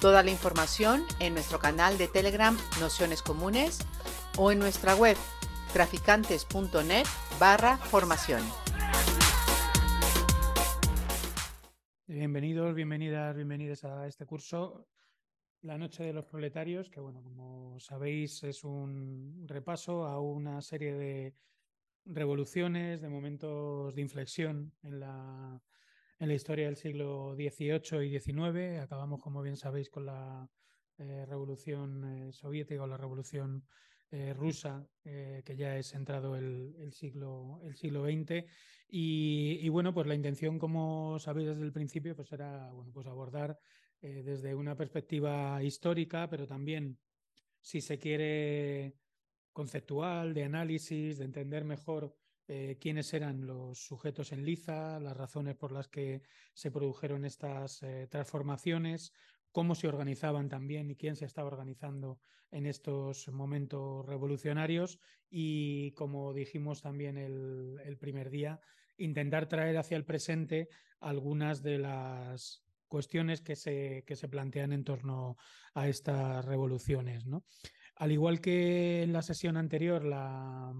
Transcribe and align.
Toda 0.00 0.22
la 0.22 0.30
información 0.30 1.02
en 1.18 1.34
nuestro 1.34 1.58
canal 1.58 1.98
de 1.98 2.08
Telegram 2.08 2.56
Nociones 2.80 3.20
Comunes 3.20 3.80
o 4.38 4.50
en 4.50 4.58
nuestra 4.58 4.96
web 4.96 5.14
traficantes.net 5.74 7.04
barra 7.38 7.76
formación. 7.76 8.40
Bienvenidos, 12.06 12.74
bienvenidas, 12.74 13.36
bienvenidos 13.36 13.84
a 13.84 14.06
este 14.06 14.24
curso, 14.24 14.88
La 15.60 15.76
Noche 15.76 16.02
de 16.02 16.14
los 16.14 16.24
Proletarios, 16.24 16.88
que 16.88 17.00
bueno, 17.00 17.22
como 17.22 17.78
sabéis 17.78 18.42
es 18.42 18.64
un 18.64 19.44
repaso 19.46 20.06
a 20.06 20.18
una 20.18 20.62
serie 20.62 20.94
de 20.94 21.34
revoluciones, 22.06 23.02
de 23.02 23.08
momentos 23.10 23.94
de 23.94 24.00
inflexión 24.00 24.72
en 24.82 25.00
la, 25.00 25.60
en 26.20 26.28
la 26.28 26.34
historia 26.34 26.66
del 26.66 26.76
siglo 26.76 27.34
XVIII 27.34 28.04
y 28.06 28.20
XIX. 28.20 28.82
Acabamos, 28.82 29.22
como 29.22 29.40
bien 29.40 29.56
sabéis, 29.56 29.88
con 29.88 30.04
la 30.04 30.48
eh, 30.98 31.24
revolución 31.26 32.04
eh, 32.04 32.32
soviética 32.32 32.82
o 32.82 32.86
la 32.86 32.98
revolución 32.98 33.64
eh, 34.10 34.34
rusa, 34.34 34.86
que 35.02 35.56
ya 35.56 35.78
es 35.78 35.94
entrado 35.94 36.36
el, 36.36 36.74
el 36.78 36.92
siglo, 36.92 37.62
XX. 37.72 38.44
Y, 38.88 39.60
y, 39.62 39.68
bueno, 39.70 39.94
pues 39.94 40.06
la 40.06 40.14
intención, 40.14 40.58
como 40.58 41.18
sabéis 41.18 41.48
desde 41.48 41.62
el 41.62 41.72
principio, 41.72 42.14
pues 42.14 42.30
era 42.32 42.70
bueno, 42.72 42.92
pues 42.92 43.06
abordar 43.06 43.58
desde 44.00 44.54
una 44.54 44.76
perspectiva 44.76 45.62
histórica, 45.62 46.28
pero 46.28 46.46
también, 46.46 46.98
si 47.60 47.80
se 47.80 47.98
quiere, 47.98 48.94
conceptual, 49.52 50.34
de 50.34 50.44
análisis, 50.44 51.18
de 51.18 51.24
entender 51.24 51.64
mejor 51.64 52.16
eh, 52.52 52.78
quiénes 52.80 53.14
eran 53.14 53.46
los 53.46 53.78
sujetos 53.78 54.32
en 54.32 54.44
liza, 54.44 54.98
las 54.98 55.16
razones 55.16 55.54
por 55.54 55.70
las 55.70 55.86
que 55.86 56.22
se 56.52 56.72
produjeron 56.72 57.24
estas 57.24 57.80
eh, 57.84 58.08
transformaciones, 58.10 59.12
cómo 59.52 59.76
se 59.76 59.86
organizaban 59.86 60.48
también 60.48 60.90
y 60.90 60.96
quién 60.96 61.14
se 61.14 61.26
estaba 61.26 61.46
organizando 61.46 62.18
en 62.50 62.66
estos 62.66 63.28
momentos 63.28 64.04
revolucionarios 64.04 64.98
y, 65.30 65.92
como 65.92 66.34
dijimos 66.34 66.82
también 66.82 67.18
el, 67.18 67.80
el 67.84 67.96
primer 67.98 68.30
día, 68.30 68.60
intentar 68.96 69.46
traer 69.46 69.78
hacia 69.78 69.96
el 69.96 70.04
presente 70.04 70.68
algunas 70.98 71.62
de 71.62 71.78
las 71.78 72.64
cuestiones 72.88 73.42
que 73.42 73.54
se, 73.54 74.02
que 74.08 74.16
se 74.16 74.28
plantean 74.28 74.72
en 74.72 74.82
torno 74.82 75.36
a 75.74 75.86
estas 75.86 76.44
revoluciones. 76.44 77.26
¿no? 77.26 77.44
Al 78.00 78.12
igual 78.12 78.40
que 78.40 79.02
en 79.02 79.12
la 79.12 79.20
sesión 79.20 79.58
anterior, 79.58 80.02
la, 80.02 80.72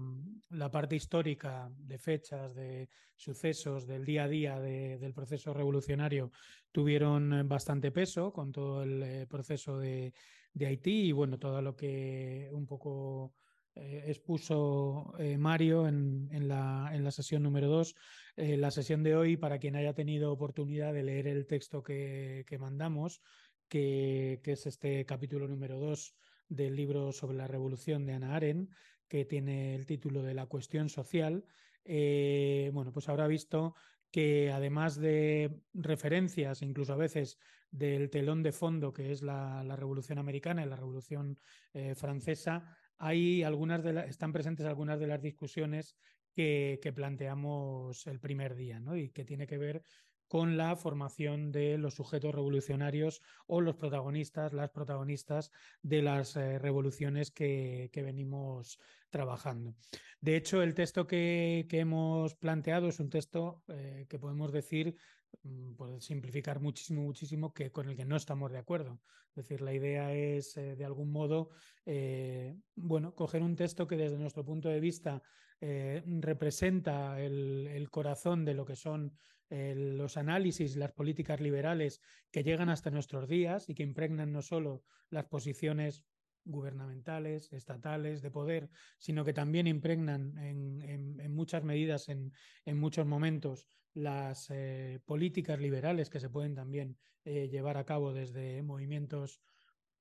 parte 0.71 0.95
histórica 0.95 1.69
de 1.77 1.99
fechas, 1.99 2.55
de 2.55 2.89
sucesos, 3.15 3.85
del 3.85 4.03
día 4.03 4.23
a 4.23 4.27
día 4.27 4.59
de, 4.59 4.97
del 4.97 5.13
proceso 5.13 5.53
revolucionario 5.53 6.31
tuvieron 6.71 7.47
bastante 7.47 7.91
peso 7.91 8.33
con 8.33 8.51
todo 8.51 8.81
el 8.81 9.03
eh, 9.03 9.27
proceso 9.27 9.77
de, 9.77 10.13
Haití 10.59 11.09
y 11.09 11.11
bueno, 11.11 11.37
todo 11.37 11.61
lo 11.61 11.75
que 11.75 12.49
un 12.53 12.65
poco 12.65 13.35
eh, 13.75 14.05
expuso 14.07 15.13
eh, 15.19 15.37
Mario 15.37 15.87
en, 15.87 16.27
la, 16.47 16.89
en, 16.91 17.03
la, 17.03 17.11
sesión 17.11 17.43
número 17.43 17.67
2. 17.67 17.95
Eh, 18.37 18.57
la 18.57 18.71
sesión 18.71 19.03
de 19.03 19.15
hoy, 19.15 19.37
para 19.37 19.59
quien 19.59 19.75
haya 19.75 19.93
tenido 19.93 20.31
oportunidad 20.31 20.91
de 20.91 21.03
leer 21.03 21.27
el 21.27 21.45
texto 21.45 21.83
que, 21.83 22.45
que 22.47 22.57
mandamos, 22.57 23.21
que, 23.67 24.41
que, 24.43 24.53
es 24.53 24.65
este 24.65 25.05
capítulo 25.05 25.47
número 25.47 25.77
2 25.79 26.15
del 26.51 26.75
libro 26.75 27.13
sobre 27.13 27.37
la 27.37 27.47
revolución 27.47 28.05
de 28.05 28.13
Ana 28.13 28.35
Arendt, 28.35 28.71
que 29.07 29.25
tiene 29.25 29.73
el 29.73 29.85
título 29.85 30.21
de 30.21 30.33
La 30.33 30.47
cuestión 30.47 30.89
social, 30.89 31.45
eh, 31.85 32.69
bueno, 32.73 32.91
pues 32.91 33.07
habrá 33.09 33.27
visto 33.27 33.73
que 34.11 34.51
además 34.51 34.97
de 34.99 35.61
referencias, 35.73 36.61
incluso 36.61 36.91
a 36.93 36.97
veces 36.97 37.37
del 37.71 38.09
telón 38.09 38.43
de 38.43 38.51
fondo 38.51 38.91
que 38.91 39.13
es 39.13 39.21
la, 39.21 39.63
la 39.63 39.77
Revolución 39.77 40.17
Americana 40.17 40.63
y 40.63 40.69
la 40.69 40.75
Revolución 40.75 41.39
eh, 41.73 41.95
Francesa, 41.95 42.75
hay 42.97 43.43
algunas 43.43 43.81
de 43.81 44.05
están 44.07 44.33
presentes 44.33 44.65
algunas 44.65 44.99
de 44.99 45.07
las 45.07 45.21
discusiones 45.21 45.95
que, 46.33 46.79
que, 46.81 46.91
planteamos 46.91 48.05
el 48.07 48.19
primer 48.19 48.55
día, 48.55 48.79
¿no? 48.79 48.95
Y 48.95 49.09
que 49.09 49.25
tiene 49.25 49.47
que 49.47 49.57
ver 49.57 49.83
con 50.31 50.55
la 50.55 50.77
formación 50.77 51.51
de 51.51 51.77
los 51.77 51.95
sujetos 51.95 52.33
revolucionarios 52.33 53.21
o 53.47 53.59
los 53.59 53.75
protagonistas, 53.75 54.53
las 54.53 54.69
protagonistas 54.69 55.51
de 55.81 56.01
las 56.01 56.37
eh, 56.37 56.57
revoluciones 56.57 57.31
que, 57.31 57.89
venimos 57.93 58.79
trabajando. 59.09 59.75
De 60.21 60.37
hecho, 60.37 60.63
el 60.63 60.73
texto 60.73 61.05
que, 61.05 61.67
hemos 61.69 62.33
planteado 62.35 62.87
es 62.87 63.01
un 63.01 63.09
texto 63.09 63.61
eh, 63.67 64.05
que 64.07 64.19
podemos 64.19 64.53
decir 64.53 64.95
mm, 65.43 65.73
por 65.73 66.01
simplificar 66.01 66.61
muchísimo, 66.61 67.01
muchísimo, 67.01 67.53
que 67.53 67.73
con 67.73 67.89
el 67.89 67.97
que 67.97 68.05
no 68.05 68.15
estamos 68.15 68.53
de 68.53 68.59
acuerdo. 68.59 69.01
Es 69.31 69.35
decir, 69.35 69.59
la 69.59 69.73
idea 69.73 70.13
es, 70.13 70.55
eh, 70.55 70.77
de 70.77 70.85
algún 70.85 71.11
modo, 71.11 71.49
bueno, 72.75 73.15
coger 73.15 73.43
un 73.43 73.57
texto 73.57 73.85
que 73.85 73.97
desde 73.97 74.17
nuestro 74.17 74.45
punto 74.45 74.69
de 74.69 74.79
vista 74.79 75.21
representa 75.59 77.19
el, 77.19 77.89
corazón 77.91 78.45
de 78.45 78.53
lo 78.53 78.65
que 78.65 78.75
son 78.75 79.13
eh, 79.51 79.75
los 79.75 80.17
análisis, 80.17 80.77
las 80.77 80.93
políticas 80.93 81.41
liberales 81.41 82.01
que 82.31 82.43
llegan 82.43 82.69
hasta 82.69 82.89
nuestros 82.89 83.27
días 83.27 83.69
y 83.69 83.75
que 83.75 83.83
impregnan 83.83 84.31
no 84.31 84.41
solo 84.41 84.83
las 85.09 85.25
posiciones 85.25 86.05
gubernamentales, 86.45 87.51
estatales, 87.51 88.21
de 88.21 88.31
poder, 88.31 88.69
sino 88.97 89.25
que 89.25 89.33
también 89.33 89.67
impregnan 89.67 90.37
en, 90.37 91.33
muchas 91.33 91.63
medidas, 91.63 92.07
en, 92.09 92.31
muchos 92.65 93.05
momentos, 93.05 93.67
las 93.93 94.49
eh, 94.49 95.01
políticas 95.05 95.59
liberales 95.59 96.09
que 96.09 96.21
se 96.21 96.29
pueden 96.29 96.55
también 96.55 96.97
eh, 97.25 97.49
llevar 97.49 97.75
a 97.75 97.85
cabo 97.85 98.13
desde 98.13 98.63
movimientos 98.63 99.41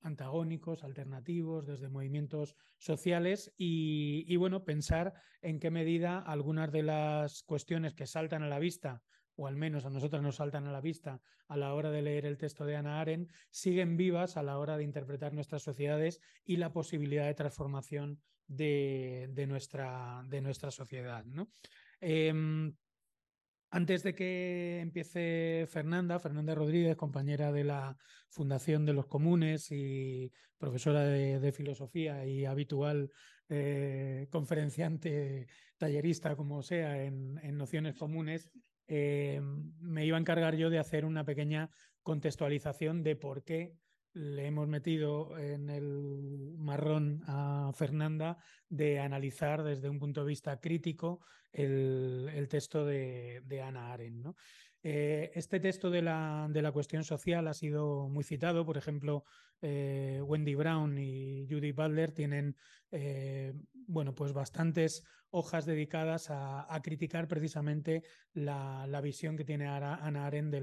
antagónicos, 0.02 0.84
alternativos, 0.84 1.66
desde 1.66 1.88
movimientos 1.88 2.56
sociales 2.78 3.52
y, 3.56 4.34
bueno, 4.36 4.64
pensar 4.64 5.14
en 5.42 5.58
qué 5.58 5.70
medida 5.70 6.20
algunas 6.20 6.72
de 6.72 6.82
las 6.82 7.42
cuestiones 7.42 7.94
que 7.94 8.06
saltan 8.06 8.42
a 8.42 8.48
la 8.48 8.58
vista 8.58 9.02
o 9.40 9.46
al 9.46 9.56
menos 9.56 9.86
a 9.86 9.90
nosotros 9.90 10.22
nos 10.22 10.36
saltan 10.36 10.66
a 10.66 10.72
la 10.72 10.82
vista 10.82 11.22
a 11.48 11.56
la 11.56 11.72
hora 11.72 11.90
de 11.90 12.02
leer 12.02 12.26
el 12.26 12.36
texto 12.36 12.66
de 12.66 12.76
Ana 12.76 13.00
Arendt, 13.00 13.32
siguen 13.48 13.96
vivas 13.96 14.36
a 14.36 14.42
la 14.42 14.58
hora 14.58 14.76
de 14.76 14.84
interpretar 14.84 15.32
nuestras 15.32 15.62
sociedades 15.62 16.20
y 16.44 16.58
la 16.58 16.74
posibilidad 16.74 17.24
de 17.24 17.32
transformación 17.32 18.20
de, 18.46 19.30
de, 19.32 19.46
nuestra, 19.46 20.22
de 20.28 20.42
nuestra, 20.42 20.70
sociedad. 20.70 21.24
¿no? 21.24 21.48
Eh, 22.02 22.34
antes 23.70 24.02
de 24.02 24.14
que 24.14 24.80
empiece 24.80 25.66
Fernanda, 25.70 26.18
Fernanda 26.18 26.54
Rodríguez, 26.54 26.96
compañera 26.96 27.50
de 27.50 27.64
la 27.64 27.96
Fundación 28.28 28.84
de 28.84 28.92
los 28.92 29.06
Comunes 29.06 29.70
y 29.70 30.30
profesora 30.58 31.04
de, 31.04 31.52
filosofía 31.52 32.26
y 32.26 32.44
habitual 32.44 33.10
eh, 33.48 34.26
conferenciante, 34.30 35.46
tallerista, 35.78 36.36
como 36.36 36.62
sea, 36.62 37.02
en 37.02 37.56
nociones 37.56 37.94
comunes, 37.94 38.50
eh, 38.92 39.40
me 39.78 40.04
iba 40.04 40.16
a 40.16 40.20
encargar 40.20 40.56
yo 40.56 40.68
de 40.68 40.80
hacer 40.80 41.04
una 41.04 41.24
pequeña 41.24 41.70
contextualización 42.02 43.04
de 43.04 43.14
por 43.14 43.44
qué 43.44 43.76
le 44.14 44.46
hemos 44.46 44.66
metido 44.66 45.38
en 45.38 45.70
el 45.70 46.56
marrón 46.58 47.22
a 47.28 47.70
Fernanda 47.72 48.38
de 48.68 48.98
analizar 48.98 49.62
desde 49.62 49.88
un 49.88 50.00
punto 50.00 50.22
de 50.22 50.26
vista 50.26 50.58
crítico 50.58 51.20
el, 51.52 52.48
texto 52.50 52.84
de, 52.84 53.62
Ana 53.64 53.92
Arendt. 53.92 54.24
¿no? 54.24 54.34
Eh, 54.82 55.30
este 55.34 55.60
texto 55.60 55.88
de 55.88 56.02
la, 56.02 56.48
de 56.50 56.60
la, 56.60 56.72
cuestión 56.72 57.04
social 57.04 57.46
ha 57.46 57.54
sido 57.54 58.08
muy 58.08 58.24
citado, 58.24 58.66
por 58.66 58.76
ejemplo, 58.76 59.22
eh, 59.62 60.20
Wendy 60.20 60.56
Brown 60.56 60.98
y 60.98 61.46
Judy 61.48 61.70
Butler 61.70 62.10
tienen 62.10 62.56
bueno, 63.86 64.16
pues 64.16 64.32
bastantes 64.32 65.04
hojas 65.30 65.64
dedicadas 65.64 66.28
a, 66.30 66.80
criticar 66.82 67.28
precisamente 67.28 68.02
la, 68.34 69.00
visión 69.02 69.36
que 69.36 69.44
tiene 69.44 69.68
Ana 69.68 70.26
Arendt 70.26 70.52
de 70.52 70.60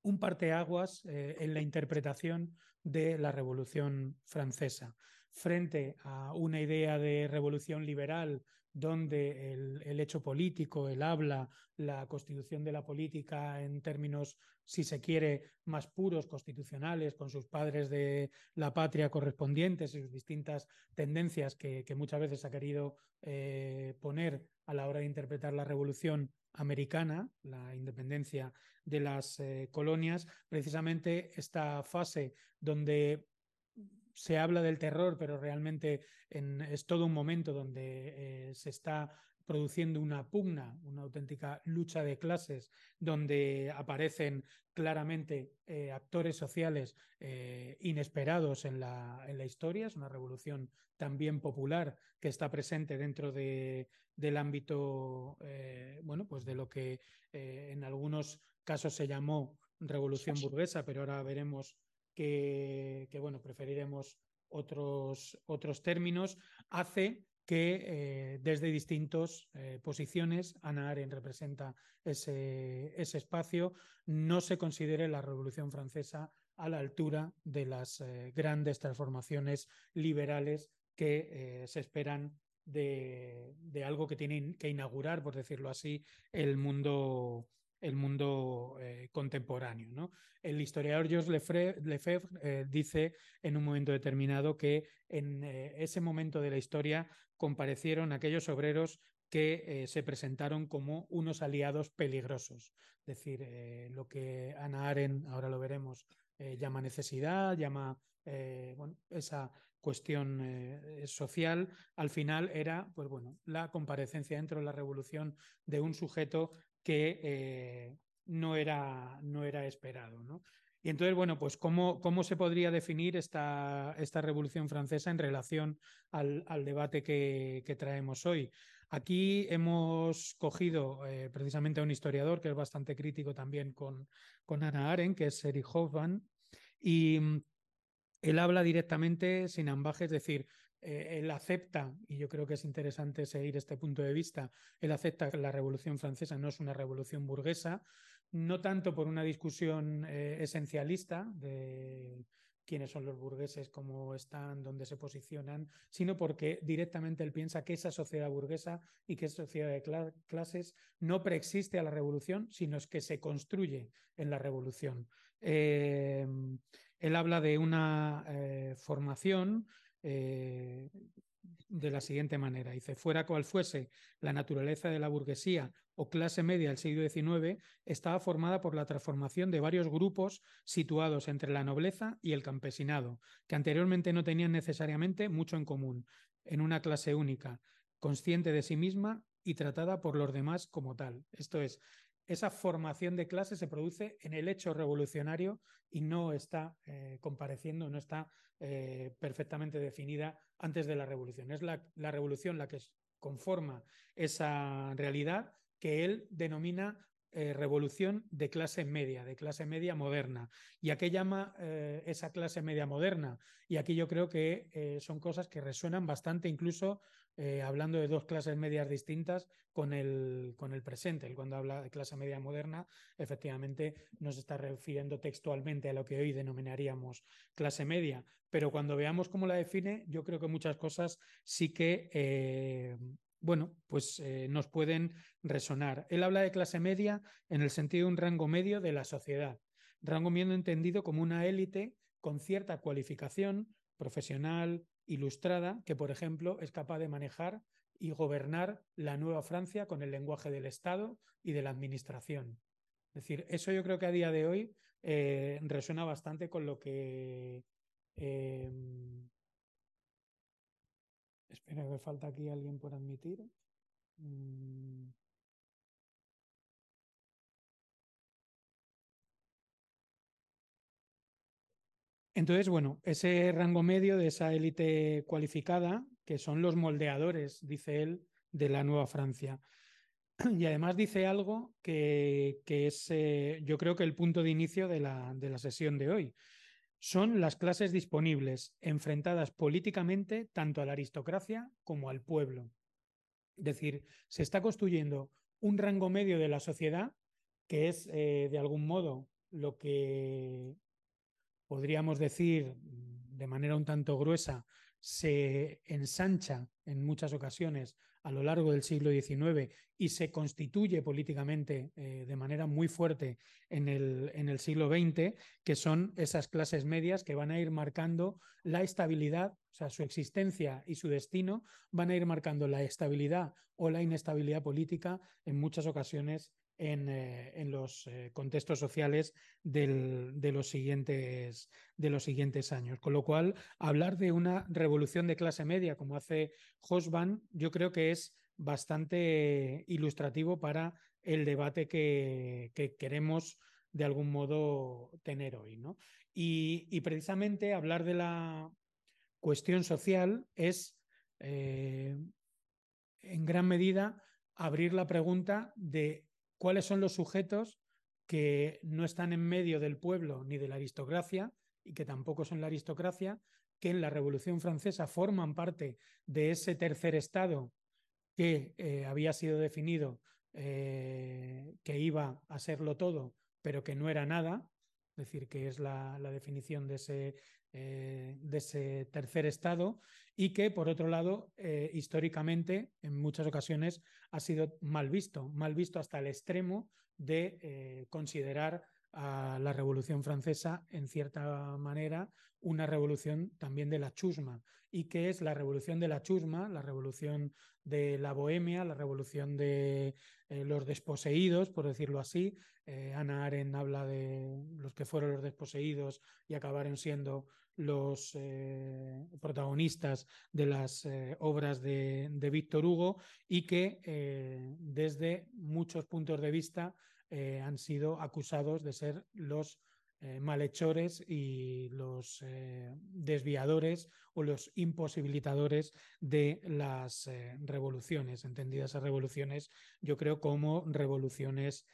un 0.02 0.18
parteaguas 0.18 1.04
eh, 1.06 1.36
en 1.38 1.54
la 1.54 1.60
interpretación 1.60 2.56
de 2.82 3.16
la 3.16 3.32
Revolución 3.32 4.16
Francesa 4.24 4.96
frente 5.34 5.96
a 6.04 6.32
una 6.32 6.60
idea 6.60 6.98
de 6.98 7.28
revolución 7.28 7.84
liberal 7.84 8.42
donde 8.72 9.52
el, 9.52 10.00
hecho 10.00 10.20
político, 10.20 10.88
el 10.88 11.02
habla, 11.02 11.48
la 11.76 12.06
constitución 12.08 12.64
de 12.64 12.72
la 12.72 12.84
política 12.84 13.62
en 13.62 13.80
términos, 13.80 14.36
si 14.64 14.82
se 14.82 15.00
quiere, 15.00 15.52
más 15.64 15.86
puros, 15.86 16.26
constitucionales, 16.26 17.14
con 17.14 17.30
sus 17.30 17.46
padres 17.46 17.88
de 17.88 18.30
la 18.54 18.74
patria 18.74 19.10
correspondientes 19.10 19.94
y 19.94 20.00
sus 20.00 20.10
distintas 20.10 20.66
tendencias 20.94 21.54
que, 21.54 21.84
que 21.84 21.94
muchas 21.94 22.20
veces 22.20 22.44
ha 22.44 22.50
querido 22.50 22.96
eh, 23.22 23.94
poner 24.00 24.44
a 24.66 24.74
la 24.74 24.88
hora 24.88 24.98
de 24.98 25.06
interpretar 25.06 25.52
la 25.52 25.64
revolución 25.64 26.32
americana, 26.52 27.30
la 27.42 27.74
independencia 27.76 28.52
de 28.84 29.00
las 29.00 29.38
eh, 29.40 29.68
colonias, 29.70 30.26
precisamente 30.48 31.30
esta 31.36 31.82
fase 31.84 32.34
donde 32.60 33.26
se 34.14 34.38
habla 34.38 34.62
del 34.62 34.78
terror, 34.78 35.16
pero 35.18 35.38
realmente 35.38 36.00
en, 36.30 36.62
es 36.62 36.86
todo 36.86 37.06
un 37.06 37.12
momento 37.12 37.52
donde 37.52 38.48
eh, 38.50 38.54
se 38.54 38.70
está 38.70 39.12
produciendo 39.44 40.00
una 40.00 40.30
pugna, 40.30 40.78
una 40.84 41.02
auténtica 41.02 41.60
lucha 41.64 42.02
de 42.02 42.18
clases, 42.18 42.70
donde 42.98 43.72
aparecen 43.76 44.44
claramente 44.72 45.54
eh, 45.66 45.92
actores 45.92 46.36
sociales 46.36 46.96
eh, 47.20 47.76
inesperados 47.80 48.64
en 48.64 48.80
la, 48.80 49.24
en 49.28 49.38
la, 49.38 49.44
historia. 49.44 49.86
Es 49.86 49.96
una 49.96 50.08
revolución 50.08 50.70
también 50.96 51.40
popular 51.40 51.96
que 52.20 52.28
está 52.28 52.50
presente 52.50 52.96
dentro 52.96 53.32
de, 53.32 53.88
del 54.16 54.36
ámbito, 54.36 55.36
eh, 55.42 56.00
bueno, 56.02 56.26
pues 56.26 56.44
de 56.44 56.54
lo 56.54 56.68
que 56.68 57.00
en 57.36 57.82
algunos 57.82 58.40
casos 58.62 58.94
se 58.94 59.08
llamó 59.08 59.58
revolución 59.80 60.40
burguesa, 60.40 60.84
pero 60.84 61.00
ahora 61.00 61.20
veremos 61.24 61.76
que, 62.14 63.08
bueno, 63.20 63.40
preferiremos 63.40 64.18
otros, 64.48 65.38
otros 65.46 65.82
términos, 65.82 66.38
hace 66.70 67.24
que 67.46 67.84
eh, 67.84 68.38
desde 68.42 68.70
distintas 68.70 69.48
eh, 69.54 69.78
posiciones 69.82 70.56
Ana 70.62 70.88
Arendt 70.88 71.12
representa 71.12 71.74
ese, 72.04 72.94
ese, 73.00 73.18
espacio, 73.18 73.74
no 74.06 74.40
se 74.40 74.56
considere 74.56 75.08
la 75.08 75.20
Revolución 75.20 75.70
Francesa 75.70 76.32
a 76.56 76.68
la 76.68 76.78
altura 76.78 77.32
de 77.42 77.66
las 77.66 78.00
eh, 78.00 78.32
grandes 78.34 78.78
transformaciones 78.78 79.68
liberales 79.92 80.70
que 80.94 81.64
se 81.66 81.80
esperan 81.80 82.38
de, 82.64 83.56
de, 83.58 83.84
algo 83.84 84.06
que 84.06 84.14
tiene 84.14 84.54
que 84.56 84.68
inaugurar, 84.68 85.24
por 85.24 85.34
decirlo 85.34 85.68
así, 85.68 86.04
el 86.32 86.56
mundo, 86.56 87.48
el 87.84 87.96
mundo 87.96 88.78
eh, 88.80 89.08
contemporáneo. 89.12 89.92
¿no? 89.92 90.10
El 90.42 90.60
historiador 90.60 91.06
Georges 91.06 91.28
Lefebvre, 91.28 91.76
Lefebvre 91.82 92.40
eh, 92.42 92.64
dice 92.68 93.12
en 93.42 93.56
un 93.56 93.64
momento 93.64 93.92
determinado 93.92 94.56
que 94.56 94.84
en 95.08 95.44
eh, 95.44 95.74
ese 95.76 96.00
momento 96.00 96.40
de 96.40 96.50
la 96.50 96.56
historia 96.56 97.06
comparecieron 97.36 98.12
aquellos 98.12 98.48
obreros 98.48 99.00
que 99.28 99.84
se 99.88 100.04
presentaron 100.04 100.68
como 100.68 101.06
unos 101.10 101.42
aliados 101.42 101.90
peligrosos. 101.90 102.72
Es 103.00 103.18
decir, 103.18 103.44
lo 103.90 104.06
que 104.06 104.54
Ana 104.56 104.88
Aren, 104.88 105.26
ahora 105.26 105.48
lo 105.48 105.58
veremos, 105.58 106.06
llama 106.56 106.80
necesidad, 106.80 107.56
llama 107.56 107.98
esa 109.10 109.50
cuestión 109.80 110.40
social, 111.06 111.68
al 111.96 112.10
final 112.10 112.48
era, 112.54 112.86
pues 112.94 113.08
bueno, 113.08 113.36
la 113.44 113.72
comparecencia 113.72 114.36
dentro 114.36 114.60
de 114.60 114.66
la 114.66 114.72
revolución 114.72 115.34
de 115.66 115.80
un 115.80 115.94
sujeto 115.94 116.52
que 116.84 117.20
eh, 117.22 117.96
no, 118.26 118.56
era, 118.56 119.18
no 119.22 119.44
era 119.44 119.66
esperado. 119.66 120.22
¿no? 120.22 120.44
Y 120.82 120.90
entonces, 120.90 121.14
bueno, 121.14 121.38
pues 121.38 121.56
¿cómo, 121.56 121.98
cómo 122.00 122.22
se 122.22 122.36
podría 122.36 122.70
definir 122.70 123.16
esta, 123.16 123.96
esta 123.98 124.20
Revolución 124.20 124.68
Francesa 124.68 125.10
en 125.10 125.18
relación 125.18 125.78
al, 126.12 126.44
al 126.46 126.64
debate 126.64 127.02
que, 127.02 127.62
que, 127.66 127.74
traemos 127.74 128.26
hoy? 128.26 128.50
Aquí 128.90 129.46
hemos 129.48 130.34
cogido 130.34 131.06
eh, 131.06 131.30
precisamente 131.32 131.80
a 131.80 131.82
un 131.82 131.90
historiador 131.90 132.40
que 132.40 132.50
es 132.50 132.54
bastante 132.54 132.94
crítico 132.94 133.34
también 133.34 133.72
con, 133.72 134.06
con 134.44 134.62
Anna 134.62 134.92
Arendt, 134.92 135.16
que 135.16 135.26
es 135.26 135.44
Erich 135.44 135.64
Hoffman, 135.72 136.22
y 136.80 137.18
mm, 137.18 137.42
él 138.20 138.38
habla 138.38 138.62
directamente 138.62 139.48
sin 139.48 139.70
ambaje, 139.70 140.04
es 140.04 140.10
decir, 140.10 140.46
eh, 140.84 141.18
él 141.18 141.30
acepta, 141.30 141.96
y 142.08 142.18
yo 142.18 142.28
creo 142.28 142.46
que 142.46 142.54
es 142.54 142.64
interesante 142.66 143.24
seguir 143.24 143.56
este 143.56 143.78
punto 143.78 144.02
de 144.02 144.12
vista, 144.12 144.50
él 144.80 144.92
acepta 144.92 145.30
que 145.30 145.38
la 145.38 145.50
Revolución 145.50 145.98
Francesa 145.98 146.36
no 146.36 146.48
es 146.48 146.60
una 146.60 146.74
revolución 146.74 147.26
burguesa, 147.26 147.82
no 148.32 148.60
tanto 148.60 148.94
por 148.94 149.06
una 149.06 149.22
discusión 149.22 150.04
eh, 150.04 150.42
esencialista 150.42 151.26
de 151.36 152.26
quiénes 152.66 152.90
son 152.90 153.06
los 153.06 153.18
burgueses, 153.18 153.70
cómo 153.70 154.14
están, 154.14 154.62
dónde 154.62 154.84
se 154.84 154.98
posicionan, 154.98 155.70
sino 155.88 156.18
porque 156.18 156.58
directamente 156.62 157.22
él 157.22 157.32
piensa 157.32 157.64
que 157.64 157.72
esa 157.72 157.90
sociedad 157.90 158.28
burguesa 158.28 158.82
y 159.06 159.16
que 159.16 159.26
esa 159.26 159.36
sociedad 159.36 159.70
de 159.70 159.82
cl 159.82 160.12
clases 160.26 160.74
no 161.00 161.22
preexiste 161.22 161.78
a 161.78 161.82
la 161.82 161.90
revolución, 161.90 162.48
sino 162.50 162.76
que 162.90 163.00
se 163.00 163.20
construye 163.20 163.90
en 164.16 164.28
la 164.28 164.38
revolución. 164.38 165.08
Eh, 165.40 166.26
él 166.98 167.16
habla 167.16 167.40
de 167.40 167.58
una 167.58 168.24
formación 168.76 169.66
eh, 170.04 170.90
de 171.68 171.90
la 171.90 172.00
siguiente 172.00 172.38
manera. 172.38 172.72
Dice, 172.72 172.94
fuera 172.94 173.24
cual 173.26 173.44
fuese 173.44 173.88
la 174.20 174.32
naturaleza 174.32 174.90
de 174.90 174.98
la 174.98 175.08
burguesía 175.08 175.72
o 175.94 176.10
clase 176.10 176.42
media 176.42 176.68
del 176.68 176.78
siglo 176.78 177.08
XIX, 177.08 177.62
estaba 177.84 178.20
formada 178.20 178.60
por 178.60 178.74
la 178.74 178.84
transformación 178.84 179.50
de 179.50 179.60
varios 179.60 179.88
grupos 179.88 180.42
situados 180.64 181.28
entre 181.28 181.52
la 181.52 181.64
nobleza 181.64 182.18
y 182.20 182.32
el 182.32 182.42
campesinado, 182.42 183.18
que 183.46 183.56
anteriormente 183.56 184.12
no 184.12 184.24
tenían 184.24 184.52
necesariamente 184.52 185.28
mucho 185.28 185.56
en 185.56 185.64
común, 185.64 186.06
en 186.44 186.60
una 186.60 186.82
clase 186.82 187.14
única, 187.14 187.60
consciente 187.98 188.52
de 188.52 188.62
sí 188.62 188.76
misma 188.76 189.24
y 189.42 189.54
tratada 189.54 190.00
por 190.00 190.16
los 190.16 190.32
demás 190.32 190.66
como 190.66 190.96
tal. 190.96 191.24
Esto 191.32 191.62
es, 191.62 191.80
esa 192.26 192.50
formación 192.50 193.16
de 193.16 193.26
clase 193.26 193.56
se 193.56 193.68
produce 193.68 194.16
en 194.20 194.34
el 194.34 194.48
hecho 194.48 194.72
revolucionario 194.72 195.60
y 195.90 196.00
no 196.00 196.32
está 196.32 196.76
eh, 196.86 197.18
compareciendo, 197.20 197.88
no 197.88 197.98
está 197.98 198.28
eh, 198.60 199.14
perfectamente 199.18 199.78
definida 199.78 200.38
antes 200.58 200.86
de 200.86 200.96
la 200.96 201.06
revolución. 201.06 201.52
Es 201.52 201.62
la, 201.62 201.80
revolución 202.10 202.58
la 202.58 202.66
que 202.66 202.78
conforma 203.20 203.84
esa 204.14 204.92
realidad 204.94 205.52
que 205.78 206.04
él 206.04 206.26
denomina 206.30 207.06
eh, 207.32 207.52
revolución 207.52 208.26
de 208.30 208.48
clase 208.48 208.84
media, 208.84 209.24
de 209.24 209.36
clase 209.36 209.66
media 209.66 209.94
moderna. 209.94 210.50
¿Y 210.80 210.90
a 210.90 210.96
qué 210.96 211.10
llama 211.10 211.54
esa 211.58 212.30
clase 212.30 212.62
media 212.62 212.86
moderna? 212.86 213.38
Y 213.68 213.76
aquí 213.76 213.94
yo 213.94 214.08
creo 214.08 214.28
que 214.28 214.98
son 215.00 215.20
cosas 215.20 215.48
que 215.48 215.60
resuenan 215.60 216.06
bastante, 216.06 216.48
incluso 216.48 217.00
hablando 217.64 217.98
de 217.98 218.08
dos 218.08 218.24
clases 218.24 218.56
medias 218.56 218.88
distintas 218.88 219.48
con 219.72 219.92
el, 219.92 220.54
con 220.56 220.72
el 220.72 220.82
presente. 220.82 221.26
Él 221.26 221.34
cuando 221.34 221.56
habla 221.56 221.82
de 221.82 221.90
clase 221.90 222.16
media 222.16 222.38
moderna, 222.38 222.86
efectivamente 223.18 223.94
nos 224.20 224.38
está 224.38 224.56
refiriendo 224.56 225.18
textualmente 225.18 225.88
a 225.88 225.92
lo 225.92 226.04
que 226.04 226.18
hoy 226.18 226.32
denominaríamos 226.32 227.24
clase 227.54 227.84
media. 227.84 228.24
Pero 228.50 228.70
cuando 228.70 228.94
veamos 228.94 229.28
cómo 229.28 229.46
la 229.46 229.56
define, 229.56 230.04
yo 230.06 230.22
creo 230.22 230.38
que 230.38 230.46
muchas 230.46 230.76
cosas 230.76 231.18
sí 231.42 231.70
que 231.70 232.96
bueno, 233.44 233.76
pues 233.88 234.20
eh, 234.20 234.48
nos 234.48 234.68
pueden 234.68 235.12
resonar. 235.42 236.06
Él 236.08 236.22
habla 236.22 236.40
de 236.40 236.50
clase 236.50 236.80
media 236.80 237.20
en 237.50 237.60
el 237.60 237.68
sentido 237.68 238.06
de 238.06 238.12
un 238.12 238.16
rango 238.16 238.48
medio 238.48 238.80
de 238.80 238.92
la 238.92 239.04
sociedad, 239.04 239.60
rango 240.00 240.30
medio 240.30 240.54
entendido 240.54 241.02
como 241.02 241.20
una 241.20 241.46
élite 241.46 241.94
con 242.22 242.40
cierta 242.40 242.78
cualificación 242.80 243.68
profesional, 243.98 244.86
ilustrada, 245.06 245.82
que 245.84 245.96
por 245.96 246.10
ejemplo 246.10 246.58
es 246.60 246.72
capaz 246.72 246.98
de 246.98 247.08
manejar 247.08 247.62
y 247.98 248.10
gobernar 248.10 248.82
la 248.96 249.16
nueva 249.16 249.42
Francia 249.42 249.86
con 249.86 250.02
el 250.02 250.10
lenguaje 250.10 250.50
del 250.50 250.66
Estado 250.66 251.18
y 251.42 251.52
de 251.52 251.62
la 251.62 251.70
Administración. 251.70 252.58
Es 253.08 253.22
decir, 253.22 253.46
eso 253.48 253.70
yo 253.72 253.82
creo 253.82 253.98
que 253.98 254.06
a 254.06 254.10
día 254.10 254.30
de 254.30 254.46
hoy 254.46 254.74
eh, 255.02 255.60
resuena 255.62 256.04
bastante 256.04 256.48
con 256.48 256.66
lo 256.66 256.78
que 256.78 257.62
eh, 258.16 258.70
Espera, 261.54 261.86
que 261.88 261.98
falta 261.98 262.26
aquí 262.26 262.48
alguien 262.48 262.78
por 262.78 262.94
admitir. 262.94 263.38
Mm. 264.18 265.06
Entonces, 272.34 272.68
bueno, 272.68 273.00
ese 273.04 273.52
rango 273.52 273.82
medio 273.82 274.16
de 274.16 274.26
esa 274.26 274.52
élite 274.52 275.24
cualificada, 275.26 276.04
que 276.24 276.38
son 276.38 276.62
los 276.62 276.74
moldeadores, 276.74 277.64
dice 277.64 278.02
él, 278.02 278.26
de 278.50 278.68
la 278.68 278.82
Nueva 278.84 279.06
Francia. 279.06 279.60
Y 280.58 280.66
además 280.66 280.96
dice 280.96 281.26
algo 281.26 281.74
que, 281.80 282.60
que 282.66 282.88
es, 282.88 283.08
eh, 283.10 283.60
yo 283.62 283.78
creo 283.78 283.94
que 283.94 284.02
el 284.02 284.14
punto 284.16 284.42
de 284.42 284.50
inicio 284.50 284.88
de 284.88 285.00
la, 285.00 285.32
de 285.34 285.48
la 285.48 285.58
sesión 285.58 285.96
de 285.96 286.10
hoy 286.10 286.34
son 286.98 287.40
las 287.40 287.56
clases 287.56 287.92
disponibles, 287.92 288.74
enfrentadas 288.80 289.50
políticamente 289.50 290.48
tanto 290.52 290.80
a 290.80 290.86
la 290.86 290.92
aristocracia 290.92 291.70
como 291.84 292.08
al 292.10 292.22
pueblo. 292.22 292.70
Es 293.56 293.64
decir, 293.64 294.06
se 294.28 294.42
está 294.42 294.60
construyendo 294.60 295.30
un 295.60 295.78
rango 295.78 296.10
medio 296.10 296.38
de 296.38 296.48
la 296.48 296.60
sociedad 296.60 297.12
que 297.68 297.88
es, 297.88 298.08
eh, 298.12 298.48
de 298.50 298.58
algún 298.58 298.86
modo, 298.86 299.28
lo 299.50 299.78
que 299.78 300.74
podríamos 301.74 302.20
decir 302.20 302.72
de 303.36 303.46
manera 303.48 303.74
un 303.74 303.84
tanto 303.84 304.16
gruesa, 304.16 304.64
se 305.00 305.80
ensancha 305.86 306.68
en 306.86 307.04
muchas 307.04 307.32
ocasiones 307.32 307.96
a 308.22 308.30
lo 308.30 308.44
largo 308.44 308.70
del 308.70 308.84
siglo 308.84 309.10
XIX 309.10 309.74
y 309.98 310.10
se 310.10 310.30
constituye 310.30 311.02
políticamente 311.02 311.90
eh, 311.96 312.26
de 312.28 312.36
manera 312.36 312.68
muy 312.68 312.86
fuerte 312.86 313.38
en 313.70 313.88
el, 313.88 314.30
en 314.34 314.48
el 314.48 314.60
siglo 314.60 314.88
XX, 314.88 315.34
que 315.64 315.74
son 315.74 316.14
esas 316.16 316.46
clases 316.46 316.84
medias 316.84 317.24
que 317.24 317.34
van 317.34 317.50
a 317.50 317.58
ir 317.58 317.72
marcando 317.72 318.38
la 318.62 318.82
estabilidad, 318.82 319.58
o 319.72 319.74
sea, 319.74 319.90
su 319.90 320.04
existencia 320.04 320.84
y 320.86 320.94
su 320.94 321.08
destino 321.08 321.64
van 321.90 322.12
a 322.12 322.16
ir 322.16 322.24
marcando 322.24 322.68
la 322.68 322.84
estabilidad 322.84 323.52
o 323.74 323.90
la 323.90 324.00
inestabilidad 324.00 324.62
política 324.62 325.20
en 325.44 325.58
muchas 325.58 325.86
ocasiones 325.86 326.52
en, 326.78 327.08
eh, 327.08 327.52
en 327.54 327.70
los 327.70 328.06
eh, 328.06 328.30
contextos 328.32 328.78
sociales 328.78 329.34
de, 329.62 330.50
los 330.52 330.68
siguientes, 330.68 331.70
de 331.96 332.10
los 332.10 332.24
siguientes 332.24 332.72
años. 332.72 332.98
Con 332.98 333.12
lo 333.12 333.22
cual, 333.22 333.54
hablar 333.78 334.18
de 334.18 334.32
una 334.32 334.66
revolución 334.68 335.26
de 335.26 335.36
clase 335.36 335.64
media, 335.64 335.96
como 335.96 336.16
hace 336.16 336.52
Hosban, 336.80 337.42
yo 337.50 337.70
creo 337.70 337.92
que 337.92 338.10
es 338.10 338.34
bastante 338.56 339.84
ilustrativo 339.88 340.60
para 340.60 340.94
el 341.22 341.44
debate 341.44 341.88
que, 341.88 342.70
que 342.74 342.96
queremos 342.96 343.58
de 343.92 344.04
algún 344.04 344.30
modo 344.30 345.10
tener 345.22 345.56
hoy. 345.56 345.76
¿no? 345.76 345.96
Y, 346.34 346.86
y, 346.90 347.00
precisamente 347.00 347.74
hablar 347.74 348.04
de 348.04 348.14
la 348.14 348.70
cuestión 349.44 349.84
social 349.84 350.46
es, 350.56 350.96
eh, 351.38 352.16
en 353.22 353.44
gran 353.44 353.66
medida, 353.66 354.22
abrir 354.54 354.92
la 354.92 355.06
pregunta 355.06 355.72
de 355.76 356.23
cuáles 356.58 356.84
son 356.84 357.00
los 357.00 357.14
sujetos 357.14 357.80
que 358.26 358.80
no 358.82 359.04
están 359.04 359.32
en 359.32 359.40
medio 359.40 359.80
del 359.80 359.96
pueblo 359.96 360.44
ni 360.44 360.58
de 360.58 360.68
la 360.68 360.76
aristocracia 360.76 361.52
y 361.82 361.92
que 361.92 362.04
tampoco 362.04 362.44
son 362.44 362.60
la 362.60 362.68
aristocracia, 362.68 363.40
que 363.80 363.90
en 363.90 364.00
la 364.00 364.10
Revolución 364.10 364.60
Francesa 364.60 365.06
forman 365.06 365.54
parte 365.54 365.98
de 366.26 366.50
ese 366.50 366.74
tercer 366.74 367.14
estado 367.14 367.72
que 368.34 368.74
eh, 368.78 369.04
había 369.04 369.32
sido 369.32 369.58
definido 369.58 370.20
eh, 370.54 371.76
que 371.82 371.98
iba 371.98 372.42
a 372.48 372.58
serlo 372.58 372.96
todo, 372.96 373.34
pero 373.60 373.84
que 373.84 373.94
no 373.94 374.08
era 374.08 374.24
nada, 374.24 374.70
es 375.16 375.26
decir, 375.26 375.48
que 375.48 375.68
es 375.68 375.78
la, 375.78 376.18
definición 376.32 376.88
de 376.88 376.96
ese, 376.96 377.36
eh, 377.72 378.36
de 378.40 378.58
ese 378.58 379.04
tercer 379.12 379.46
estado 379.46 380.00
y 380.34 380.52
que, 380.52 380.72
por 380.72 380.88
otro 380.88 381.06
lado, 381.06 381.52
eh, 381.56 381.88
históricamente, 381.94 382.90
en 383.00 383.20
muchas 383.20 383.46
ocasiones, 383.46 384.02
ha 384.32 384.40
sido 384.40 384.76
mal 384.80 385.10
visto, 385.10 385.48
mal 385.50 385.74
visto 385.74 386.00
hasta 386.00 386.18
el 386.18 386.26
extremo 386.26 386.90
de 387.16 387.58
eh, 387.62 388.06
considerar 388.10 388.82
a 389.14 389.58
la 389.60 389.72
Revolución 389.72 390.22
Francesa, 390.24 390.84
en 390.90 391.08
cierta 391.08 391.76
manera, 391.76 392.28
una 392.60 392.86
revolución 392.86 393.52
también 393.58 393.90
de 393.90 393.98
la 393.98 394.12
chusma. 394.12 394.62
¿Y 394.90 395.04
qué 395.04 395.28
es 395.28 395.40
la 395.40 395.54
revolución 395.54 396.00
de 396.00 396.08
la 396.08 396.22
chusma? 396.22 396.68
La 396.68 396.82
revolución 396.82 397.52
de 397.84 398.18
la 398.18 398.32
bohemia, 398.32 398.84
la 398.84 398.94
revolución 398.94 399.56
de 399.56 400.14
eh, 400.48 400.64
los 400.64 400.86
desposeídos, 400.86 401.70
por 401.70 401.86
decirlo 401.86 402.18
así. 402.18 402.56
Eh, 402.86 403.12
Ana 403.14 403.44
Aren 403.44 403.74
habla 403.74 404.06
de 404.06 404.64
los 404.76 404.94
que 404.94 405.04
fueron 405.04 405.32
los 405.32 405.42
desposeídos 405.42 406.20
y 406.48 406.54
acabaron 406.54 406.96
siendo 406.96 407.46
los 407.76 408.32
eh, 408.34 409.26
protagonistas 409.40 410.26
de 410.52 410.66
las 410.66 411.08
obras 411.40 411.82
de, 411.82 412.28
de, 412.30 412.50
Víctor 412.50 412.86
Hugo 412.86 413.18
y 413.48 413.66
que 413.66 414.76
desde 414.78 415.48
muchos 415.54 416.06
puntos 416.06 416.40
de 416.40 416.52
vista 416.52 416.94
eh, 417.30 417.60
han 417.60 417.78
sido 417.78 418.20
acusados 418.20 418.82
de 418.82 418.92
ser 418.92 419.24
los 419.32 419.80
eh, 420.20 420.40
malhechores 420.40 421.22
y 421.26 421.88
los 421.90 422.42
eh, 422.42 422.94
desviadores 423.12 424.08
o 424.34 424.42
los 424.42 424.70
imposibilitadores 424.74 425.92
de 426.20 426.60
las 426.64 427.30
revoluciones, 427.60 428.44
entendidas 428.44 428.90
esas 428.90 429.02
revoluciones, 429.02 429.70
yo 430.00 430.16
creo, 430.16 430.40
como 430.40 430.84
revoluciones 430.86 431.86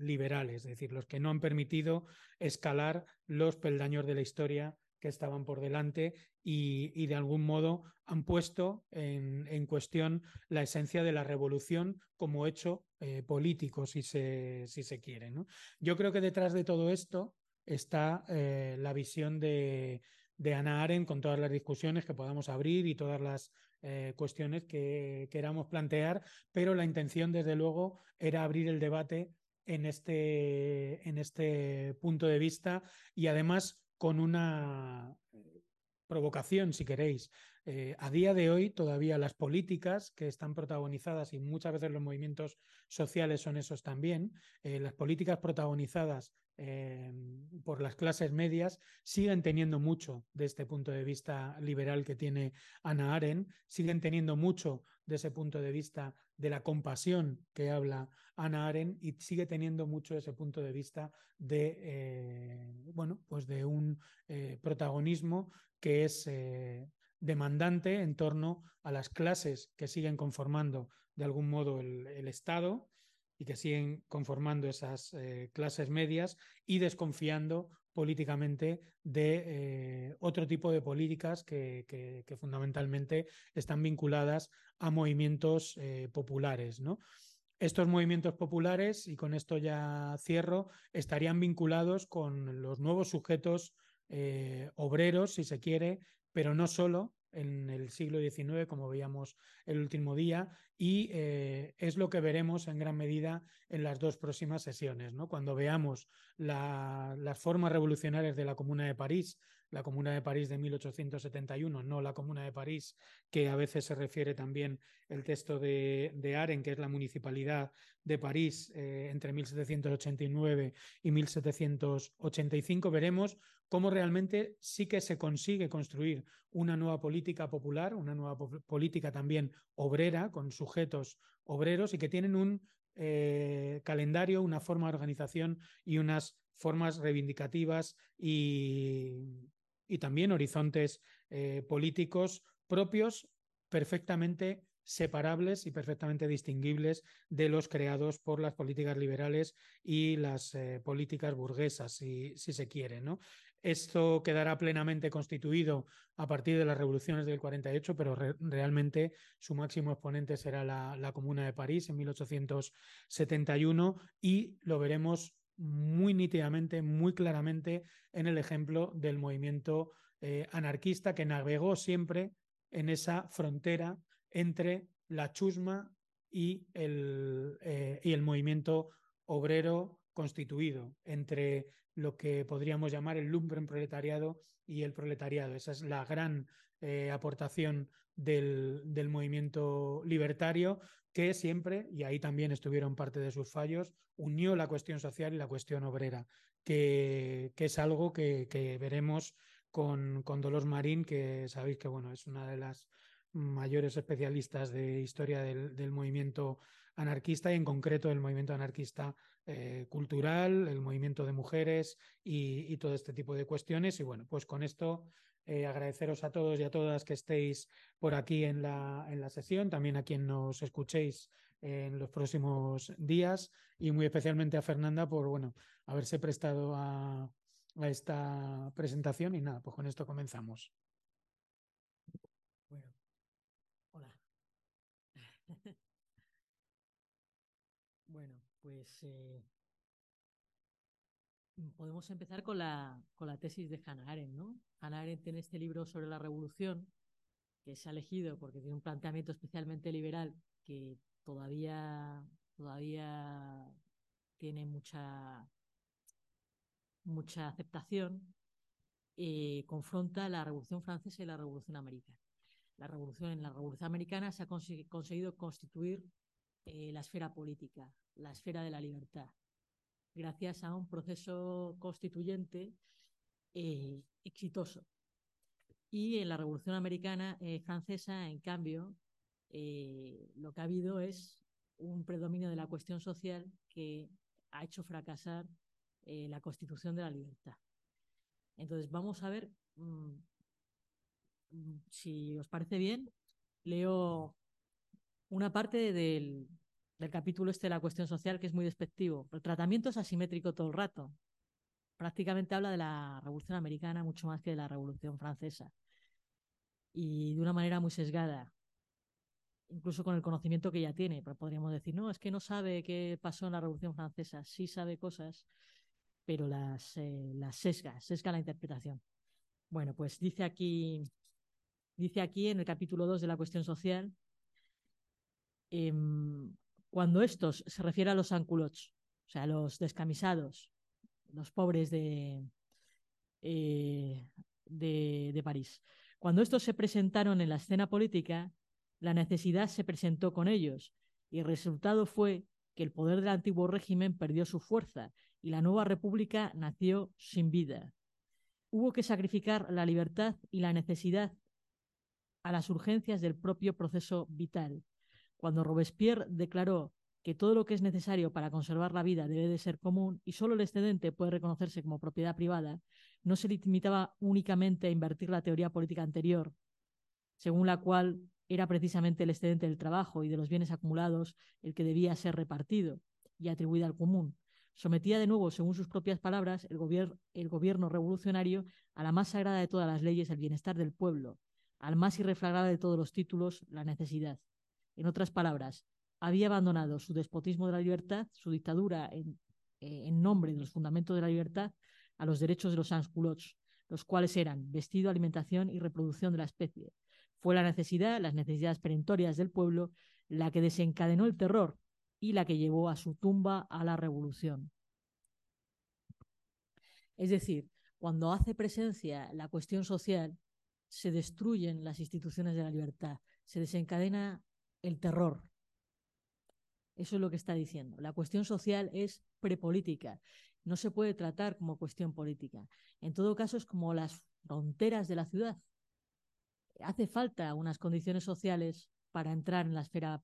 liberales, 0.00 0.64
es 0.64 0.70
decir, 0.70 0.92
los 0.92 1.06
que 1.06 1.20
no 1.20 1.28
han 1.28 1.40
permitido 1.40 2.06
escalar 2.38 3.04
los 3.26 3.56
peldaños 3.56 4.06
de 4.06 4.14
la 4.14 4.22
historia 4.22 4.76
que 5.04 5.08
estaban 5.10 5.44
por 5.44 5.60
delante 5.60 6.14
y, 6.42 7.06
de 7.06 7.14
algún 7.14 7.42
modo 7.42 7.82
han 8.06 8.24
puesto 8.24 8.86
en, 8.90 9.46
en, 9.48 9.66
cuestión 9.66 10.22
la 10.48 10.62
esencia 10.62 11.02
de 11.02 11.12
la 11.12 11.24
revolución 11.24 12.00
como 12.16 12.46
hecho 12.46 12.86
eh, 13.00 13.22
político, 13.22 13.84
si 13.84 14.00
se, 14.00 14.64
si 14.66 14.82
se 14.82 15.00
quiere. 15.00 15.30
¿no? 15.30 15.46
Yo 15.78 15.98
creo 15.98 16.10
que 16.10 16.22
detrás 16.22 16.54
de 16.54 16.64
todo 16.64 16.88
esto 16.88 17.34
está 17.66 18.24
eh, 18.30 18.76
la 18.78 18.94
visión 18.94 19.40
de, 19.40 20.00
de 20.38 20.54
Ana 20.54 20.82
Aren 20.82 21.04
con 21.04 21.20
todas 21.20 21.38
las 21.38 21.50
discusiones 21.50 22.06
que 22.06 22.14
podamos 22.14 22.48
abrir 22.48 22.86
y 22.86 22.94
todas 22.94 23.20
las 23.20 23.52
eh, 23.82 24.14
cuestiones 24.16 24.62
que 24.62 25.28
queramos 25.30 25.66
plantear, 25.66 26.22
pero 26.50 26.74
la 26.74 26.86
intención, 26.86 27.30
desde 27.30 27.56
luego, 27.56 28.00
era 28.18 28.42
abrir 28.42 28.68
el 28.68 28.80
debate 28.80 29.34
en 29.66 29.84
este, 29.84 31.06
en 31.06 31.18
este 31.18 31.94
punto 32.00 32.26
de 32.26 32.38
vista 32.38 32.82
y 33.14 33.26
además 33.26 33.83
con 33.98 34.20
una 34.20 35.16
eh, 35.32 35.62
provocación, 36.06 36.72
si 36.72 36.84
queréis. 36.84 37.30
Eh, 37.66 37.96
a 37.98 38.10
día 38.10 38.34
de 38.34 38.50
hoy, 38.50 38.68
todavía 38.68 39.16
las 39.16 39.32
políticas 39.32 40.10
que 40.10 40.28
están 40.28 40.54
protagonizadas, 40.54 41.32
y 41.32 41.38
muchas 41.38 41.72
veces 41.72 41.90
los 41.90 42.02
movimientos 42.02 42.58
sociales 42.88 43.40
son 43.40 43.56
esos 43.56 43.82
también, 43.82 44.32
eh, 44.62 44.78
las 44.78 44.92
políticas 44.92 45.38
protagonizadas 45.38 46.34
eh, 46.58 47.10
por 47.64 47.80
las 47.80 47.96
clases 47.96 48.32
medias 48.32 48.80
siguen 49.02 49.42
teniendo 49.42 49.80
mucho 49.80 50.26
de 50.34 50.44
este 50.44 50.66
punto 50.66 50.90
de 50.90 51.04
vista 51.04 51.58
liberal 51.58 52.04
que 52.04 52.14
tiene 52.14 52.52
Ana 52.82 53.14
Aren, 53.14 53.48
siguen 53.66 54.00
teniendo 54.02 54.36
mucho 54.36 54.84
de 55.06 55.16
ese 55.16 55.30
punto 55.30 55.62
de 55.62 55.72
vista 55.72 56.14
de 56.36 56.50
la 56.50 56.62
compasión 56.62 57.46
que 57.54 57.70
habla 57.70 58.10
Ana 58.36 58.68
Aren 58.68 58.98
y 59.00 59.12
sigue 59.12 59.46
teniendo 59.46 59.86
mucho 59.86 60.16
ese 60.16 60.34
punto 60.34 60.60
de 60.60 60.72
vista 60.72 61.10
de, 61.38 62.92
bueno, 62.94 63.20
pues 63.26 63.46
de 63.46 63.64
un 63.64 63.98
protagonismo 64.62 65.50
que 65.80 66.04
es 66.04 66.28
demandante 67.24 68.00
en 68.00 68.14
torno 68.14 68.62
a 68.82 68.92
las 68.92 69.08
clases 69.08 69.72
que 69.76 69.88
siguen 69.88 70.16
conformando 70.16 70.90
de 71.16 71.24
algún 71.24 71.48
modo 71.48 71.80
el, 71.80 72.28
Estado 72.28 72.88
y 73.38 73.46
que 73.46 73.56
siguen 73.56 74.04
conformando 74.08 74.68
esas 74.68 75.14
eh, 75.14 75.50
clases 75.54 75.88
medias 75.88 76.36
y 76.66 76.78
desconfiando 76.78 77.70
políticamente 77.92 78.82
de 79.04 79.42
eh, 79.46 80.16
otro 80.18 80.46
tipo 80.46 80.70
de 80.70 80.82
políticas 80.82 81.44
que, 81.44 82.24
fundamentalmente 82.38 83.26
están 83.54 83.82
vinculadas 83.82 84.50
a 84.78 84.90
movimientos 84.90 85.78
eh, 85.78 86.08
populares. 86.12 86.80
¿no? 86.80 86.98
Estos 87.58 87.86
movimientos 87.86 88.34
populares, 88.34 89.08
y 89.08 89.16
con 89.16 89.32
esto 89.32 89.56
ya 89.56 90.14
cierro, 90.18 90.68
estarían 90.92 91.40
vinculados 91.40 92.06
con 92.06 92.60
los 92.60 92.80
nuevos 92.80 93.08
sujetos 93.08 93.72
obreros, 94.76 95.34
si 95.34 95.44
se 95.44 95.58
quiere, 95.58 95.98
pero 96.34 96.54
no 96.54 96.66
solo, 96.66 97.14
en 97.32 97.70
el 97.70 97.90
siglo 97.90 98.18
XIX, 98.18 98.66
como 98.68 98.88
veíamos 98.88 99.36
el 99.66 99.78
último 99.78 100.14
día, 100.14 100.50
y 100.76 101.08
eh, 101.12 101.74
es 101.78 101.96
lo 101.96 102.10
que 102.10 102.20
veremos 102.20 102.68
en 102.68 102.78
gran 102.78 102.96
medida 102.96 103.42
en 103.68 103.82
las 103.84 103.98
dos 103.98 104.18
próximas 104.18 104.62
sesiones. 104.62 105.14
¿no? 105.14 105.28
Cuando 105.28 105.54
veamos 105.54 106.08
la, 106.36 107.14
las 107.16 107.38
formas 107.38 107.72
revolucionarias 107.72 108.36
de 108.36 108.44
la 108.44 108.56
Comuna 108.56 108.84
de 108.84 108.94
París, 108.94 109.38
la 109.74 109.82
Comuna 109.82 110.14
de 110.14 110.22
París 110.22 110.48
de 110.48 110.56
1871, 110.56 111.82
no 111.82 112.00
la 112.00 112.14
Comuna 112.14 112.44
de 112.44 112.52
París, 112.52 112.96
que 113.28 113.48
a 113.48 113.56
veces 113.56 113.84
se 113.84 113.96
refiere 113.96 114.32
también 114.32 114.78
el 115.08 115.24
texto 115.24 115.58
de, 115.58 116.12
de 116.14 116.36
Aren, 116.36 116.62
que 116.62 116.70
es 116.70 116.78
la 116.78 116.86
municipalidad 116.86 117.72
de 118.04 118.16
París 118.16 118.70
eh, 118.76 119.08
entre 119.10 119.32
1789 119.32 120.74
y 121.02 121.10
1785, 121.10 122.90
veremos 122.92 123.36
cómo 123.68 123.90
realmente 123.90 124.56
sí 124.60 124.86
que 124.86 125.00
se 125.00 125.18
consigue 125.18 125.68
construir 125.68 126.24
una 126.52 126.76
nueva 126.76 127.00
política 127.00 127.50
popular, 127.50 127.96
una 127.96 128.14
nueva 128.14 128.38
po 128.38 128.48
política 128.66 129.10
también 129.10 129.50
obrera, 129.74 130.30
con 130.30 130.52
sujetos 130.52 131.18
obreros 131.42 131.94
y 131.94 131.98
que 131.98 132.08
tienen 132.08 132.36
un 132.36 132.62
eh, 132.94 133.80
calendario, 133.82 134.40
una 134.40 134.60
forma 134.60 134.86
de 134.86 134.94
organización 134.94 135.58
y 135.84 135.98
unas 135.98 136.38
formas 136.52 136.98
reivindicativas 136.98 137.96
y, 138.16 139.50
y 139.88 139.98
también 139.98 140.32
horizontes 140.32 141.00
eh, 141.30 141.62
políticos 141.68 142.42
propios 142.66 143.28
perfectamente 143.68 144.64
separables 144.84 145.66
y 145.66 145.70
perfectamente 145.70 146.28
distinguibles 146.28 147.04
de 147.28 147.48
los 147.48 147.68
creados 147.68 148.18
por 148.18 148.40
las 148.40 148.52
políticas 148.52 148.96
liberales 148.96 149.54
y 149.82 150.16
las 150.16 150.54
eh, 150.54 150.80
políticas 150.84 151.34
burguesas, 151.34 151.92
si, 151.92 152.34
se 152.36 152.68
quiere. 152.68 153.00
¿no? 153.00 153.18
Esto 153.62 154.22
quedará 154.22 154.58
plenamente 154.58 155.10
constituido 155.10 155.86
a 156.16 156.28
partir 156.28 156.58
de 156.58 156.66
las 156.66 156.78
revoluciones 156.78 157.26
del 157.26 157.40
48, 157.40 157.96
pero 157.96 158.14
re 158.14 158.34
realmente 158.38 159.14
su 159.38 159.54
máximo 159.54 159.90
exponente 159.90 160.36
será 160.36 160.64
la, 160.64 160.96
la, 160.96 161.12
Comuna 161.12 161.46
de 161.46 161.54
París 161.54 161.88
en 161.88 161.96
1871 161.96 163.96
y 164.20 164.58
lo 164.62 164.78
veremos 164.78 165.34
muy 165.56 166.14
nítidamente, 166.14 166.82
muy 166.82 167.14
claramente 167.14 167.84
en 168.12 168.26
el 168.26 168.38
ejemplo 168.38 168.92
del 168.94 169.18
movimiento 169.18 169.92
eh, 170.20 170.46
anarquista 170.52 171.14
que 171.14 171.24
navegó 171.24 171.76
siempre 171.76 172.32
en 172.70 172.88
esa 172.88 173.28
frontera 173.28 173.98
entre 174.30 174.88
la 175.08 175.32
chusma 175.32 175.90
y 176.30 176.66
el, 176.74 177.58
eh, 177.60 178.00
y 178.02 178.12
el 178.12 178.22
movimiento 178.22 178.90
obrero 179.26 180.00
constituido, 180.12 180.96
entre 181.04 181.66
lo 181.94 182.16
que 182.16 182.44
podríamos 182.44 182.90
llamar 182.90 183.16
el 183.16 183.26
lumpen 183.26 183.66
proletariado 183.66 184.40
y 184.66 184.82
el 184.82 184.92
proletariado. 184.92 185.54
Esa 185.54 185.72
es 185.72 185.82
la 185.82 186.04
gran 186.04 186.46
eh, 186.80 187.10
aportación 187.10 187.88
del, 188.16 188.82
del, 188.84 189.08
movimiento 189.08 190.02
libertario 190.04 190.80
que 191.14 191.32
siempre, 191.32 191.88
y 191.92 192.02
ahí 192.02 192.18
también 192.18 192.52
estuvieron 192.52 192.96
parte 192.96 193.20
de 193.20 193.30
sus 193.30 193.50
fallos, 193.50 193.92
unió 194.16 194.56
la 194.56 194.66
cuestión 194.66 194.98
social 194.98 195.32
y 195.32 195.38
la 195.38 195.46
cuestión 195.46 195.84
obrera, 195.84 196.26
que, 196.64 197.52
que 197.54 197.66
es 197.66 197.78
algo 197.78 198.12
que, 198.12 198.48
que 198.48 198.76
veremos 198.78 199.34
con, 199.70 200.22
con, 200.24 200.40
Dolores 200.40 200.66
Marín, 200.66 201.04
que 201.04 201.48
sabéis 201.48 201.78
que 201.78 201.88
bueno, 201.88 202.12
es 202.12 202.26
una 202.26 202.48
de 202.48 202.56
las 202.56 202.86
mayores 203.32 203.96
especialistas 203.96 204.72
de 204.72 205.00
historia 205.00 205.40
del, 205.40 205.76
del 205.76 205.92
movimiento 205.92 206.58
anarquista 206.96 207.52
y 207.52 207.56
en 207.56 207.64
concreto 207.64 208.10
el 208.10 208.20
movimiento 208.20 208.52
anarquista 208.52 209.14
eh, 209.46 209.86
cultural, 209.88 210.66
el 210.66 210.80
movimiento 210.80 211.24
de 211.24 211.32
mujeres 211.32 211.96
y, 212.24 212.72
y, 212.72 212.76
todo 212.76 212.94
este 212.94 213.12
tipo 213.12 213.34
de 213.34 213.46
cuestiones. 213.46 214.00
Y 214.00 214.02
bueno, 214.02 214.26
pues 214.28 214.46
con 214.46 214.62
esto 214.62 215.04
eh, 215.46 215.66
agradeceros 215.66 216.24
a 216.24 216.30
todos 216.30 216.58
y 216.58 216.64
a 216.64 216.70
todas 216.70 217.04
que 217.04 217.14
estéis 217.14 217.68
por 217.98 218.14
aquí 218.14 218.44
en 218.44 218.62
la, 218.62 219.06
en 219.10 219.20
la 219.20 219.30
sesión, 219.30 219.70
también 219.70 219.96
a 219.96 220.02
quien 220.02 220.26
nos 220.26 220.62
escuchéis 220.62 221.30
en 221.60 221.98
los 221.98 222.10
próximos 222.10 222.92
días 222.98 223.50
y 223.78 223.90
muy 223.90 224.06
especialmente 224.06 224.56
a 224.56 224.62
Fernanda 224.62 225.08
por 225.08 225.28
bueno, 225.28 225.54
haberse 225.86 226.18
prestado 226.18 226.74
a, 226.74 227.30
a 227.76 227.88
esta 227.88 228.72
presentación 228.74 229.34
y 229.34 229.40
nada, 229.40 229.60
pues 229.60 229.74
con 229.74 229.86
esto 229.86 230.06
comenzamos. 230.06 230.72
Bueno, 232.68 232.94
hola. 233.92 234.14
bueno, 238.06 238.40
pues 238.60 239.02
eh, 239.02 239.42
Podemos 241.76 242.10
empezar 242.10 242.42
con 242.42 242.58
la, 242.58 243.00
con 243.14 243.28
la 243.28 243.36
tesis 243.36 243.70
de 243.70 243.80
Hannah 243.86 244.10
Arendt, 244.10 244.34
¿no? 244.34 244.60
Hannah 244.80 245.02
Arendt 245.02 245.22
tiene 245.22 245.38
este 245.38 245.58
libro 245.58 245.86
sobre 245.86 246.08
la 246.08 246.18
revolución, 246.18 246.92
que 247.62 247.76
se 247.76 247.88
ha 247.88 247.92
elegido 247.92 248.38
porque 248.38 248.60
tiene 248.60 248.74
un 248.74 248.82
planteamiento 248.82 249.32
especialmente 249.32 249.92
liberal 249.92 250.34
que 250.64 250.98
todavía, 251.22 252.28
todavía 252.56 253.72
tiene 254.36 254.66
mucha, 254.66 255.48
mucha 257.04 257.48
aceptación, 257.48 258.34
eh, 259.16 259.64
confronta 259.66 260.28
la 260.28 260.44
Revolución 260.44 260.82
Francesa 260.82 261.22
y 261.22 261.26
la 261.26 261.36
Revolución 261.36 261.76
Americana. 261.76 262.18
La 262.76 262.88
revolución, 262.88 263.30
en 263.30 263.42
la 263.42 263.50
Revolución 263.50 263.86
Americana 263.86 264.32
se 264.32 264.42
ha 264.42 264.48
conseguido 264.48 265.36
constituir 265.36 266.04
eh, 266.64 266.90
la 266.92 267.00
esfera 267.00 267.32
política, 267.32 267.88
la 268.16 268.32
esfera 268.32 268.62
de 268.62 268.70
la 268.70 268.80
libertad, 268.80 269.30
gracias 270.14 270.64
a 270.64 270.74
un 270.74 270.88
proceso 270.88 271.76
constituyente 271.78 272.74
eh, 273.54 274.02
exitoso. 274.24 274.86
Y 275.90 276.18
en 276.18 276.28
la 276.28 276.36
Revolución 276.36 276.74
Americana 276.74 277.38
francesa, 277.64 278.28
en 278.28 278.40
cambio, 278.40 278.96
lo 280.34 280.52
que 280.52 280.60
ha 280.60 280.64
habido 280.64 280.98
es 280.98 281.38
un 281.78 282.04
predominio 282.04 282.48
de 282.48 282.56
la 282.56 282.66
cuestión 282.66 283.00
social 283.00 283.50
que 283.68 284.10
ha 284.50 284.64
hecho 284.64 284.84
fracasar 284.84 285.46
eh, 286.04 286.28
la 286.28 286.40
constitución 286.40 286.94
de 286.94 287.02
la 287.02 287.10
libertad. 287.10 287.56
Entonces, 288.56 288.90
vamos 288.90 289.22
a 289.22 289.30
ver, 289.30 289.50
mm, 289.76 290.12
mm, 291.50 291.82
si 291.90 292.38
os 292.38 292.48
parece 292.48 292.78
bien, 292.78 293.12
leo 293.64 294.36
una 295.28 295.52
parte 295.52 295.92
del, 295.92 296.48
del 296.98 297.10
capítulo 297.10 297.50
este 297.50 297.66
de 297.66 297.70
la 297.70 297.80
cuestión 297.80 298.06
social 298.06 298.38
que 298.38 298.46
es 298.46 298.54
muy 298.54 298.64
despectivo. 298.64 299.28
El 299.32 299.42
tratamiento 299.42 299.88
es 299.88 299.96
asimétrico 299.96 300.54
todo 300.54 300.68
el 300.68 300.72
rato. 300.72 301.12
Prácticamente 301.96 302.54
habla 302.54 302.70
de 302.70 302.76
la 302.76 303.20
Revolución 303.22 303.56
Americana 303.56 304.04
mucho 304.04 304.26
más 304.26 304.40
que 304.40 304.50
de 304.50 304.56
la 304.56 304.68
Revolución 304.68 305.18
Francesa. 305.18 305.72
Y 306.92 307.34
de 307.34 307.42
una 307.42 307.52
manera 307.52 307.80
muy 307.80 307.90
sesgada 307.90 308.52
incluso 309.68 310.04
con 310.04 310.14
el 310.14 310.22
conocimiento 310.22 310.70
que 310.70 310.80
ya 310.80 310.92
tiene. 310.92 311.22
podríamos 311.22 311.72
decir, 311.72 311.94
no, 311.94 312.10
es 312.10 312.18
que 312.18 312.30
no 312.30 312.40
sabe 312.40 312.82
qué 312.82 313.18
pasó 313.20 313.46
en 313.46 313.52
la 313.52 313.60
Revolución 313.60 313.94
Francesa. 313.94 314.44
Sí 314.44 314.66
sabe 314.66 314.98
cosas, 314.98 315.46
pero 316.24 316.46
las, 316.46 316.96
eh, 316.96 317.32
las 317.34 317.56
sesga, 317.56 317.98
sesga 318.00 318.32
la 318.32 318.38
interpretación. 318.38 319.00
Bueno, 319.70 319.94
pues 319.94 320.18
dice 320.20 320.44
aquí, 320.44 321.10
dice 321.96 322.20
aquí 322.20 322.48
en 322.48 322.60
el 322.60 322.64
capítulo 322.64 323.06
2 323.06 323.20
de 323.20 323.26
la 323.26 323.36
cuestión 323.36 323.64
social, 323.64 324.12
em, 325.70 326.54
cuando 326.94 327.22
estos 327.22 327.64
se 327.66 327.82
refiere 327.82 328.12
a 328.12 328.14
los 328.14 328.30
anculots, 328.30 328.92
o 329.26 329.28
sea, 329.28 329.48
los 329.48 329.80
descamisados, 329.80 330.70
los 331.32 331.50
pobres 331.50 331.90
de, 331.90 332.48
eh, 333.42 334.30
de, 334.64 335.32
de 335.34 335.42
París, 335.42 335.82
cuando 336.20 336.40
estos 336.40 336.62
se 336.62 336.72
presentaron 336.72 337.40
en 337.40 337.48
la 337.48 337.56
escena 337.56 337.88
política, 337.88 338.52
la 339.00 339.12
necesidad 339.12 339.66
se 339.66 339.82
presentó 339.82 340.32
con 340.32 340.46
ellos 340.46 340.94
y 341.32 341.40
el 341.40 341.46
resultado 341.46 342.06
fue 342.06 342.46
que 342.76 342.84
el 342.84 342.92
poder 342.92 343.16
del 343.16 343.30
antiguo 343.30 343.66
régimen 343.66 344.16
perdió 344.16 344.44
su 344.44 344.60
fuerza 344.60 345.12
y 345.42 345.50
la 345.50 345.62
nueva 345.62 345.82
república 345.82 346.52
nació 346.54 347.12
sin 347.16 347.50
vida. 347.50 347.92
Hubo 348.70 348.92
que 348.92 349.02
sacrificar 349.02 349.66
la 349.68 349.84
libertad 349.84 350.36
y 350.52 350.60
la 350.60 350.72
necesidad 350.72 351.32
a 352.44 352.52
las 352.52 352.70
urgencias 352.70 353.20
del 353.20 353.34
propio 353.34 353.76
proceso 353.76 354.28
vital. 354.30 354.84
Cuando 355.36 355.64
Robespierre 355.64 356.26
declaró 356.28 356.92
que 357.22 357.34
todo 357.34 357.54
lo 357.54 357.64
que 357.64 357.74
es 357.74 357.82
necesario 357.82 358.32
para 358.32 358.50
conservar 358.50 358.92
la 358.92 359.02
vida 359.02 359.26
debe 359.26 359.48
de 359.48 359.58
ser 359.58 359.78
común 359.78 360.20
y 360.24 360.32
solo 360.32 360.54
el 360.54 360.60
excedente 360.60 361.10
puede 361.10 361.30
reconocerse 361.30 361.82
como 361.82 361.98
propiedad 361.98 362.36
privada, 362.36 362.80
no 363.22 363.36
se 363.36 363.48
limitaba 363.48 364.14
únicamente 364.20 364.86
a 364.86 364.90
invertir 364.90 365.30
la 365.30 365.42
teoría 365.42 365.70
política 365.70 366.02
anterior, 366.02 366.52
según 367.36 367.66
la 367.66 367.78
cual 367.78 368.20
era 368.48 368.66
precisamente 368.66 369.22
el 369.22 369.30
excedente 369.30 369.66
del 369.66 369.78
trabajo 369.78 370.22
y 370.22 370.28
de 370.28 370.36
los 370.36 370.48
bienes 370.48 370.70
acumulados 370.70 371.34
el 371.62 371.74
que 371.74 371.84
debía 371.84 372.14
ser 372.14 372.36
repartido 372.36 373.00
y 373.38 373.48
atribuido 373.48 373.86
al 373.86 373.96
común. 373.96 374.36
Sometía 374.74 375.18
de 375.18 375.26
nuevo, 375.26 375.50
según 375.50 375.74
sus 375.74 375.88
propias 375.88 376.18
palabras, 376.18 376.66
el, 376.68 377.48
gobierno 377.48 377.88
revolucionario 377.88 378.66
a 378.94 379.02
la 379.02 379.12
más 379.12 379.28
sagrada 379.28 379.58
de 379.58 379.68
todas 379.68 379.86
las 379.86 380.02
leyes, 380.02 380.30
el 380.30 380.38
bienestar 380.38 380.76
del 380.76 380.92
pueblo, 380.92 381.38
al 381.78 381.96
más 381.96 382.18
irrefragable 382.18 382.72
de 382.72 382.78
todos 382.78 382.98
los 382.98 383.12
títulos, 383.12 383.64
la 383.70 383.84
necesidad. 383.84 384.40
En 384.96 385.06
otras 385.06 385.30
palabras, 385.30 385.86
había 386.20 386.46
abandonado 386.46 386.98
su 386.98 387.12
despotismo 387.12 387.66
de 387.66 387.72
la 387.72 387.80
libertad, 387.80 388.28
su 388.32 388.50
dictadura 388.50 389.08
en, 389.12 389.38
eh, 389.80 390.06
en 390.06 390.22
nombre 390.22 390.52
de 390.52 390.58
los 390.58 390.70
fundamentos 390.70 391.16
de 391.16 391.22
la 391.22 391.28
libertad, 391.28 391.72
a 392.16 392.26
los 392.26 392.40
derechos 392.40 392.70
de 392.70 392.76
los 392.76 392.88
sansculots, 392.88 393.56
los 393.88 394.04
cuales 394.04 394.36
eran 394.36 394.70
vestido, 394.70 395.10
alimentación 395.10 395.70
y 395.70 395.78
reproducción 395.78 396.32
de 396.32 396.38
la 396.38 396.44
especie, 396.44 396.92
fue 397.44 397.54
la 397.54 397.62
necesidad, 397.62 398.20
las 398.22 398.32
necesidades 398.32 398.78
perentorias 398.78 399.36
del 399.36 399.50
pueblo, 399.50 399.92
la 400.28 400.50
que 400.50 400.62
desencadenó 400.62 401.26
el 401.26 401.36
terror 401.36 401.78
y 402.18 402.32
la 402.32 402.46
que 402.46 402.56
llevó 402.56 402.88
a 402.88 402.96
su 402.96 403.16
tumba 403.16 403.66
a 403.68 403.84
la 403.84 403.96
revolución. 403.96 404.70
Es 407.18 407.28
decir, 407.28 407.68
cuando 407.98 408.32
hace 408.32 408.54
presencia 408.54 409.30
la 409.34 409.48
cuestión 409.48 409.84
social, 409.84 410.38
se 410.88 411.10
destruyen 411.10 411.84
las 411.84 412.00
instituciones 412.00 412.56
de 412.56 412.62
la 412.62 412.70
libertad, 412.70 413.18
se 413.44 413.60
desencadena 413.60 414.42
el 414.86 415.00
terror. 415.00 415.42
Eso 416.96 417.16
es 417.16 417.20
lo 417.20 417.30
que 417.30 417.36
está 417.36 417.54
diciendo. 417.54 418.00
La 418.00 418.12
cuestión 418.12 418.44
social 418.44 418.90
es 418.92 419.22
prepolítica, 419.40 420.20
no 420.64 420.76
se 420.76 420.90
puede 420.90 421.14
tratar 421.14 421.56
como 421.56 421.76
cuestión 421.76 422.12
política. 422.12 422.68
En 423.00 423.12
todo 423.12 423.34
caso, 423.34 423.56
es 423.56 423.66
como 423.66 423.92
las 423.94 424.22
fronteras 424.44 425.08
de 425.08 425.16
la 425.16 425.26
ciudad 425.26 425.58
hace 426.80 427.06
falta 427.06 427.54
unas 427.54 427.78
condiciones 427.78 428.24
sociales 428.24 428.88
para 429.12 429.32
entrar 429.32 429.66
en 429.66 429.74
la 429.74 429.82
esfera 429.82 430.22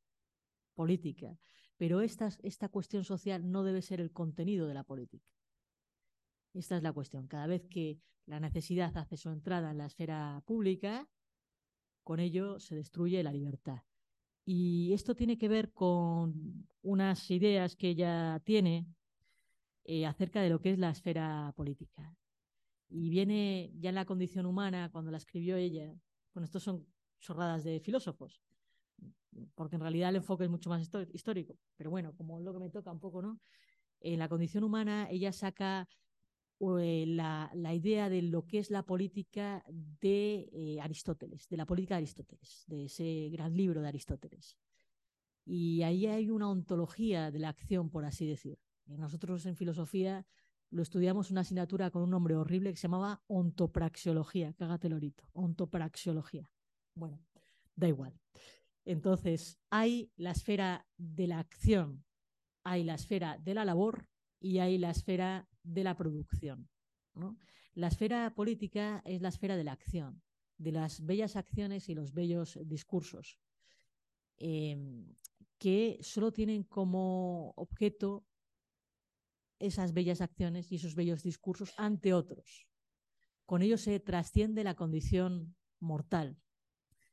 política, 0.75 1.37
pero 1.77 2.01
esta, 2.01 2.31
esta 2.42 2.68
cuestión 2.68 3.05
social 3.05 3.51
no 3.51 3.62
debe 3.62 3.83
ser 3.83 4.01
el 4.01 4.12
contenido 4.12 4.66
de 4.66 4.75
la 4.75 4.85
política. 4.85 5.29
Esta 6.53 6.77
es 6.77 6.83
la 6.83 6.92
cuestión. 6.92 7.29
Cada 7.29 7.46
vez 7.46 7.66
que 7.68 8.01
la 8.27 8.40
necesidad 8.40 8.96
hace 8.96 9.16
su 9.16 9.31
entrada 9.31 9.70
en 9.70 9.79
la 9.79 9.87
esfera 9.87 10.42
pública, 10.46 11.09
con 12.03 12.18
ello 12.18 12.59
se 12.59 12.75
destruye 12.75 13.23
la 13.23 13.33
libertad. 13.33 13.83
Y 14.53 14.93
esto 14.95 15.15
tiene 15.15 15.39
que 15.39 15.47
ver 15.47 15.73
con 15.73 16.67
unas 16.83 17.31
ideas 17.31 17.77
que 17.77 17.91
ella 17.91 18.43
tiene 18.45 18.85
eh, 19.85 20.07
acerca 20.07 20.43
de 20.43 20.51
lo 20.51 20.61
que 20.61 20.73
es 20.73 20.79
la 20.81 20.91
esfera 20.91 21.53
política. 21.55 22.13
Y 22.89 23.11
viene 23.11 23.71
ya 23.79 23.91
en 23.91 23.95
la 23.95 24.07
condición 24.07 24.47
humana, 24.47 24.91
cuando 24.91 25.13
la 25.13 25.19
escribió 25.19 25.55
ella, 25.55 25.95
bueno, 26.35 26.47
estos 26.47 26.65
son 26.65 26.85
chorradas 27.21 27.63
de 27.63 27.79
filósofos, 27.79 28.43
porque 29.55 29.77
en 29.77 29.83
realidad 29.83 30.09
el 30.09 30.17
enfoque 30.17 30.43
es 30.43 30.51
mucho 30.51 30.69
más 30.69 30.83
histórico. 31.13 31.55
Pero 31.77 31.91
bueno, 31.91 32.13
como 32.17 32.41
es 32.41 32.45
lo 32.45 32.53
que 32.53 32.59
me 32.59 32.71
toca 32.71 32.91
un 32.91 32.99
poco, 32.99 33.23
¿no? 33.23 33.39
En 34.01 34.19
la 34.19 34.29
condición 34.29 34.65
humana, 34.65 35.07
ella 35.13 35.33
saca 35.33 35.87
eh, 36.79 37.07
la, 37.07 37.51
idea 37.75 38.11
de 38.11 38.20
lo 38.20 38.46
que 38.46 38.59
es 38.59 38.70
la 38.70 38.85
política 38.85 39.64
de 39.68 40.51
eh, 40.53 40.81
Aristóteles, 40.81 41.49
de 41.49 41.57
la 41.57 41.64
política 41.64 41.94
de 41.94 42.01
Aristóteles, 42.01 42.64
de 42.66 42.85
ese 42.85 43.31
gran 43.33 43.57
libro 43.57 43.81
de 43.81 43.88
Aristóteles. 43.88 44.59
Y 45.46 45.83
ahí 45.83 46.07
hay 46.07 46.29
una 46.29 46.51
ontología 46.51 47.31
de 47.31 47.38
la 47.38 47.49
acción, 47.49 47.88
por 47.88 48.05
así 48.05 48.27
decir. 48.27 48.59
Nosotros 48.85 49.46
en 49.46 49.57
filosofía 49.57 50.27
lo 50.68 50.83
estudiamos 50.83 51.31
una 51.31 51.40
asignatura 51.40 51.90
con 51.90 52.03
un 52.03 52.11
nombre 52.11 52.37
horrible 52.37 52.70
que 52.70 52.77
se 52.77 52.88
llamaba 52.88 53.23
ontopraxiología, 53.27 54.53
cágate 54.53 54.90
lorito, 54.90 55.25
ontopraxiología. 55.33 56.51
Bueno, 56.94 57.25
da 57.75 57.88
igual. 57.88 58.20
Entonces, 58.85 59.59
hay 59.70 60.12
la 60.16 60.33
esfera 60.33 60.87
de 60.99 61.27
la 61.27 61.38
acción, 61.38 62.05
hay 62.64 62.85
la 62.85 62.94
esfera 62.94 63.38
de 63.38 63.55
la 63.55 63.64
labor 63.64 64.10
y 64.40 64.59
hay 64.59 64.79
la 64.79 64.90
esfera 64.90 65.48
de 65.62 65.85
la 65.85 65.96
producción. 65.96 66.68
La 67.74 67.88
esfera 67.88 68.35
política 68.35 69.03
es 69.05 69.20
la 69.20 69.29
esfera 69.29 69.57
de 69.57 69.64
la 69.64 69.72
acción, 69.72 70.22
de 70.59 70.72
las 70.72 71.05
bellas 71.05 71.37
acciones 71.37 71.88
y 71.88 71.94
los 71.94 72.12
bellos 72.12 72.59
discursos, 72.64 73.38
em, 74.38 75.14
que 75.59 75.98
solo 76.00 76.33
tienen 76.33 76.64
como 76.64 77.53
objeto 77.57 78.26
esas 79.59 79.92
bellas 79.92 80.22
acciones 80.22 80.72
y 80.72 80.76
esos 80.76 80.94
bellos 80.94 81.22
discursos 81.22 81.74
ante 81.76 82.14
otros. 82.14 82.66
Con 83.44 83.62
ello 83.62 83.76
se 83.76 84.00
trasciende 84.00 84.64
la 84.64 84.74
condición 84.74 85.55
mortal, 85.79 86.38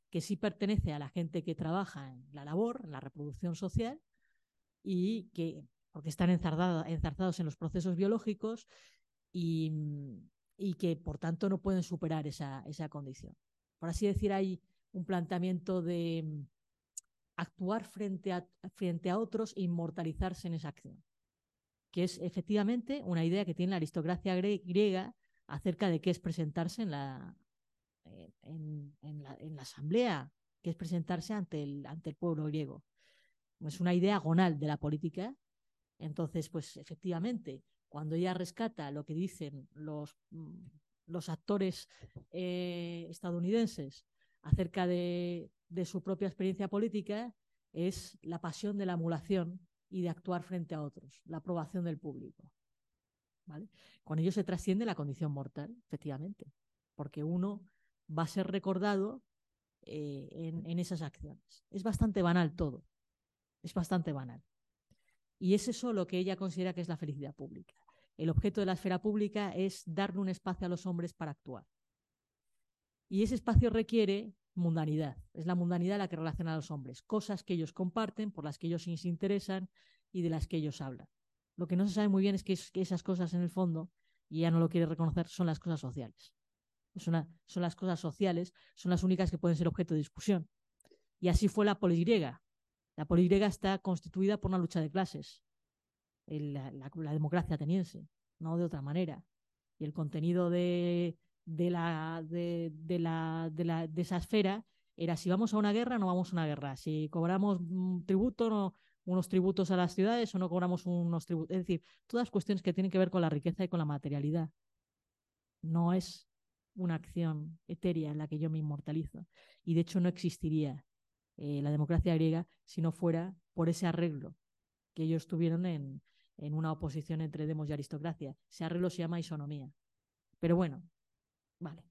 que 0.10 0.22
sí 0.22 0.38
pertenece 0.38 0.94
a 0.94 1.00
la 1.00 1.10
gente 1.10 1.44
que 1.44 1.56
trabaja 1.56 2.14
en 2.14 2.26
la 2.32 2.46
labor, 2.46 2.82
en 2.84 2.92
la 2.92 3.02
reproducción 3.02 3.56
social, 3.56 4.02
y 4.82 5.30
que, 5.34 5.68
porque 5.92 6.10
están 6.10 6.30
enzarzados 6.30 7.40
en 7.40 7.46
los 7.46 7.58
procesos 7.58 7.96
biológicos 7.96 8.68
y, 9.32 9.72
que, 10.78 10.96
por 10.96 11.18
tanto, 11.18 11.50
no 11.50 11.60
pueden 11.60 11.84
superar 11.84 12.28
esa, 12.28 12.64
condición. 12.90 13.36
Por 13.80 13.90
así 13.90 14.08
decir, 14.08 14.34
hay 14.34 14.62
un 14.92 15.06
planteamiento 15.06 15.82
de 15.82 16.46
actuar 17.36 17.84
frente 17.84 18.32
a, 18.32 19.18
otros 19.18 19.54
e 19.56 19.62
inmortalizarse 19.62 20.48
en 20.48 20.56
esa 20.56 20.70
acción 20.70 21.04
que 21.92 22.04
es 22.04 22.20
efectivamente 22.20 23.02
una 23.06 23.24
idea 23.24 23.46
que 23.46 23.56
tiene 23.56 23.72
la 23.72 23.78
aristocracia 23.78 24.36
griega 24.36 25.16
acerca 25.48 25.90
de 25.90 26.02
qué 26.02 26.12
es 26.12 26.20
presentarse 26.20 26.84
en 26.84 26.92
la, 26.92 27.36
en, 28.44 29.24
la, 29.56 29.62
asamblea, 29.62 30.32
qué 30.62 30.72
es 30.72 30.76
presentarse 30.76 31.34
ante 31.34 31.64
el, 31.64 31.86
ante 31.86 32.10
el 32.12 32.16
pueblo 32.16 32.46
griego. 32.46 32.84
Es 33.62 33.80
una 33.80 33.94
idea 33.94 34.18
agonal 34.18 34.60
de 34.60 34.68
la 34.68 34.78
política. 34.78 35.36
Entonces, 36.00 36.50
pues 36.50 36.78
efectivamente, 36.78 37.64
cuando 37.90 38.16
ella 38.16 38.34
rescata 38.34 38.92
lo 38.92 39.04
que 39.06 39.14
dicen 39.14 39.68
los, 39.74 40.16
mm, 40.32 40.66
los 41.08 41.30
actores 41.30 41.88
eh, 42.32 43.08
estadounidenses 43.10 44.06
acerca 44.42 44.88
de, 44.88 45.52
de 45.70 45.86
su 45.86 46.02
propia 46.04 46.28
experiencia 46.28 46.68
política, 46.68 47.36
es 47.74 48.18
la 48.22 48.40
pasión 48.40 48.78
de 48.78 48.86
la 48.86 48.94
emulación 48.94 49.60
y 49.90 50.02
de 50.02 50.10
actuar 50.10 50.44
frente 50.44 50.76
a 50.76 50.82
otros, 50.82 51.22
la 51.26 51.38
aprobación 51.38 51.86
del 51.86 51.98
público. 51.98 52.50
Con 54.04 54.20
ello 54.20 54.32
se 54.32 54.44
trasciende 54.44 54.86
la 54.86 54.96
condición 54.96 55.32
mortal, 55.32 55.76
efectivamente, 55.86 56.52
porque 56.96 57.24
uno 57.24 57.66
va 58.10 58.24
a 58.24 58.28
ser 58.28 58.48
recordado 58.48 59.24
eh, 59.84 60.52
en, 60.66 60.80
esas 60.80 61.02
acciones. 61.02 61.66
Es 61.70 61.84
bastante 61.84 62.22
banal 62.22 62.56
todo, 62.56 62.84
es 63.64 63.74
bastante 63.74 64.12
banal. 64.12 64.44
Y 65.40 65.54
es 65.54 65.68
eso 65.68 65.94
lo 65.94 66.08
que 66.08 66.18
ella 66.18 66.36
considera 66.36 66.74
que 66.74 66.82
es 66.82 66.88
la 66.88 66.98
felicidad 66.98 67.36
pública. 67.36 67.76
El 68.18 68.30
objeto 68.30 68.62
de 68.62 68.66
la 68.66 68.74
esfera 68.74 69.02
pública 69.02 69.52
es 69.52 69.84
darle 69.86 70.20
un 70.20 70.30
espacio 70.30 70.66
a 70.66 70.70
los 70.70 70.86
hombres 70.86 71.14
para 71.14 71.32
actuar. 71.32 71.66
Y 73.10 73.24
ese 73.24 73.36
espacio 73.36 73.70
requiere 73.70 74.34
mundanidad. 74.56 75.18
Es 75.34 75.46
la 75.46 75.56
mundanidad 75.56 76.00
la 76.00 76.08
que 76.08 76.16
relaciona 76.16 76.54
a 76.54 76.56
los 76.58 76.72
hombres, 76.72 77.02
cosas 77.04 77.44
que 77.44 77.54
ellos 77.54 77.74
comparten, 77.74 78.32
por 78.32 78.44
las 78.44 78.58
que 78.58 78.68
ellos 78.68 78.84
se 78.84 79.08
interesan 79.08 79.70
y 80.12 80.24
de 80.24 80.30
las 80.30 80.48
que 80.48 80.58
ellos 80.58 80.82
hablan. 80.82 81.08
Lo 81.56 81.68
que 81.68 81.76
no 81.76 81.88
se 81.88 81.94
sabe 81.94 82.10
muy 82.10 82.22
bien 82.22 82.36
es 82.36 82.44
que, 82.44 82.54
esas 82.54 83.04
cosas 83.04 83.34
en 83.34 83.42
el 83.42 83.50
fondo, 83.50 83.92
y 84.30 84.40
ella 84.40 84.52
no 84.52 84.60
lo 84.60 84.70
quiere 84.70 84.88
reconocer, 84.88 85.28
son 85.28 85.48
las 85.48 85.60
cosas 85.60 85.80
sociales. 85.80 86.34
Son, 86.96 87.28
son 87.46 87.62
las 87.62 87.76
cosas 87.76 88.00
sociales, 88.00 88.54
son 88.76 88.90
las 88.90 89.04
únicas 89.04 89.30
que 89.30 89.38
pueden 89.38 89.56
ser 89.56 89.68
objeto 89.68 89.94
de 89.94 90.00
discusión. 90.00 90.50
Y 91.20 91.30
así 91.30 91.48
fue 91.48 91.66
la 91.66 91.80
poligriega. 91.80 92.42
La 92.98 93.06
poligriega 93.06 93.48
está 93.48 93.78
constituida 93.78 94.38
por 94.38 94.50
una 94.50 94.58
lucha 94.58 94.82
de 94.82 94.90
clases, 94.90 95.44
la, 96.26 96.72
la 96.72 97.14
democracia 97.14 97.56
ateniense, 97.56 98.08
no 98.40 98.58
de 98.58 98.66
otra 98.66 98.82
manera. 98.82 99.24
Y 99.80 99.86
el 99.86 99.94
contenido 99.94 100.50
de, 100.50 101.18
de, 101.46 101.70
la, 101.70 102.24
de, 102.28 102.72
de, 102.74 103.00
la, 103.00 103.50
de, 103.54 103.66
la, 103.66 103.88
de 103.88 104.02
esa 104.02 104.18
esfera 104.18 104.66
era 104.96 105.16
si 105.16 105.30
vamos 105.30 105.54
a 105.54 105.58
una 105.58 105.72
guerra, 105.72 106.00
no 106.00 106.08
vamos 106.08 106.32
a 106.32 106.36
una 106.36 106.48
guerra. 106.48 106.76
Si 106.76 107.08
cobramos 107.10 107.62
un 107.62 108.04
tributo, 108.06 108.50
no, 108.50 108.76
unos 109.06 109.30
tributos 109.30 109.70
a 109.70 109.78
las 109.78 109.94
ciudades 109.94 110.34
o 110.34 110.40
no 110.40 110.50
cobramos 110.50 110.88
unos 110.88 111.26
tributos. 111.26 111.52
Es 111.52 111.60
decir, 111.60 111.84
todas 112.08 112.32
cuestiones 112.32 112.64
que 112.64 112.74
tienen 112.74 112.92
que 112.92 112.98
ver 112.98 113.12
con 113.12 113.22
la 113.22 113.30
riqueza 113.30 113.64
y 113.64 113.68
con 113.68 113.78
la 113.78 113.86
materialidad. 113.86 114.50
No 115.62 115.94
es 115.94 116.28
una 116.76 116.96
acción 116.96 117.60
etérea 117.68 118.12
en 118.12 118.18
la 118.18 118.28
que 118.28 118.40
yo 118.40 118.50
me 118.50 118.58
inmortalizo. 118.58 119.28
Y 119.64 119.76
de 119.76 119.82
hecho 119.82 120.00
no 120.00 120.10
existiría 120.10 120.84
eh, 121.38 121.62
la 121.62 121.72
democracia 121.72 122.14
griega 122.16 122.48
si 122.66 122.82
no 122.82 122.92
fuera 122.92 123.36
por 123.54 123.70
ese 123.70 123.88
arreglo 123.88 124.36
que 124.94 125.04
ellos 125.04 125.28
tuvieron 125.28 125.66
en, 125.66 126.02
en 126.38 126.54
una 126.54 126.72
oposición 126.72 127.22
entre 127.22 127.46
demos 127.46 127.70
y 127.70 127.74
aristocracia. 127.74 128.36
Ese 128.50 128.66
arreglo 128.66 128.90
se 128.90 128.98
llama 128.98 129.20
isonomía. 129.20 129.72
Pero 130.40 130.56
bueno, 130.56 130.84
Vale. 131.60 131.84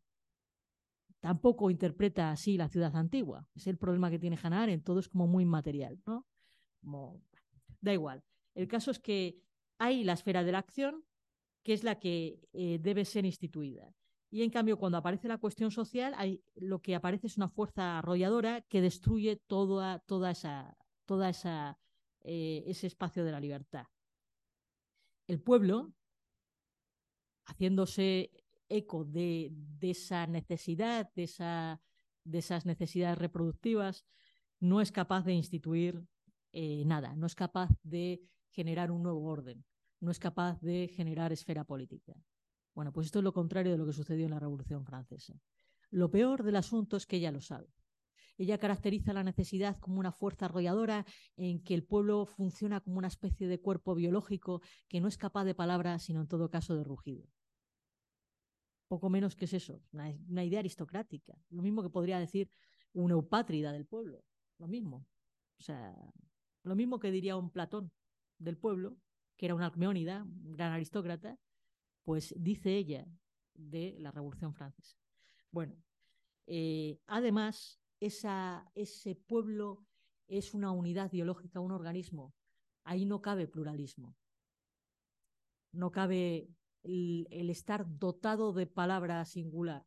Tampoco 1.21 1.71
interpreta 1.71 2.31
así 2.31 2.57
la 2.57 2.69
ciudad 2.69 2.95
antigua. 2.95 3.49
Es 3.55 3.67
el 3.67 3.79
problema 3.79 4.11
que 4.11 4.19
tiene 4.19 4.39
Hannah 4.41 4.63
Arendt. 4.63 4.85
Todo 4.85 5.01
es 5.01 5.09
como 5.09 5.27
muy 5.27 5.45
material, 5.45 6.01
¿no? 6.07 6.27
Da 7.81 7.93
igual. 7.93 8.23
El 8.55 8.69
caso 8.69 8.91
es 8.91 8.99
que 8.99 9.43
hay 9.79 10.05
la 10.05 10.13
esfera 10.13 10.45
de 10.45 10.53
la 10.53 10.59
acción, 10.59 11.05
que 11.63 11.73
es 11.73 11.83
la 11.83 11.99
que 11.99 12.49
eh, 12.53 12.79
debe 12.81 13.05
ser 13.05 13.25
instituida. 13.25 13.93
Y 14.31 14.43
en 14.43 14.51
cambio, 14.51 14.79
cuando 14.79 14.99
aparece 14.99 15.29
la 15.29 15.39
cuestión 15.39 15.71
social, 15.71 16.15
hay, 16.17 16.43
lo 16.57 16.83
que 16.83 16.95
aparece 16.95 17.29
es 17.29 17.37
una 17.37 17.49
fuerza 17.49 17.99
arrolladora 17.99 18.62
que 18.62 18.81
destruye 18.81 19.37
toda, 19.37 20.01
toda 20.01 20.33
esa, 20.33 20.77
toda 21.05 21.29
esa, 21.29 21.79
eh, 22.21 22.65
ese 22.67 22.89
espacio 22.89 23.25
de 23.25 23.33
la 23.33 23.41
libertad. 23.41 23.87
El 25.27 25.41
pueblo, 25.41 25.93
haciéndose 27.45 28.31
eco 28.69 29.05
de, 29.05 29.53
esa 29.81 30.27
necesidad, 30.27 31.12
de, 31.15 31.23
esa, 31.25 31.81
de, 32.25 32.39
esas 32.39 32.67
necesidades 32.67 33.19
reproductivas, 33.19 34.05
no 34.59 34.81
es 34.81 34.91
capaz 34.91 35.25
de 35.25 35.35
instituir 35.35 36.05
eh, 36.53 36.85
nada, 36.85 37.15
no 37.15 37.27
es 37.27 37.35
capaz 37.35 37.71
de 37.83 38.23
generar 38.51 38.91
un 38.91 39.03
nuevo 39.03 39.25
orden, 39.25 39.65
no 40.01 40.11
es 40.11 40.19
capaz 40.19 40.61
de 40.61 40.89
generar 40.89 41.33
esfera 41.33 41.65
política. 41.65 42.15
Bueno, 42.77 42.93
pues 42.93 43.07
esto 43.07 43.19
es 43.19 43.25
lo 43.25 43.33
contrario 43.33 43.73
de 43.73 43.79
lo 43.79 43.87
que 43.87 43.93
sucedió 43.93 44.27
en 44.27 44.31
la 44.31 44.39
Revolución 44.39 44.85
Francesa. 44.85 45.35
Lo 45.91 46.12
peor 46.12 46.45
del 46.45 46.55
asunto 46.55 46.97
es 46.97 47.07
que 47.07 47.17
ella 47.17 47.33
lo 47.33 47.41
sabe. 47.41 47.67
Ella 48.39 48.59
caracteriza 48.59 49.12
la 49.12 49.25
necesidad 49.25 49.81
como 49.81 49.99
una 49.99 50.12
fuerza 50.12 50.45
arrolladora 50.45 51.05
en 51.37 51.65
que 51.65 51.75
el 51.75 51.83
pueblo 51.83 52.27
funciona 52.27 52.81
como 52.81 52.99
una 52.99 53.09
especie 53.09 53.49
de 53.49 53.61
cuerpo 53.61 53.97
biológico 53.97 54.61
que 54.87 55.01
no 55.01 55.09
es 55.09 55.17
capaz 55.17 55.45
de 55.45 55.57
palabras, 55.57 56.05
sino 56.05 56.21
en 56.21 56.29
todo 56.29 56.51
caso 56.51 56.77
de 56.77 56.85
rugido 56.85 57.27
poco 58.87 59.11
menos 59.11 59.35
que 59.37 59.47
es 59.47 59.53
eso, 59.53 59.83
una, 59.93 60.45
idea 60.45 60.61
aristocrática. 60.61 61.37
Lo 61.51 61.62
mismo 61.62 61.83
que 61.83 61.91
podría 61.91 62.19
decir 62.19 62.51
una 62.93 63.15
eupátrida 63.15 63.73
del 63.73 63.87
pueblo, 63.87 64.25
lo 64.59 64.69
mismo. 64.69 65.07
O 65.59 65.62
sea, 65.62 65.95
lo 66.62 66.77
mismo 66.77 66.99
que 66.99 67.11
diría 67.11 67.37
un 67.37 67.51
Platón 67.51 67.93
del 68.39 68.57
pueblo, 68.57 68.97
que 69.37 69.47
era 69.47 69.55
una 69.55 69.67
Alcmeónida, 69.67 70.23
un 70.23 70.53
gran 70.53 70.73
aristócrata, 70.73 71.39
pues 72.07 72.33
dice 72.38 72.77
ella 72.77 73.05
de 73.53 73.97
la 73.99 74.12
Revolución 74.12 74.55
Francesa. 74.55 74.97
Bueno, 75.51 75.75
eh, 76.47 77.01
además, 77.09 77.81
ese 77.99 79.16
pueblo 79.27 79.85
es 80.29 80.55
una 80.55 80.71
unidad 80.71 81.11
biológica, 81.11 81.59
un 81.59 81.73
organismo. 81.73 82.33
Ahí 82.85 83.07
no 83.07 83.21
cabe 83.23 83.49
pluralismo. 83.49 84.16
No 85.73 85.90
cabe 85.90 86.49
el, 86.85 87.51
estar 87.51 87.85
dotado 87.99 88.53
de 88.53 88.69
palabra 88.69 89.25
singular, 89.25 89.85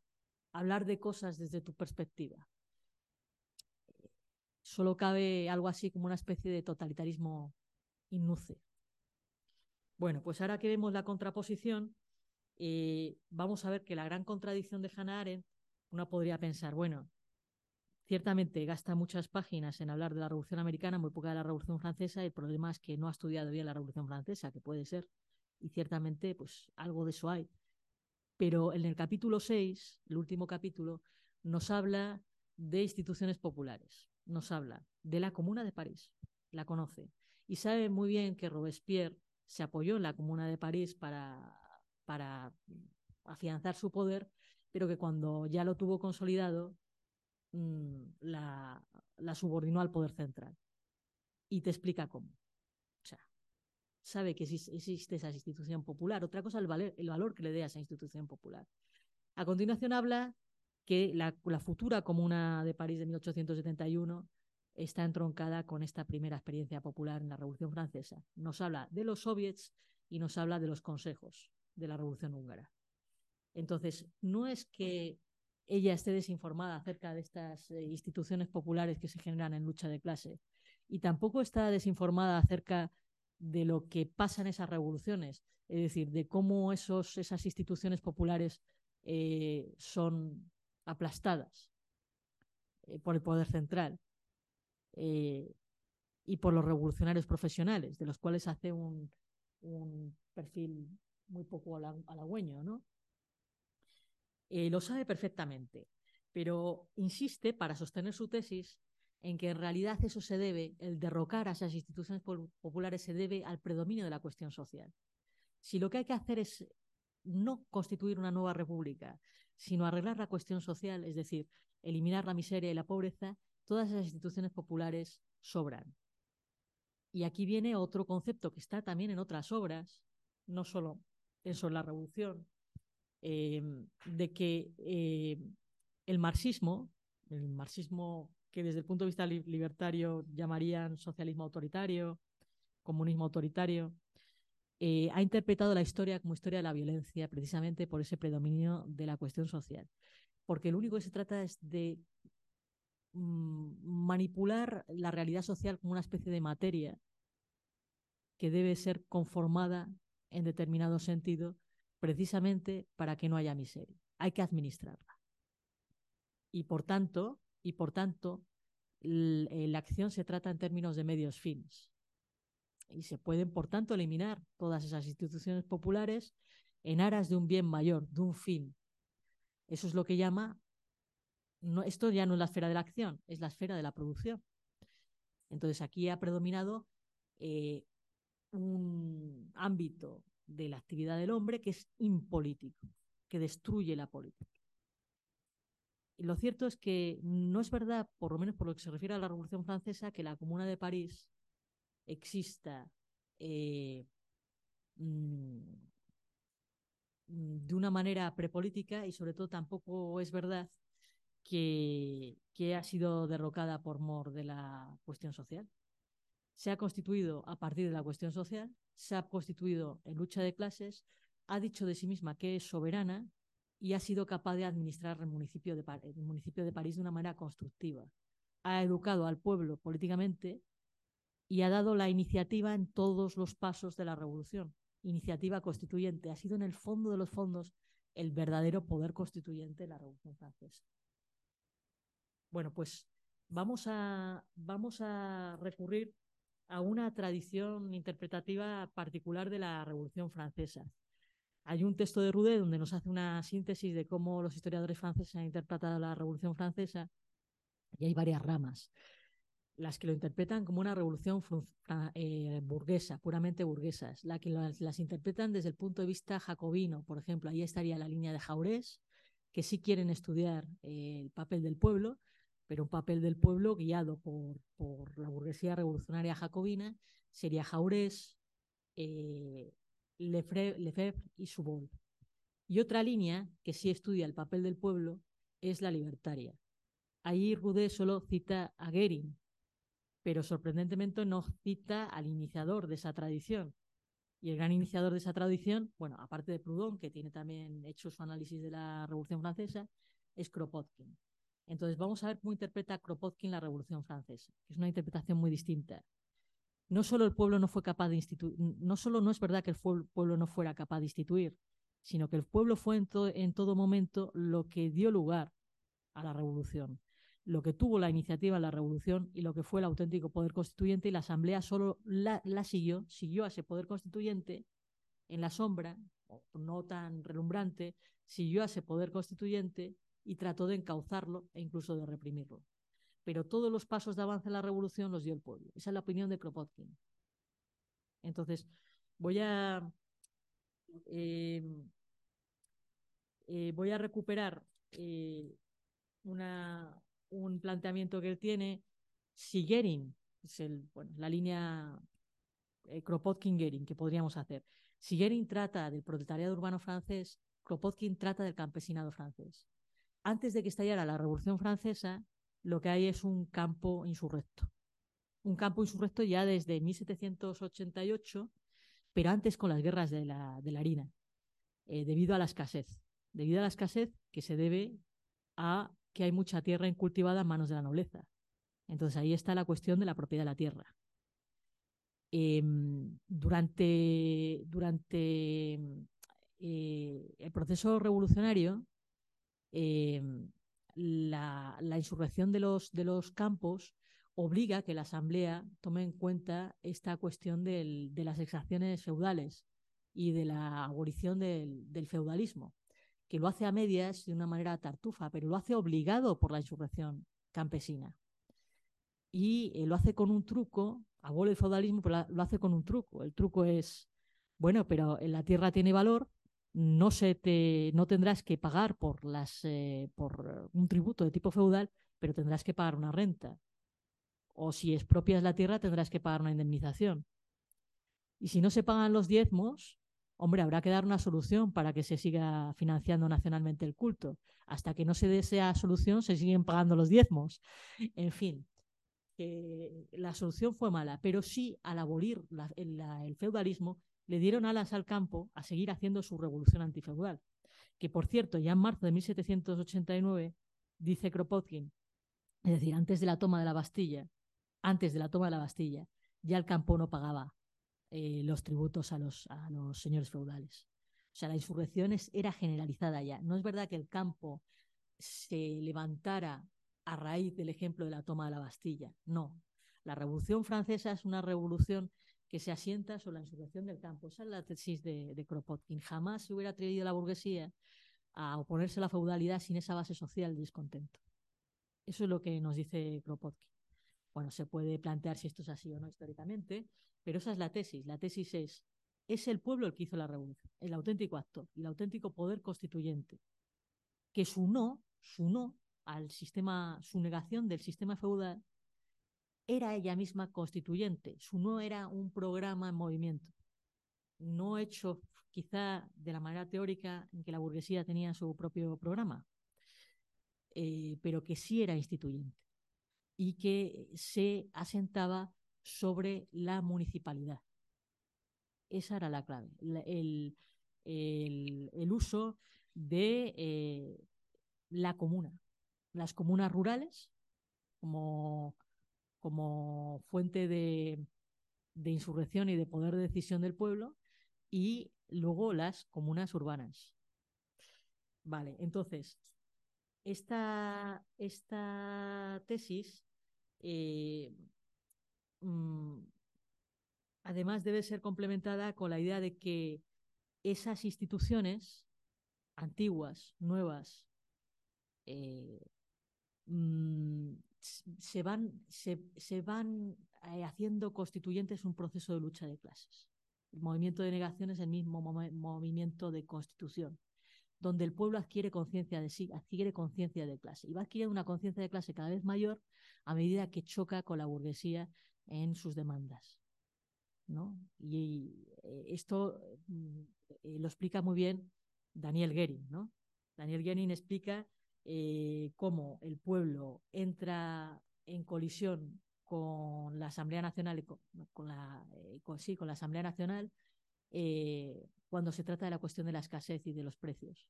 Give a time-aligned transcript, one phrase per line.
[0.52, 2.50] hablar de cosas desde tu perspectiva.
[4.62, 7.54] Solo cabe algo así como una especie de totalitarismo
[8.10, 8.62] innuce.
[9.96, 11.96] Bueno, pues ahora que vemos la contraposición,
[12.60, 15.46] eh, vamos a ver que la gran contradicción de Hannah Arendt,
[15.92, 17.10] uno podría pensar, bueno,
[18.06, 21.80] ciertamente gasta muchas páginas en hablar de la Revolución Americana, muy poca de la Revolución
[21.80, 24.86] Francesa, y el problema es que no ha estudiado bien la Revolución Francesa, que puede
[24.86, 25.08] ser
[25.60, 27.50] y ciertamente pues algo de eso hay.
[28.38, 31.02] Pero en el capítulo 6, el último capítulo,
[31.44, 32.22] nos habla
[32.58, 36.12] de instituciones populares, nos habla de la Comuna de París,
[36.52, 37.12] la conoce,
[37.48, 41.59] y sabe muy bien que Robespierre se apoyó en la Comuna de París para,
[42.10, 42.52] para
[43.26, 44.32] afianzar su poder,
[44.72, 46.76] pero que cuando ya lo tuvo consolidado,
[47.52, 48.84] mm, la,
[49.18, 50.58] la subordinó al poder central.
[51.50, 52.32] Y te explica cómo
[54.02, 56.24] sabe que existe esa institución popular.
[56.24, 58.68] Otra cosa, el, el valor que le dé a esa institución popular.
[59.36, 60.36] A continuación habla
[60.86, 64.28] que la, futura Comuna de París de 1871
[64.74, 68.26] está entroncada con esta primera experiencia popular en la Revolución Francesa.
[68.36, 69.74] Nos habla de los soviets
[70.10, 72.70] y nos habla de los consejos de la Revolución Húngara.
[73.54, 75.20] Entonces, no es que
[75.68, 80.00] ella esté desinformada acerca de estas eh, instituciones populares que se generan en lucha de
[80.00, 80.40] clase
[80.88, 82.92] y tampoco está desinformada acerca
[83.38, 88.62] de lo que pasa en esas revoluciones, es decir, de cómo esos, esas instituciones populares
[89.04, 90.52] eh, son
[90.86, 91.72] aplastadas
[92.88, 94.00] eh, por el poder central
[94.92, 99.10] y por los revolucionarios profesionales, de los cuales hace un
[100.34, 100.90] perfil
[101.30, 102.84] muy poco hala- halagüeño, ¿no?
[104.50, 105.88] Eh, lo sabe perfectamente,
[106.32, 108.80] pero insiste para sostener su tesis
[109.22, 112.24] en que en realidad eso se debe, el derrocar a esas instituciones
[112.62, 114.94] populares se debe al predominio de la cuestión social.
[115.60, 116.66] Si lo que hay que hacer es
[117.24, 119.20] no constituir una nueva república,
[119.56, 121.50] sino arreglar la cuestión social, es decir,
[121.82, 125.96] eliminar la miseria y la pobreza, todas esas instituciones populares sobran.
[127.12, 130.02] Y aquí viene otro concepto que está también en otras obras,
[130.46, 131.02] no solo
[131.54, 132.46] sobre la revolución,
[133.22, 133.62] eh,
[134.06, 135.38] de que eh,
[136.06, 136.92] el marxismo,
[137.30, 142.20] el marxismo que desde el punto de vista li- libertario llamarían socialismo autoritario,
[142.82, 143.94] comunismo autoritario,
[144.80, 149.06] eh, ha interpretado la historia como historia de la violencia precisamente por ese predominio de
[149.06, 149.88] la cuestión social.
[150.46, 152.00] Porque lo único que se trata es de
[153.14, 156.98] mm, manipular la realidad social como una especie de materia
[158.38, 159.90] que debe ser conformada
[160.30, 161.58] en determinado sentido
[162.00, 164.00] precisamente para que no haya miseria.
[164.18, 165.20] Hay que administrarla.
[166.52, 168.46] Y por tanto, y por tanto,
[169.02, 171.92] eh, la acción se trata en términos de medios fines.
[172.90, 176.34] Y se pueden, por tanto, eliminar todas esas instituciones populares
[176.84, 178.76] en aras de un bien mayor, de un fin.
[179.68, 180.60] Eso es lo que llama,
[181.62, 183.92] no, esto ya no es la esfera de la acción, es la esfera de la
[183.92, 184.44] producción.
[185.50, 186.88] Entonces aquí ha predominado
[187.40, 187.86] eh,
[188.52, 192.88] un ámbito de la actividad del hombre que es impolítico,
[193.28, 194.60] que destruye la política.
[196.18, 198.92] Y lo cierto es que no es verdad, por lo menos por lo que se
[198.92, 201.30] refiere a la Revolución Francesa, que la Comuna de París
[202.06, 202.92] exista
[203.40, 204.06] eh,
[204.96, 205.62] mm,
[207.28, 210.70] de una manera prepolítica y sobre todo tampoco es verdad
[211.44, 215.70] que, que ha sido derrocada por mor de la cuestión social.
[216.60, 220.54] Se ha constituido a partir de la cuestión social, se ha constituido en lucha de
[220.54, 221.06] clases,
[221.48, 223.32] ha dicho de sí misma que es soberana
[223.80, 225.84] y ha sido capaz de administrar el municipio de,
[226.74, 228.12] París de una manera constructiva.
[228.64, 230.62] Ha educado al pueblo políticamente
[231.48, 234.76] y ha dado la iniciativa en todos los pasos de la revolución.
[235.02, 236.30] Iniciativa constituyente.
[236.30, 237.74] Ha sido en el fondo de los fondos
[238.16, 240.84] el verdadero poder constituyente de la Revolución Francesa.
[242.52, 243.08] Bueno, pues
[243.48, 246.14] vamos a, vamos a recurrir
[246.70, 250.86] a una tradición interpretativa particular de la Revolución Francesa.
[251.66, 255.36] Hay un texto de Roudet donde nos hace una síntesis de cómo los historiadores franceses
[255.36, 257.10] han interpretado la Revolución Francesa
[257.98, 258.92] y hay varias ramas.
[259.76, 261.42] Las que lo interpretan como una revolución
[262.14, 267.04] eh, burguesa, puramente burguesas, la que las, las interpretan desde el punto de vista jacobino,
[267.04, 269.00] por ejemplo, ahí estaría la línea de Jaurés,
[269.52, 272.20] que sí quieren estudiar eh, el papel del pueblo,
[272.70, 276.96] pero un papel del pueblo guiado por, la burguesía revolucionaria jacobina,
[277.32, 278.38] sería Jaurés,
[278.96, 279.74] eh,
[280.20, 281.90] Lefebvre y Subol.
[282.68, 285.20] Y otra línea que sí estudia el papel del pueblo
[285.62, 286.56] es la libertaria.
[287.24, 289.36] Ahí Roudet solo cita a Goering,
[290.22, 293.74] pero sorprendentemente no cita al iniciador de esa tradición.
[294.42, 298.12] Y el gran iniciador de esa tradición, bueno, aparte de Proudhon, que tiene también hecho
[298.12, 299.90] su análisis de la Revolución Francesa,
[300.36, 301.18] es Kropotkin.
[301.70, 305.50] Entonces vamos a ver cómo interpreta Kropotkin la Revolución Francesa, que es una interpretación muy
[305.52, 306.04] distinta.
[306.90, 309.72] No solo el pueblo no fue capaz de instituir, no solo no es verdad que
[309.72, 311.56] el pueblo no fuera capaz de instituir,
[312.02, 315.54] sino que el pueblo fue en, to- en todo momento lo que dio lugar
[316.14, 317.00] a la revolución
[317.46, 320.54] lo que tuvo la iniciativa en la revolución y lo que fue el auténtico poder
[320.54, 324.68] constituyente y la asamblea solo la, la siguió, siguió a ese poder constituyente
[325.30, 325.98] en la sombra,
[326.54, 327.96] no tan relumbrante,
[328.28, 329.96] siguió a ese poder constituyente
[330.30, 332.64] y trató de encauzarlo e incluso de reprimirlo.
[333.24, 335.72] Pero todos los pasos de avance en la revolución los dio el pueblo.
[335.74, 336.96] Esa es la opinión de Kropotkin.
[338.22, 338.68] Entonces,
[339.18, 339.92] voy a
[341.08, 341.64] eh,
[343.48, 345.58] eh, voy a recuperar eh,
[346.26, 348.84] una, un planteamiento que él tiene.
[349.34, 350.14] Si Goering,
[350.44, 352.00] es el, bueno, la línea
[352.86, 354.64] Kropotkin-Goering que podríamos hacer.
[355.00, 359.68] Si Goering trata del proletariado urbano francés, Kropotkin trata del campesinado francés.
[360.24, 362.26] Antes de que estallara la Revolución Francesa,
[362.64, 364.72] lo que hay es un campo insurrecto.
[365.44, 368.50] Un campo insurrecto ya desde 1788,
[369.14, 371.12] pero antes con las guerras de la, de la harina,
[371.86, 373.02] eh, debido a la escasez.
[373.32, 374.98] Debido a la escasez que se debe
[375.56, 378.28] a que hay mucha tierra incultivada en manos de la nobleza.
[378.88, 380.96] Entonces ahí está la cuestión de la propiedad de la tierra.
[382.32, 382.62] Eh,
[383.28, 385.80] durante durante
[386.60, 388.86] eh, el proceso revolucionario,
[389.72, 390.22] eh,
[390.96, 393.94] la, insurrección de los, campos
[394.36, 399.66] obliga que la Asamblea tome en cuenta esta cuestión de las exacciones feudales
[400.14, 402.74] y de la abolición del, del, feudalismo,
[403.28, 406.60] que lo hace a medias de una manera tartufa, pero lo hace obligado por la
[406.60, 408.16] insurrección campesina.
[409.32, 412.84] Y eh, lo hace con un truco, abole el feudalismo, pero lo hace con un
[412.84, 413.24] truco.
[413.24, 414.10] El truco es,
[414.58, 416.30] bueno, pero la tierra tiene valor,
[416.80, 418.98] no, se te, tendrás que pagar
[419.64, 423.60] eh, por un tributo de tipo feudal, pero tendrás que pagar una renta.
[424.54, 427.26] O si expropias la tierra, tendrás que pagar una indemnización.
[428.40, 430.00] Y si no se pagan los diezmos,
[430.38, 434.38] hombre, habrá que dar una solución para que se siga financiando nacionalmente el culto.
[434.66, 437.62] Hasta que no se dé esa solución, se siguen pagando los diezmos.
[438.16, 438.66] En fin,
[440.12, 442.42] la solución fue mala, pero sí al abolir
[442.78, 444.00] el feudalismo
[444.30, 447.42] le dieron alas al campo a seguir haciendo su revolución antifeudal.
[447.98, 450.56] Que por cierto, ya en marzo de 1789,
[451.00, 451.92] dice Kropotkin,
[452.64, 454.30] es decir, antes de la toma de la Bastilla,
[454.84, 456.08] antes de la toma de la Bastilla,
[456.44, 457.56] ya el campo no pagaba
[458.12, 460.88] eh, los tributos a los, a los señores feudales.
[461.34, 463.42] O sea, la insurrección es, era generalizada ya.
[463.42, 464.62] No es verdad que el campo
[465.18, 466.70] se levantara
[467.06, 469.12] a raíz del ejemplo de la toma de la Bastilla.
[469.26, 469.60] No.
[470.04, 472.12] La Revolución Francesa es una revolución
[472.50, 474.28] que se asienta sobre la insurrección del campo.
[474.28, 476.00] Esa es la tesis de, Kropotkin.
[476.00, 477.72] Jamás se hubiera atrevido la burguesía
[478.34, 481.20] a oponerse a la feudalidad sin esa base social de descontento.
[482.08, 483.70] Eso es lo que nos dice Kropotkin.
[484.34, 486.90] Bueno, se puede plantear si esto es así o no históricamente,
[487.24, 488.06] pero esa es la tesis.
[488.08, 488.84] La tesis es,
[489.28, 493.40] es el pueblo el que hizo la revolución, el auténtico actor, el auténtico poder constituyente,
[494.34, 498.64] que su no, su no al sistema, su negación del sistema feudal
[499.70, 503.54] era ella misma constituyente, su no era un programa en movimiento,
[504.40, 509.46] no hecho quizá de la manera teórica en que la burguesía tenía su propio programa,
[510.72, 512.58] eh, pero que sí era instituyente
[513.38, 515.54] y que se asentaba
[515.84, 517.60] sobre la municipalidad.
[518.90, 520.58] Esa era la clave, el,
[522.12, 522.58] uso
[522.96, 524.28] de eh,
[524.90, 525.60] la comuna,
[526.12, 527.30] las comunas rurales
[528.00, 528.76] como
[529.40, 531.26] como fuente de,
[531.94, 534.16] de insurrección y de poder de decisión del pueblo,
[534.70, 537.14] y luego las comunas urbanas.
[538.44, 539.40] Vale, entonces,
[540.24, 543.26] esta, esta tesis
[543.80, 544.52] eh,
[545.62, 546.20] mmm,
[547.44, 550.04] además debe ser complementada con la idea de que
[550.64, 552.06] esas instituciones
[552.76, 554.28] antiguas, nuevas,
[555.26, 555.82] eh,
[556.66, 560.18] mmm, se van, se, se van
[560.54, 563.28] eh, haciendo constituyentes un proceso de lucha de clases.
[563.72, 567.20] El movimiento de negación es el mismo movimiento de constitución,
[567.80, 571.44] donde el pueblo adquiere conciencia de sí, adquiere conciencia de clase y va adquiriendo una
[571.44, 572.82] conciencia de clase cada vez mayor
[573.26, 575.10] a medida que choca con la burguesía
[575.48, 576.60] en sus demandas.
[577.48, 577.78] ¿no?
[578.00, 580.22] Y eh, esto mm,
[580.64, 581.72] eh, lo explica muy bien
[582.14, 582.88] Daniel Gering.
[582.90, 583.12] ¿no?
[583.56, 584.68] Daniel Gering explica
[585.06, 592.94] eh, cómo el pueblo entra en colisión con la Asamblea Nacional, eh, sí, con la
[592.94, 593.72] Asamblea Nacional,
[594.30, 597.68] eh, cuando se trata de la cuestión de la escasez y de los precios,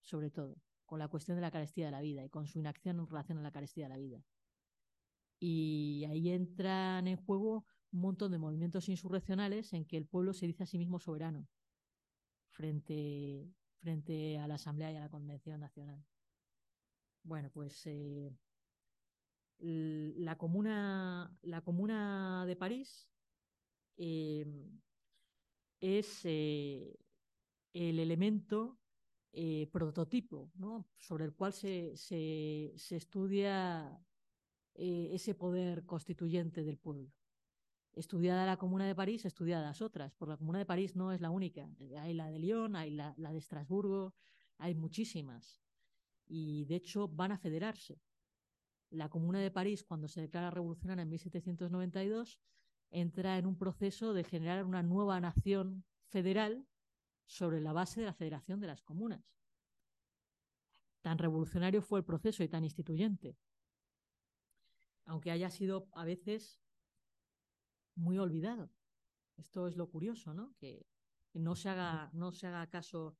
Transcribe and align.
sobre 0.00 0.30
todo, 0.30 0.56
con 0.86 0.98
la 0.98 1.08
cuestión 1.08 1.36
de 1.36 1.42
la 1.42 1.50
carestía 1.50 1.86
de 1.86 1.92
la 1.92 2.00
vida 2.00 2.24
y 2.24 2.30
con 2.30 2.46
su 2.46 2.58
inacción 2.58 2.98
en 2.98 3.06
relación 3.06 3.38
a 3.38 3.42
la 3.42 3.52
carestía 3.52 3.84
de 3.84 3.90
la 3.90 3.98
vida. 3.98 4.24
Y 5.38 6.06
ahí 6.08 6.30
entran 6.30 7.06
en 7.06 7.16
juego 7.16 7.66
un 7.92 8.00
montón 8.00 8.32
de 8.32 8.38
movimientos 8.38 8.88
insurreccionales 8.88 9.72
en 9.72 9.84
que 9.84 9.96
el 9.96 10.06
pueblo 10.06 10.32
se 10.32 10.46
dice 10.46 10.62
a 10.62 10.66
sí 10.66 10.78
mismo 10.78 10.98
soberano 10.98 11.46
frente, 12.50 13.48
frente 13.80 14.38
a 14.38 14.48
la 14.48 14.54
Asamblea 14.54 14.92
y 14.92 14.96
a 14.96 15.00
la 15.00 15.08
Convención 15.08 15.60
Nacional. 15.60 16.04
Bueno, 17.22 17.50
pues 17.50 17.86
eh, 19.60 20.14
la, 20.16 20.38
comuna, 20.38 21.36
la 21.42 21.60
comuna 21.62 22.44
de 22.46 22.56
París 22.56 23.08
eh, 23.96 24.46
es 25.80 26.20
eh, 26.24 26.98
el 27.72 27.98
elemento 27.98 28.78
prototipo 29.70 30.50
¿no? 30.56 30.88
sobre 30.96 31.24
el 31.24 31.32
cual 31.32 31.52
se, 31.52 31.96
se, 31.96 32.72
se 32.76 32.96
estudia 32.96 34.00
ese 34.74 35.34
poder 35.34 35.84
constituyente 35.84 36.64
del 36.64 36.78
pueblo. 36.78 37.12
Estudiada 37.92 38.46
la 38.46 38.56
Comuna 38.56 38.86
de 38.86 38.94
París, 38.94 39.24
estudiadas 39.24 39.80
otras, 39.82 40.12
porque 40.14 40.30
la 40.30 40.36
Comuna 40.38 40.58
de 40.58 40.66
París 40.66 40.96
no 40.96 41.12
es 41.12 41.20
la 41.20 41.30
única. 41.30 41.68
Hay 41.98 42.14
la 42.14 42.26
de 42.30 42.38
Lyon, 42.38 42.74
hay 42.74 42.90
la, 42.90 43.14
la 43.16 43.32
de 43.32 43.38
Estrasburgo, 43.38 44.14
hay 44.56 44.74
muchísimas 44.74 45.60
y 46.28 46.64
de 46.66 46.76
hecho 46.76 47.08
van 47.08 47.32
a 47.32 47.38
federarse. 47.38 48.00
La 48.90 49.08
Comuna 49.08 49.40
de 49.40 49.50
París, 49.50 49.84
cuando 49.84 50.08
se 50.08 50.20
declara 50.20 50.50
revolucionaria 50.50 51.02
en 51.02 51.10
1792, 51.10 52.40
entra 52.90 53.36
en 53.38 53.46
un 53.46 53.58
proceso 53.58 54.14
de 54.14 54.24
generar 54.24 54.64
una 54.64 54.82
nueva 54.82 55.20
nación 55.20 55.84
federal 56.08 56.66
sobre 57.26 57.60
la 57.60 57.72
base 57.72 58.00
de 58.00 58.06
la 58.06 58.14
Federación 58.14 58.60
de 58.60 58.66
las 58.66 58.82
Comunas. 58.82 59.22
Tan 61.02 61.18
revolucionario 61.18 61.82
fue 61.82 62.00
el 62.00 62.04
proceso 62.04 62.42
y 62.42 62.48
tan 62.48 62.64
instituyente, 62.64 63.36
aunque 65.04 65.30
haya 65.30 65.50
sido 65.50 65.88
a 65.92 66.04
veces 66.04 66.60
muy 67.94 68.18
olvidado. 68.18 68.70
Esto 69.36 69.68
es 69.68 69.76
lo 69.76 69.88
curioso, 69.88 70.34
¿no? 70.34 70.54
Que 70.58 70.86
no 71.34 71.54
se 71.54 71.68
haga, 71.68 72.10
no 72.12 72.32
se 72.32 72.46
haga 72.46 72.68
caso 72.68 73.16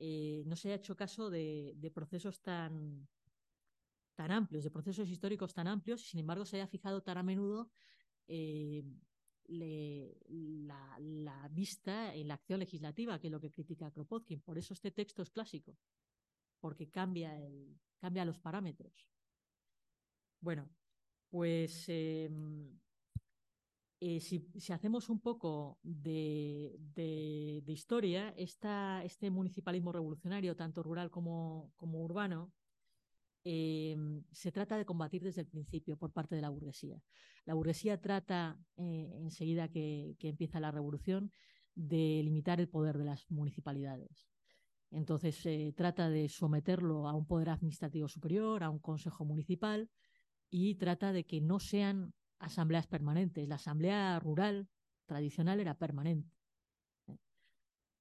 eh, 0.00 0.42
no 0.46 0.56
se 0.56 0.68
haya 0.68 0.76
hecho 0.76 0.96
caso 0.96 1.30
de, 1.30 1.90
procesos 1.94 2.40
tan, 2.40 3.08
tan 4.14 4.30
amplios, 4.30 4.64
de 4.64 4.70
procesos 4.70 5.08
históricos 5.08 5.54
tan 5.54 5.66
amplios, 5.66 6.02
y 6.02 6.10
sin 6.10 6.20
embargo 6.20 6.44
se 6.44 6.56
haya 6.56 6.66
fijado 6.66 7.02
tan 7.02 7.18
a 7.18 7.22
menudo 7.22 7.70
eh, 8.26 8.84
la, 9.48 11.48
vista 11.50 12.14
en 12.14 12.28
la 12.28 12.34
acción 12.34 12.60
legislativa, 12.60 13.18
que 13.18 13.28
es 13.28 13.32
lo 13.32 13.40
que 13.40 13.50
critica 13.50 13.90
Kropotkin. 13.90 14.42
Por 14.42 14.58
eso 14.58 14.74
este 14.74 14.90
texto 14.90 15.22
es 15.22 15.30
clásico, 15.30 15.76
porque 16.60 16.90
cambia, 16.90 17.34
cambia 17.98 18.24
los 18.24 18.38
parámetros. 18.38 19.08
Bueno, 20.40 20.68
Pues 21.30 21.88
em, 21.88 22.78
eh, 24.00 24.20
si, 24.20 24.46
hacemos 24.72 25.08
un 25.08 25.20
poco 25.20 25.78
de, 25.82 26.78
historia, 27.66 28.32
este 28.36 29.30
municipalismo 29.30 29.92
revolucionario, 29.92 30.54
tanto 30.54 30.82
rural 30.82 31.10
como, 31.10 31.72
urbano, 31.80 32.52
em, 33.44 34.22
se 34.30 34.52
trata 34.52 34.76
de 34.76 34.84
combatir 34.84 35.22
desde 35.22 35.40
el 35.40 35.48
principio 35.48 35.96
por 35.96 36.12
parte 36.12 36.36
de 36.36 36.42
la 36.42 36.50
burguesía. 36.50 37.02
La 37.44 37.54
burguesía 37.54 38.00
trata, 38.00 38.58
eh, 38.76 39.10
enseguida 39.20 39.68
que, 39.68 40.14
que 40.18 40.28
empieza 40.28 40.60
la 40.60 40.70
revolución, 40.70 41.32
de 41.74 42.20
limitar 42.24 42.60
el 42.60 42.68
poder 42.68 42.98
de 42.98 43.04
las 43.04 43.28
municipalidades. 43.30 44.28
Entonces 44.90 45.36
se 45.36 45.72
trata 45.76 46.08
de 46.08 46.28
someterlo 46.28 47.08
a 47.08 47.14
un 47.14 47.26
poder 47.26 47.50
administrativo 47.50 48.08
superior, 48.08 48.62
a 48.62 48.70
un 48.70 48.78
consejo 48.78 49.24
municipal, 49.24 49.90
y 50.50 50.76
trata 50.76 51.12
de 51.12 51.24
que 51.24 51.40
no 51.40 51.58
sean 51.60 52.14
asambleas 52.38 52.86
permanentes. 52.86 53.48
La 53.48 53.56
asamblea 53.56 54.18
rural 54.20 54.68
tradicional 55.06 55.60
era 55.60 55.74
permanente. 55.78 56.30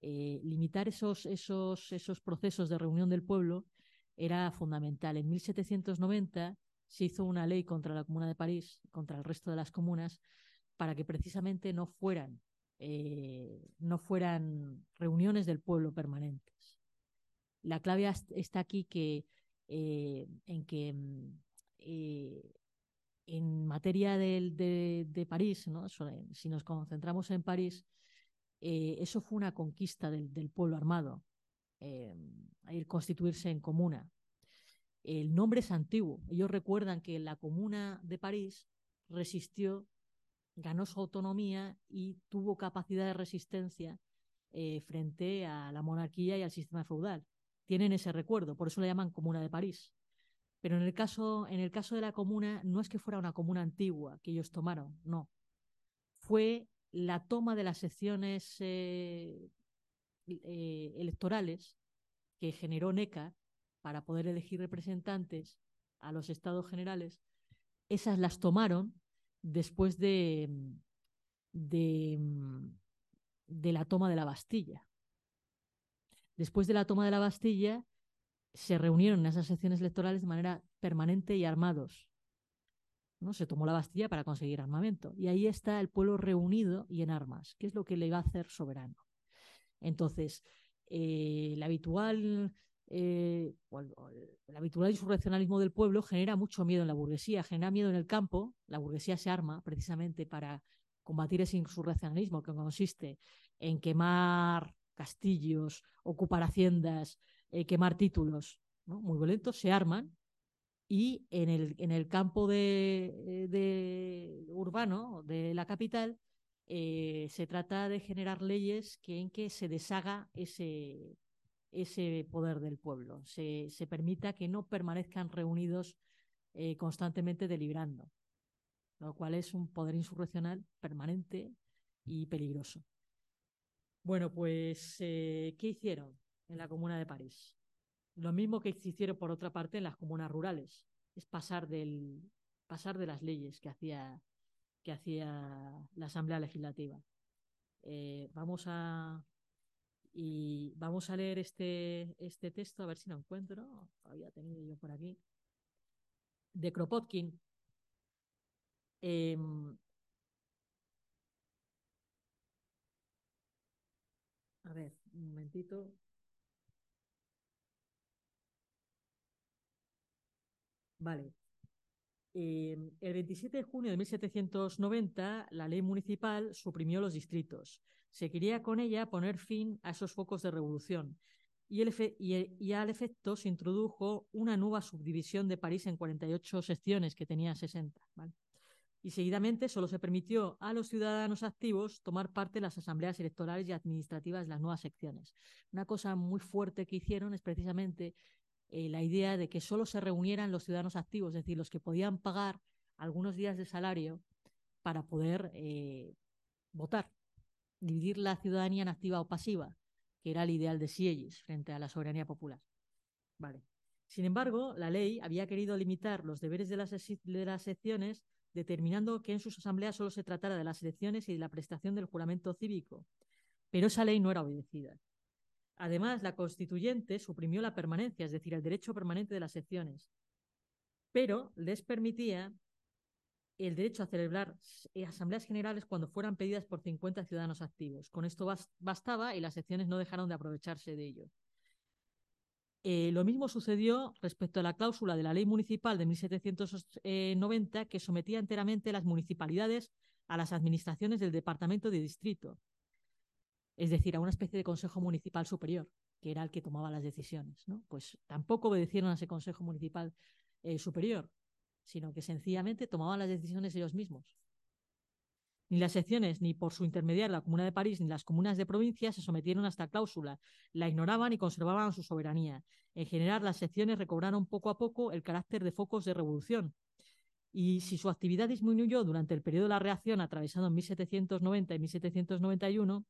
Eh, 0.01 0.39
limitar 0.43 0.87
esos, 0.87 1.25
esos, 1.25 1.91
esos 1.91 2.21
procesos 2.21 2.69
de 2.69 2.77
reunión 2.77 3.09
del 3.09 3.23
pueblo 3.23 3.65
era 4.15 4.51
fundamental. 4.51 5.17
En 5.17 5.27
1790 5.29 6.57
se 6.87 7.05
hizo 7.05 7.25
una 7.25 7.47
ley 7.47 7.63
contra 7.63 7.95
la 7.95 8.03
Comuna 8.03 8.27
de 8.27 8.35
París, 8.35 8.79
contra 8.91 9.17
el 9.17 9.23
resto 9.23 9.49
de 9.51 9.57
las 9.57 9.71
comunas, 9.71 10.19
para 10.77 10.93
que 10.95 11.03
precisamente 11.05 11.73
no 11.73 11.87
fueran, 11.87 12.39
eh, 12.79 13.67
reuniones 14.99 15.45
del 15.45 15.59
pueblo 15.61 15.93
permanentes. 15.93 16.79
La 17.63 17.79
clave 17.79 18.07
est- 18.07 18.31
está 18.35 18.59
aquí 18.59 18.85
que, 18.85 19.25
eh, 19.67 20.27
en 20.45 20.65
que 20.65 20.93
mm, 20.93 21.39
en 23.27 23.65
materia 23.67 24.17
del- 24.17 24.55
de, 24.55 25.05
de 25.09 25.25
París, 25.25 25.67
¿no? 25.67 25.87
Si 26.33 26.49
nos 26.49 26.63
concentramos 26.63 27.29
en 27.31 27.43
París, 27.43 27.85
eh, 28.61 28.95
eso 28.99 29.21
fue 29.21 29.35
una 29.37 29.53
conquista 29.53 30.09
del, 30.09 30.33
del 30.33 30.49
pueblo 30.49 30.75
armado, 30.77 31.23
eh, 31.79 32.15
el 32.69 32.87
constituirse 32.87 33.49
en 33.51 33.59
comuna. 33.59 34.09
El 35.03 35.35
nombre 35.35 35.59
es 35.59 35.71
antiguo. 35.71 36.21
Ellos 36.29 36.49
recuerdan 36.49 37.01
que 37.01 37.19
la 37.19 37.35
comuna 37.35 37.99
de 38.03 38.17
París 38.17 38.67
resistió, 39.09 39.87
ganó 40.55 40.85
su 40.85 40.99
autonomía 40.99 41.77
y 41.87 42.15
tuvo 42.29 42.57
capacidad 42.57 43.05
de 43.05 43.13
resistencia 43.13 43.99
eh, 44.51 44.81
frente 44.81 45.45
a 45.45 45.71
la 45.71 45.81
monarquía 45.81 46.37
y 46.37 46.41
al 46.43 46.51
sistema 46.51 46.83
feudal. 46.83 47.25
Tienen 47.65 47.91
ese 47.91 48.11
recuerdo, 48.11 48.55
por 48.55 48.67
eso 48.67 48.81
le 48.81 48.87
llaman 48.87 49.11
Comuna 49.11 49.39
de 49.41 49.49
París. 49.49 49.93
Pero 50.61 50.77
en 50.77 50.83
el 50.83 50.93
caso, 50.93 51.47
en 51.47 51.59
el 51.59 51.71
caso 51.71 51.95
de 51.95 52.01
la 52.01 52.11
comuna, 52.11 52.61
no 52.63 52.81
es 52.81 52.89
que 52.89 52.99
fuera 52.99 53.19
una 53.19 53.33
comuna 53.33 53.61
antigua 53.61 54.19
que 54.23 54.31
ellos 54.31 54.51
tomaron, 54.51 54.99
no. 55.03 55.29
Fue 56.17 56.67
la 56.91 57.27
toma 57.27 57.55
de 57.55 57.63
las 57.63 57.77
secciones 57.77 58.57
eh, 58.59 59.51
eh, 60.27 60.93
electorales 60.97 61.77
que 62.39 62.51
generó 62.51 62.91
NECA 62.91 63.35
para 63.81 64.03
poder 64.03 64.27
elegir 64.27 64.59
representantes 64.59 65.57
a 65.99 66.11
los 66.11 66.29
estados 66.29 66.67
generales, 66.67 67.21
esas 67.89 68.19
las 68.19 68.39
tomaron 68.39 68.93
después 69.41 69.97
de, 69.97 70.49
de, 71.53 72.19
de 73.47 73.71
la 73.71 73.85
toma 73.85 74.09
de 74.09 74.15
la 74.15 74.25
Bastilla. 74.25 74.85
Después 76.35 76.67
de 76.67 76.73
la 76.73 76.85
toma 76.85 77.05
de 77.05 77.11
la 77.11 77.19
Bastilla, 77.19 77.85
se 78.57 78.77
reunieron 78.79 79.19
en 79.19 79.27
esas 79.27 79.45
secciones 79.45 79.79
electorales 79.81 80.21
de 80.21 80.27
manera 80.27 80.63
permanente 80.79 81.35
y 81.37 81.45
armados. 81.45 82.07
¿no? 83.19 83.33
Se 83.33 83.45
tomó 83.45 83.67
la 83.67 83.73
Bastilla 83.73 84.09
para 84.09 84.23
conseguir 84.23 84.59
armamento. 84.61 85.13
Y 85.15 85.27
ahí 85.27 85.45
está 85.45 85.79
el 85.79 85.89
pueblo 85.89 86.17
reunido 86.17 86.87
y 86.89 87.03
en 87.03 87.11
armas, 87.11 87.55
que 87.59 87.67
es 87.67 87.75
lo 87.75 87.83
que 87.83 87.97
le 87.97 88.09
va 88.09 88.17
a 88.17 88.21
hacer 88.21 88.47
soberano. 88.49 88.95
Entonces, 89.79 90.43
eh, 90.87 91.59
habitual, 91.63 92.51
eh, 92.87 93.53
el 94.47 94.57
habitual 94.57 94.89
insurreccionalismo 94.89 95.59
del 95.59 95.71
pueblo 95.71 96.01
genera 96.01 96.35
mucho 96.35 96.65
miedo 96.65 96.81
en 96.81 96.87
la 96.87 96.93
burguesía, 96.95 97.43
genera 97.43 97.69
miedo 97.69 97.89
en 97.89 97.95
el 97.95 98.07
campo. 98.07 98.55
La 98.65 98.79
burguesía 98.79 99.17
se 99.17 99.29
arma 99.29 99.61
precisamente 99.61 100.25
para 100.25 100.63
combatir 101.03 101.41
ese 101.41 101.57
insurreccionalismo 101.57 102.41
que 102.41 102.55
consiste 102.55 103.19
en 103.59 103.79
quemar 103.79 104.75
castillos, 104.95 105.83
ocupar 106.03 106.41
haciendas, 106.41 107.19
eh, 107.51 107.65
quemar 107.65 107.97
títulos, 107.97 108.59
muy 108.85 109.17
violentos, 109.17 109.57
se 109.57 109.71
arman 109.71 110.15
y 110.87 111.25
en 111.29 111.49
el, 111.49 111.75
en 111.77 111.91
el 111.91 112.07
campo 112.07 112.47
de, 112.47 113.47
eh, 113.51 114.45
urbano 114.49 115.23
de 115.23 115.53
la 115.53 115.65
capital 115.65 116.19
eh, 116.65 117.27
se 117.29 117.47
trata 117.47 117.87
de 117.87 118.01
generar 118.01 118.41
leyes 118.41 118.97
que 118.97 119.19
en 119.19 119.29
que 119.29 119.49
se 119.49 119.69
deshaga 119.69 120.29
ese, 120.33 121.17
ese 121.71 122.27
poder 122.29 122.59
del 122.59 122.77
pueblo, 122.77 123.23
se, 123.25 123.69
se 123.69 123.87
permita 123.87 124.33
que 124.33 124.47
no 124.47 124.67
permanezcan 124.67 125.29
reunidos 125.29 125.95
constantemente 126.77 127.47
deliberando, 127.47 128.09
lo 128.97 129.13
cual 129.13 129.35
es 129.35 129.53
un 129.53 129.67
poder 129.71 129.93
insurreccional 129.93 130.65
permanente 130.79 131.53
y 132.03 132.25
peligroso. 132.25 132.83
Bueno, 134.01 134.33
pues, 134.33 134.95
¿qué 134.97 135.55
hicieron 135.59 136.17
en 136.49 136.57
la 136.57 136.67
Comuna 136.67 136.97
de 136.97 137.05
París? 137.05 137.55
Lo 138.15 138.31
mismo 138.31 138.59
que 138.59 138.77
hicieron, 138.83 139.17
por 139.17 139.31
otra 139.31 139.51
parte, 139.51 139.77
en 139.77 139.83
las 139.83 139.97
comunas 139.97 140.31
rurales, 140.31 140.87
es 141.15 141.25
pasar, 141.25 141.67
del, 141.67 142.21
pasar 142.67 142.97
de 142.97 143.07
las 143.07 143.21
leyes 143.21 143.59
que 143.59 143.69
hacía, 143.69 144.21
que 144.83 144.91
hacía 144.91 145.87
la 145.95 146.05
Asamblea 146.07 146.39
Legislativa. 146.39 147.01
Eh, 147.83 148.29
vamos 148.33 148.63
a 148.67 149.23
y 150.19 150.73
vamos 150.77 151.11
a 151.11 151.15
leer 151.15 151.37
este, 151.37 152.15
este 152.17 152.49
texto, 152.49 152.81
a 152.81 152.87
ver 152.87 152.97
si 152.97 153.09
lo 153.09 153.17
encuentro. 153.17 153.87
Había 154.03 154.31
tenido 154.31 154.59
yo 154.63 154.75
por 154.75 154.89
aquí. 154.91 155.15
De 156.53 156.71
Kropotkin. 156.73 157.39
Em, 159.01 159.77
a 164.63 164.73
ver, 164.73 164.93
un 165.13 165.29
momentito. 165.29 165.93
Vale. 170.99 171.33
Eh, 172.33 172.91
el 173.01 173.13
27 173.13 173.57
de 173.57 173.63
junio 173.63 173.91
de 173.91 173.97
1790, 173.97 175.47
la 175.51 175.67
ley 175.67 175.81
municipal 175.81 176.53
suprimió 176.53 177.01
los 177.01 177.13
distritos. 177.13 177.81
Se 178.09 178.29
quería 178.29 178.61
con 178.61 178.79
ella 178.79 179.09
poner 179.09 179.37
fin 179.37 179.79
a 179.83 179.91
esos 179.91 180.11
focos 180.11 180.43
de 180.43 180.51
revolución. 180.51 181.17
Y, 181.69 181.81
al 182.73 182.89
efecto 182.89 183.35
se 183.35 183.49
introdujo 183.49 184.29
una 184.31 184.55
nueva 184.55 184.81
subdivisión 184.81 185.47
de 185.49 185.57
París 185.57 185.85
en 185.87 185.97
48 185.97 186.61
secciones, 186.61 187.13
que 187.13 187.25
tenía 187.25 187.55
60. 187.55 188.01
¿vale? 188.15 188.33
Y 189.01 189.11
seguidamente 189.11 189.67
solo 189.67 189.87
se 189.87 189.99
permitió 189.99 190.57
a 190.59 190.73
los 190.73 190.89
ciudadanos 190.89 191.43
activos 191.43 192.01
tomar 192.01 192.31
parte 192.31 192.59
en 192.59 192.63
las 192.63 192.77
asambleas 192.77 193.19
electorales 193.19 193.67
y 193.67 193.73
administrativas 193.73 194.43
de 194.43 194.49
las 194.49 194.61
nuevas 194.61 194.81
secciones. 194.81 195.33
Una 195.71 195.85
cosa 195.85 196.15
muy 196.15 196.39
fuerte 196.39 196.85
que 196.85 196.97
hicieron 196.97 197.33
es 197.33 197.41
precisamente 197.41 198.15
eh, 198.69 198.89
la 198.89 199.01
idea 199.01 199.37
de 199.37 199.49
que 199.49 199.61
solo 199.61 199.85
se 199.85 200.01
reunieran 200.01 200.51
los 200.51 200.63
ciudadanos 200.63 200.95
activos, 200.95 201.29
es 201.29 201.45
decir, 201.45 201.57
los 201.57 201.69
que 201.69 201.79
podían 201.79 202.17
pagar 202.17 202.61
algunos 202.97 203.35
días 203.35 203.57
de 203.57 203.65
salario 203.65 204.21
para 204.81 205.03
poder 205.03 205.51
eh, 205.53 206.15
votar, 206.71 207.11
dividir 207.79 208.17
la 208.17 208.35
ciudadanía 208.35 208.81
en 208.81 208.89
activa 208.89 209.21
o 209.21 209.27
pasiva, 209.27 209.75
que 210.21 210.31
era 210.31 210.43
el 210.43 210.49
ideal 210.49 210.79
de 210.79 210.87
Sieyes 210.87 211.43
frente 211.43 211.71
a 211.71 211.79
la 211.79 211.89
soberanía 211.89 212.25
popular. 212.25 212.61
Vale. 213.37 213.63
Sin 214.07 214.25
embargo, 214.25 214.73
la 214.75 214.89
ley 214.89 215.19
había 215.21 215.47
querido 215.47 215.75
limitar 215.77 216.23
los 216.23 216.39
deberes 216.39 216.69
de 216.69 216.77
las, 216.77 216.91
de 216.91 217.45
las 217.45 217.61
secciones, 217.61 218.23
determinando 218.53 219.21
que 219.21 219.33
en 219.33 219.39
sus 219.39 219.57
asambleas 219.59 219.97
solo 219.97 220.09
se 220.09 220.23
tratara 220.23 220.57
de 220.57 220.63
las 220.63 220.81
elecciones 220.81 221.27
y 221.29 221.33
de 221.33 221.39
la 221.39 221.49
prestación 221.49 221.93
del 221.93 222.05
juramento 222.05 222.53
cívico. 222.53 223.05
Pero 223.69 223.87
esa 223.87 224.05
ley 224.05 224.19
no 224.19 224.31
era 224.31 224.41
obedecida. 224.41 224.99
Además, 225.77 226.23
la 226.23 226.35
constituyente 226.35 227.19
suprimió 227.19 227.61
la 227.61 227.75
permanencia, 227.75 228.25
es 228.25 228.31
decir, 228.31 228.53
el 228.53 228.63
derecho 228.63 228.93
permanente 228.93 229.33
de 229.33 229.39
las 229.39 229.51
secciones, 229.51 230.09
pero 231.11 231.51
les 231.55 231.81
permitía 231.83 232.53
el 233.59 233.75
derecho 233.75 234.03
a 234.03 234.07
celebrar 234.07 234.55
eh, 234.93 235.05
asambleas 235.05 235.45
generales 235.45 235.85
cuando 235.85 236.07
fueran 236.07 236.35
pedidas 236.35 236.65
por 236.65 236.81
50 236.81 237.25
ciudadanos 237.25 237.61
activos. 237.61 238.09
Con 238.11 238.25
esto 238.25 238.45
bas- 238.45 238.69
bastaba 238.79 239.35
y 239.35 239.39
las 239.39 239.55
secciones 239.55 239.87
no 239.87 239.97
dejaron 239.97 240.29
de 240.29 240.35
aprovecharse 240.35 240.95
de 240.95 241.05
ello. 241.05 241.29
Eh, 242.83 243.11
lo 243.11 243.25
mismo 243.25 243.47
sucedió 243.49 244.13
respecto 244.21 244.59
a 244.59 244.63
la 244.63 244.75
cláusula 244.75 245.17
de 245.17 245.23
la 245.23 245.33
ley 245.33 245.45
municipal 245.45 245.97
de 245.97 246.05
1790 246.05 247.85
que 247.85 247.99
sometía 247.99 248.39
enteramente 248.39 248.91
las 248.91 249.03
municipalidades 249.03 249.91
a 250.27 250.37
las 250.37 250.53
administraciones 250.53 251.19
del 251.19 251.31
departamento 251.31 251.89
de 251.89 251.99
distrito, 251.99 252.59
es 253.77 253.91
decir, 253.91 254.15
a 254.15 254.19
una 254.19 254.31
especie 254.31 254.57
de 254.57 254.63
consejo 254.63 254.99
municipal 254.99 255.45
superior, 255.45 255.87
que 256.19 256.31
era 256.31 256.43
el 256.43 256.49
que 256.49 256.61
tomaba 256.61 256.89
las 256.89 257.03
decisiones. 257.03 257.63
¿no? 257.67 257.83
Pues 257.87 258.17
tampoco 258.25 258.69
obedecieron 258.69 259.11
a 259.11 259.13
ese 259.13 259.27
consejo 259.27 259.63
municipal 259.63 260.13
eh, 260.63 260.79
superior. 260.79 261.29
sino 261.83 262.11
que 262.11 262.21
sencillamente 262.21 262.85
tomaban 262.85 263.19
las 263.19 263.29
decisiones 263.29 263.73
ellos 263.73 263.93
mismos. 263.93 264.25
Ni 265.69 265.77
las 265.77 265.93
secciones, 265.93 266.41
ni 266.41 266.53
por 266.53 266.73
su 266.73 266.83
intermediario 266.83 267.31
la 267.31 267.41
Comuna 267.41 267.63
de 267.63 267.71
París, 267.71 268.01
ni 268.01 268.07
las 268.07 268.25
comunas 268.25 268.57
de 268.57 268.65
provincia 268.65 269.13
se 269.13 269.21
sometieron 269.21 269.63
a 269.63 269.69
esta 269.69 269.87
cláusula. 269.87 270.39
La 270.73 270.89
ignoraban 270.89 271.31
y 271.31 271.37
conservaban 271.37 271.93
su 271.93 272.03
soberanía. 272.03 272.63
En 272.95 273.05
general, 273.05 273.43
las 273.43 273.57
secciones 273.57 273.97
recobraron 273.97 274.45
poco 274.47 274.69
a 274.69 274.77
poco 274.77 275.11
el 275.11 275.23
carácter 275.23 275.63
de 275.63 275.71
focos 275.71 276.03
de 276.03 276.13
revolución. 276.13 276.73
Y 277.51 277.81
si 277.81 277.97
su 277.97 278.09
actividad 278.09 278.49
disminuyó 278.49 279.03
durante 279.03 279.33
el 279.33 279.41
periodo 279.41 279.65
de 279.65 279.69
la 279.69 279.79
reacción 279.79 280.19
atravesado 280.19 280.67
en 280.67 280.73
1790 280.73 281.75
y 281.75 281.79
1791, 281.79 283.05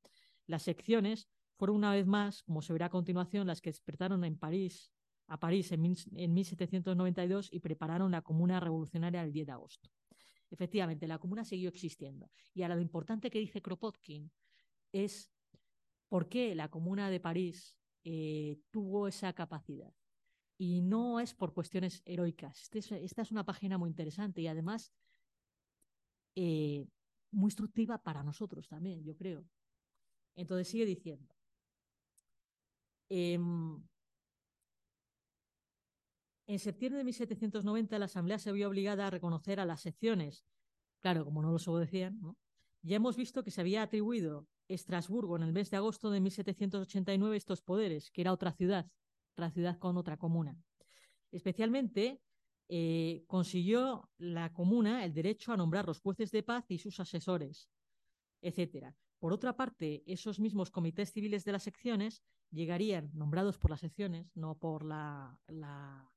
las 0.48 0.64
secciones 0.64 1.30
fueron 1.58 1.78
una 1.78 1.92
vez 1.92 2.08
más, 2.08 2.44
como 2.44 2.62
se 2.62 2.74
verá 2.74 2.88
a 2.88 2.90
continuación, 2.90 3.48
las 3.48 3.62
que 3.62 3.70
despertaron 3.70 4.24
en 4.24 4.38
París, 4.38 4.92
a 5.28 5.40
París 5.40 5.72
en, 5.72 5.96
en 6.16 6.34
1792 6.34 7.50
y 7.52 7.60
prepararon 7.60 8.12
la 8.12 8.22
Comuna 8.22 8.60
Revolucionaria 8.60 9.24
el 9.24 9.32
10 9.32 9.48
de 9.48 9.54
agosto. 9.54 9.90
Efectivamente, 10.50 11.08
la 11.08 11.18
comuna 11.18 11.44
siguió 11.44 11.70
existiendo. 11.70 12.30
Y 12.54 12.64
ahora 12.64 12.76
lo 12.76 12.82
importante 12.82 13.30
que 13.30 13.40
dice 13.40 13.62
Kropotkin 13.62 14.32
es 14.92 15.30
por 16.08 16.30
qué 16.30 16.56
la 16.56 16.70
comuna 16.70 17.10
de 17.10 17.20
París 17.20 17.76
eh, 18.04 18.58
tuvo 18.72 19.08
esa 19.08 19.34
capacidad. 19.34 19.94
Y 20.58 20.82
no 20.82 21.20
es 21.20 21.34
por 21.34 21.54
cuestiones 21.54 22.02
heroicas. 22.06 22.62
Este 22.62 23.04
esta 23.04 23.22
es 23.22 23.32
una 23.32 23.46
página 23.46 23.78
muy 23.78 23.90
interesante 23.90 24.42
y 24.42 24.48
además 24.48 24.94
eh, 26.36 26.86
muy 27.32 27.48
instructiva 27.48 28.02
para 28.02 28.24
nosotros 28.24 28.68
también, 28.68 29.04
yo 29.04 29.16
creo. 29.16 29.46
Entonces 30.38 30.70
sigue 30.70 30.86
diciendo. 30.86 31.36
Em, 33.10 33.82
en 36.46 36.60
septiembre 36.60 37.00
de 37.00 37.04
1790 37.04 38.00
la 38.00 38.06
Asamblea 38.06 38.40
se 38.40 38.52
vio 38.52 38.70
obligada 38.70 39.08
a 39.08 39.10
reconocer 39.10 39.60
a 39.60 39.66
las 39.66 39.82
secciones. 39.82 40.46
Claro, 41.02 41.26
como 41.26 41.42
no 41.42 41.52
lo 41.52 41.78
decían, 41.80 42.22
¿no? 42.22 42.38
ya 42.82 42.96
hemos 42.96 43.18
visto 43.18 43.44
que 43.44 43.52
se 43.52 43.62
había 43.62 43.82
atribuido 43.82 44.48
Estrasburgo 44.68 45.36
en 45.38 45.44
el 45.44 45.54
mes 45.54 45.72
de 45.72 45.78
agosto 45.78 46.12
de 46.12 46.22
1789 46.22 47.36
estos 47.36 47.62
poderes, 47.62 48.12
que 48.12 48.22
era 48.22 48.34
otra 48.34 48.52
ciudad, 48.52 48.90
otra 49.34 49.50
ciudad 49.52 49.80
con 49.80 49.98
otra 49.98 50.18
comuna. 50.18 50.58
Especialmente 51.32 52.22
eh, 52.70 53.24
consiguió 53.28 54.10
la 54.18 54.54
comuna 54.54 55.04
el 55.04 55.14
derecho 55.14 55.52
a 55.52 55.58
nombrar 55.58 55.88
los 55.88 56.00
jueces 56.00 56.32
de 56.32 56.44
paz 56.44 56.66
y 56.70 56.78
sus 56.78 57.00
asesores, 57.00 57.70
etc. 58.42 58.94
Por 59.20 59.34
otra 59.34 59.56
parte, 59.56 60.04
esos 60.06 60.40
mismos 60.40 60.70
comités 60.70 61.12
civiles 61.12 61.44
de 61.44 61.52
las 61.52 61.64
secciones 61.64 62.22
llegarían, 62.52 63.10
nombrados 63.14 63.58
por 63.58 63.72
las 63.72 63.80
secciones, 63.80 64.32
no 64.36 64.60
por 64.60 64.86
la, 64.86 65.40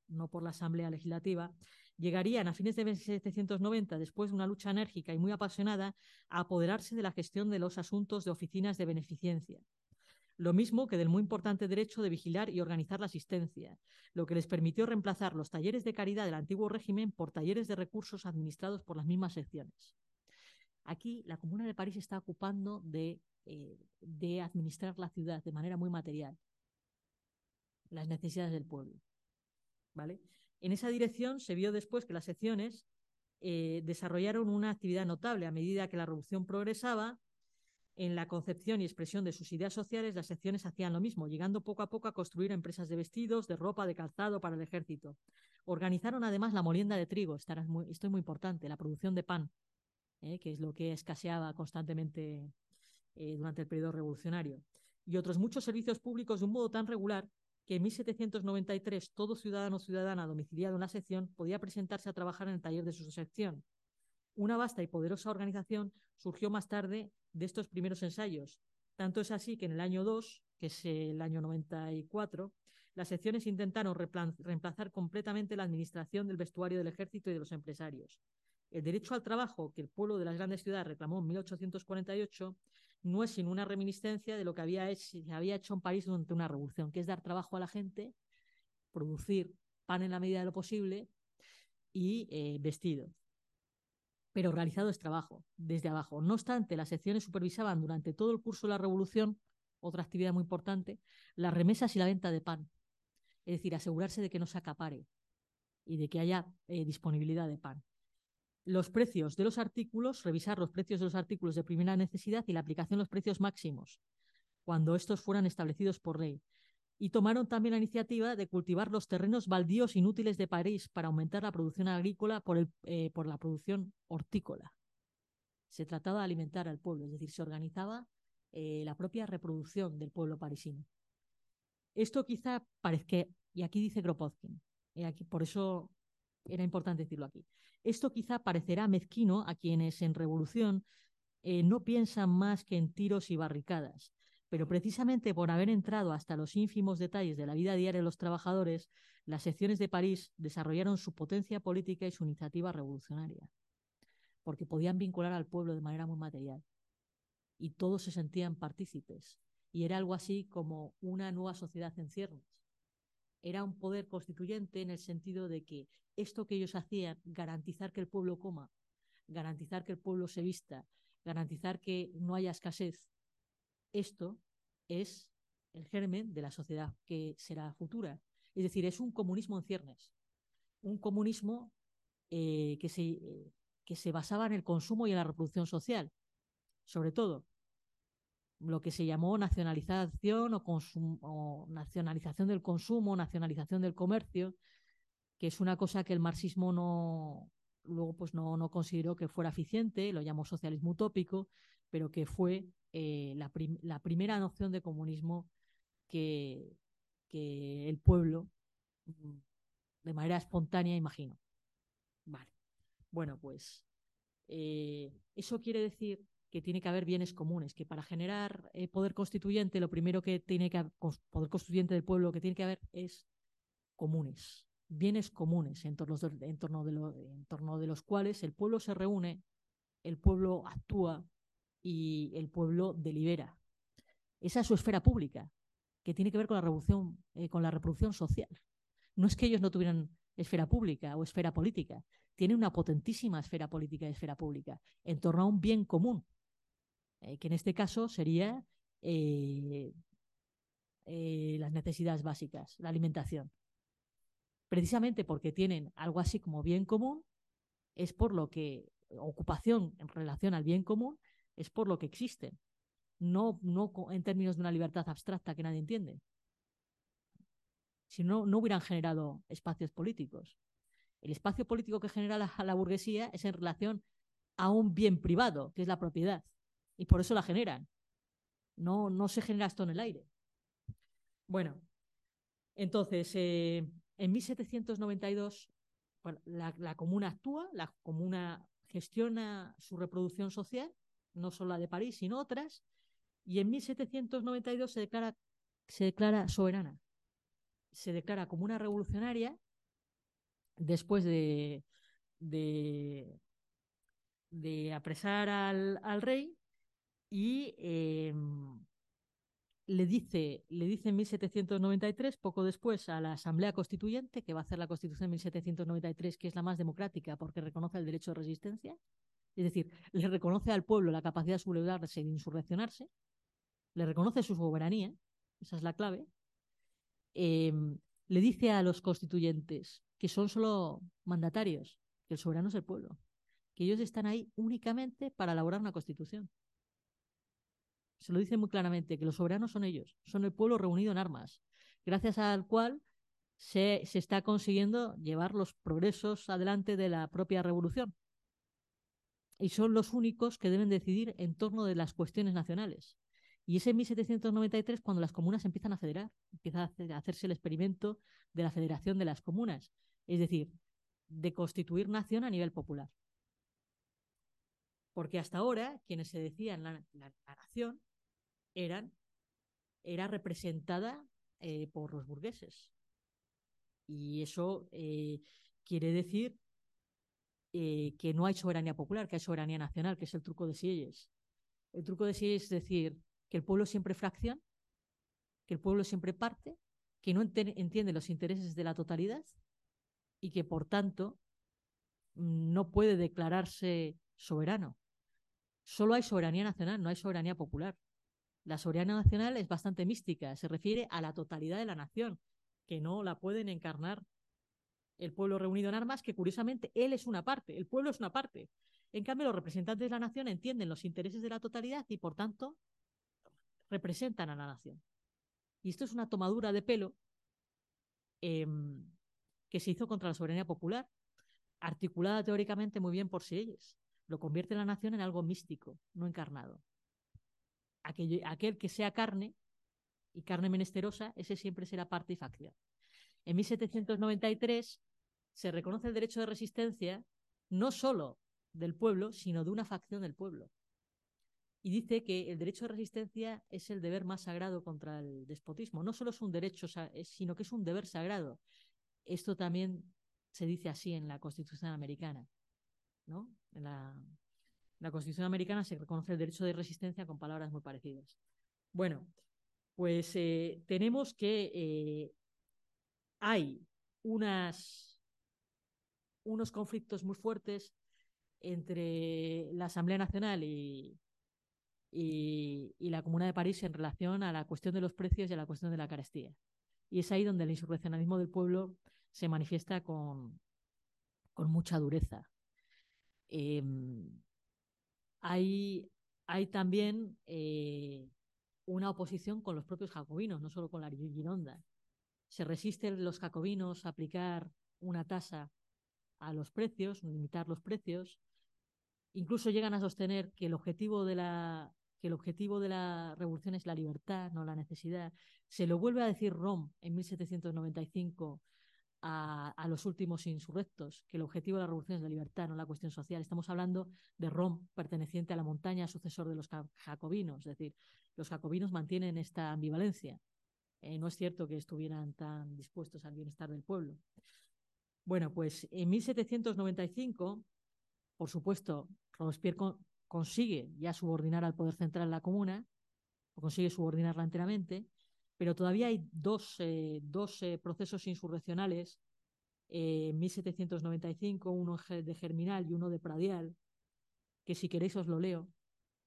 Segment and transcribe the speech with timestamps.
[0.08, 1.54] no por la Asamblea Legislativa,
[1.96, 5.96] llegarían a fines de 1790, después de una lucha enérgica y muy apasionada,
[6.28, 9.60] a apoderarse de la gestión de los asuntos de oficinas de beneficencia.
[10.36, 13.78] Lo mismo que del muy importante derecho de vigilar y organizar la asistencia,
[14.12, 17.76] lo que les permitió reemplazar los talleres de caridad del antiguo régimen por talleres de
[17.76, 19.96] recursos administrados por las mismas secciones.
[20.84, 25.76] Aquí la Comuna de París está ocupando de eh, de administrar la ciudad de manera
[25.76, 26.38] muy material,
[27.90, 29.00] las necesidades del pueblo.
[29.94, 30.20] ¿vale?
[30.60, 32.86] En esa dirección se vio después que las secciones
[33.40, 37.18] eh, desarrollaron una actividad notable a medida que la revolución progresaba.
[37.96, 41.60] En la concepción y expresión de sus ideas sociales, las secciones hacían lo mismo, llegando
[41.60, 45.18] poco a poco a construir empresas de vestidos, de ropa, de calzado para el ejército.
[45.66, 49.50] Organizaron además la molienda de trigo, esto es muy importante, la producción de pan,
[50.22, 50.38] ¿eh?
[50.38, 52.52] que es lo que escaseaba constantemente
[53.14, 54.62] eh, durante el periodo revolucionario,
[55.04, 57.28] y otros muchos servicios públicos de un modo tan regular
[57.66, 62.48] que en 1793 todo ciudadano o ciudadana domiciliado en la sección podía presentarse a trabajar
[62.48, 63.62] en el taller de su sección.
[64.34, 68.60] Una vasta y poderosa organización surgió más tarde de estos primeros ensayos.
[68.96, 72.52] Tanto es así que en el año 2, que es el año 94,
[72.94, 78.20] las secciones intentaron reemplazar completamente la administración del vestuario del ejército y de los empresarios.
[78.70, 82.56] El derecho al trabajo que el pueblo de las grandes ciudades reclamó en 1848
[83.02, 86.34] no es sino una reminiscencia de lo que había hecho, había hecho en París durante
[86.34, 88.14] una revolución, que es dar trabajo a la gente,
[88.92, 89.54] producir
[89.86, 91.08] pan en la medida de lo posible
[91.92, 93.10] y eh, vestido.
[94.32, 96.22] Pero realizado es trabajo, desde abajo.
[96.22, 99.40] No obstante, las secciones supervisaban durante todo el curso de la revolución,
[99.80, 101.00] otra actividad muy importante,
[101.34, 102.70] las remesas y la venta de pan.
[103.44, 105.06] Es decir, asegurarse de que no se acapare
[105.84, 107.82] y de que haya eh, disponibilidad de pan
[108.70, 112.52] los precios de los artículos, revisar los precios de los artículos de primera necesidad y
[112.52, 114.00] la aplicación de los precios máximos,
[114.64, 116.40] cuando estos fueran establecidos por ley.
[116.96, 121.42] Y tomaron también la iniciativa de cultivar los terrenos baldíos inútiles de París para aumentar
[121.42, 124.72] la producción agrícola por, eh, por la producción hortícola.
[125.68, 128.06] Se trataba de alimentar al pueblo, es decir, se organizaba
[128.52, 130.84] eh, la propia reproducción del pueblo parisino.
[131.94, 134.60] Esto quizá parezca, y aquí dice Kropotkin,
[134.94, 135.90] y aquí, por eso
[136.44, 137.46] era importante decirlo aquí.
[137.82, 140.84] Esto quizá parecerá mezquino a quienes en revolución
[141.42, 144.12] eh, no piensan más que en tiros y barricadas,
[144.48, 148.18] pero precisamente por haber entrado hasta los ínfimos detalles de la vida diaria de los
[148.18, 148.90] trabajadores,
[149.24, 153.48] las secciones de París desarrollaron su potencia política y su iniciativa revolucionaria,
[154.42, 156.62] porque podían vincular al pueblo de manera muy material
[157.58, 159.38] y todos se sentían partícipes
[159.72, 162.49] y era algo así como una nueva sociedad en ciernes
[163.42, 168.00] era un poder constituyente en el sentido de que esto que ellos hacían, garantizar que
[168.00, 168.70] el pueblo coma,
[169.26, 170.86] garantizar que el pueblo se vista,
[171.24, 173.06] garantizar que no haya escasez,
[173.92, 174.38] esto
[174.88, 175.28] es
[175.72, 178.20] el germen de la sociedad que será futura.
[178.54, 180.12] Es decir, es un comunismo en ciernes,
[180.82, 181.72] un comunismo
[182.30, 186.12] eh, que, se, eh, que se basaba en el consumo y en la reproducción social,
[186.84, 187.46] sobre todo
[188.60, 194.54] lo que se llamó nacionalización o, nacionalización del consumo, nacionalización del comercio,
[195.38, 197.50] que es una cosa que el marxismo no
[197.84, 201.48] luego pues no, no consideró que fuera eficiente, lo llamó socialismo utópico,
[201.88, 203.50] pero que fue eh, la,
[203.80, 205.48] la, primera noción de comunismo
[206.08, 206.76] que,
[207.26, 208.50] que el pueblo
[209.06, 209.38] mm,
[210.04, 211.38] de manera espontánea imaginó.
[212.26, 212.50] Vale.
[213.10, 213.84] Bueno, pues
[214.46, 219.14] eh, eso quiere decir que tiene que haber bienes comunes, que para generar eh, poder
[219.14, 220.92] constituyente, lo primero que tiene que haber,
[221.30, 223.28] poder constituyente del pueblo que tiene que haber es
[223.94, 229.42] comunes, bienes comunes en torno, de, los cuales el pueblo se reúne,
[230.02, 231.24] el pueblo actúa
[231.82, 233.56] y el pueblo delibera.
[234.40, 235.50] Esa es su esfera pública,
[236.02, 238.48] que tiene que ver con la revolución, eh, con la reproducción social.
[239.14, 242.02] No es que ellos no tuvieran esfera pública o esfera política,
[242.34, 246.24] tiene una potentísima esfera política y esfera pública en torno a un bien común,
[247.20, 248.64] eh, que en este caso sería
[249.02, 249.92] eh,
[251.06, 253.50] eh, las necesidades básicas, la alimentación.
[254.68, 257.24] Precisamente porque tienen algo así como bien común,
[257.94, 261.18] es por lo que ocupación en relación al bien común,
[261.56, 262.58] es por lo que existen,
[263.18, 266.20] no, no en términos de una libertad abstracta que nadie entiende.
[268.06, 270.56] Si no, no hubieran generado espacios políticos.
[271.20, 274.02] El espacio político que genera la burguesía es en relación
[274.56, 276.44] a un bien privado, que es la propiedad
[277.00, 277.88] y por eso la generan.
[278.76, 280.28] No, no se genera esto en el aire.
[281.46, 281.80] Bueno,
[282.74, 285.70] entonces, eh, en 1792
[286.44, 290.94] la, la, comuna actúa, la comuna gestiona su reproducción social,
[291.32, 292.84] no solo la de París, sino otras,
[293.46, 295.34] y en 1792 se declara,
[295.88, 297.00] se declara soberana.
[297.92, 299.58] Se declara comuna revolucionaria
[300.76, 301.82] después de,
[302.40, 303.40] de,
[304.50, 306.59] de apresar al, al rey
[307.30, 308.84] y em,
[309.86, 314.62] le, dice, le dice en 1793, poco después, a la Asamblea Constituyente, que va a
[314.62, 318.34] hacer la Constitución en 1793, que es la más democrática porque reconoce el derecho de
[318.36, 318.96] resistencia,
[319.54, 323.08] es decir, le reconoce al pueblo la capacidad de sublevarse y de insurreccionarse,
[323.94, 325.14] le reconoce su soberanía,
[325.60, 326.26] esa es la clave,
[327.34, 332.84] em, le dice a los constituyentes que son solo mandatarios, que el soberano es el
[332.84, 333.18] pueblo,
[333.74, 336.50] que ellos están ahí únicamente para elaborar una constitución
[338.20, 341.18] se lo dice muy claramente, que los soberanos son ellos, son el pueblo reunido en
[341.18, 341.60] armas,
[342.04, 343.02] gracias al cual
[343.56, 348.14] se, se está consiguiendo llevar los progresos adelante de la propia revolución.
[349.58, 353.18] Y son los únicos que deben decidir en torno de las cuestiones nacionales.
[353.66, 358.18] Y es en 1793 cuando las comunas empiezan a federar, empieza a hacerse el experimento
[358.52, 359.92] de la federación de las comunas,
[360.26, 360.72] es decir,
[361.28, 363.10] de constituir nación a nivel popular.
[365.12, 368.00] Porque hasta ahora quienes se decían la, la nación
[368.74, 369.12] eran,
[370.02, 371.24] era representada
[371.60, 372.90] eh, por los burgueses.
[374.06, 375.40] Y eso eh,
[375.84, 376.58] quiere decir
[377.72, 380.74] eh, que no hay soberanía popular, que hay soberanía nacional, que es el truco de
[380.74, 381.30] Sieyes.
[381.92, 383.16] El truco de Sieyes es decir
[383.48, 384.60] que el pueblo siempre fracción,
[385.66, 386.76] que el pueblo siempre parte,
[387.20, 389.44] que no entiende los intereses de la totalidad
[390.40, 391.38] y que por tanto
[392.34, 394.96] no puede declararse soberano.
[395.82, 397.96] Solo hay soberanía nacional, no hay soberanía popular.
[398.64, 402.38] La soberanía nacional es bastante mística, se refiere a la totalidad de la nación,
[402.86, 404.22] que no la pueden encarnar
[405.18, 408.32] el pueblo reunido en armas, que curiosamente él es una parte, el pueblo es una
[408.32, 408.70] parte.
[409.12, 412.34] En cambio, los representantes de la nación entienden los intereses de la totalidad y, por
[412.34, 412.76] tanto,
[413.90, 415.02] representan a la nación.
[415.82, 417.14] Y esto es una tomadura de pelo
[418.40, 419.04] em,
[419.68, 421.08] que se hizo contra la soberanía popular,
[421.80, 423.96] articulada teóricamente muy bien por ellos.
[424.26, 426.82] Lo convierte la nación en algo místico, no encarnado
[428.44, 429.54] aquel, que sea carne
[430.32, 432.74] y carne menesterosa, ese siempre será parte y facción.
[433.44, 435.00] En 1793
[435.52, 437.24] se reconoce el derecho de resistencia
[437.68, 438.38] no solo
[438.72, 440.70] del pueblo, sino de una facción del pueblo.
[441.82, 446.02] Y dice que el derecho de resistencia es el deber más sagrado contra el despotismo.
[446.02, 446.86] No solo es un derecho,
[447.24, 448.60] sino que es un deber sagrado.
[449.24, 450.04] Esto también
[450.50, 452.46] se dice así en la Constitución americana,
[453.26, 453.50] ¿no?
[453.72, 454.14] En la,
[455.00, 458.38] la Constitución americana se reconoce el derecho de resistencia con palabras muy parecidas.
[458.92, 459.26] Bueno,
[459.94, 462.32] pues eh, tenemos que eh,
[463.40, 463.86] hay
[464.22, 465.18] unos
[466.72, 467.94] conflictos muy fuertes
[468.60, 471.18] entre la Asamblea Nacional y,
[472.98, 475.66] la Comuna de París en relación a la cuestión de los precios y a la
[475.66, 476.54] cuestión de la carestía.
[477.08, 478.96] Y es ahí donde el insurreccionalismo del pueblo
[479.30, 480.60] se manifiesta con,
[481.54, 482.48] con mucha dureza.
[483.48, 484.40] Em,
[485.40, 486.10] hay,
[486.70, 488.28] también eh,
[488.86, 491.82] una oposición con los propios jacobinos, no solo con la Gironda.
[492.48, 494.70] Se resisten los jacobinos a aplicar
[495.00, 495.70] una tasa
[496.40, 498.40] a los precios, limitar los precios.
[499.32, 503.74] Incluso llegan a sostener que el objetivo de la que el objetivo de la revolución
[503.74, 505.32] es la libertad, no la necesidad.
[505.68, 508.60] Se lo vuelve a decir Rom en 1795
[509.22, 512.86] a, los últimos insurrectos, que el objetivo de la revolución es la libertad, no la
[512.86, 513.42] cuestión social.
[513.42, 514.08] Estamos hablando
[514.38, 517.66] de Rom, perteneciente a la montaña, sucesor de los jacobinos.
[517.66, 517.94] Es decir,
[518.36, 520.40] los jacobinos mantienen esta ambivalencia.
[521.02, 524.16] Eh, no es cierto que estuvieran tan dispuestos al bienestar del pueblo.
[525.24, 527.62] Bueno, pues en 1795,
[528.36, 529.08] por supuesto,
[529.38, 532.84] Robespierre con- consigue ya subordinar al poder central la comuna,
[533.54, 535.06] consigue subordinarla enteramente,
[535.60, 539.20] pero todavía hay dos, eh, dos eh, procesos insurreccionales,
[539.90, 543.76] eh, en 1795, uno de Germinal y uno de Pradial,
[544.64, 545.68] que si queréis os lo leo,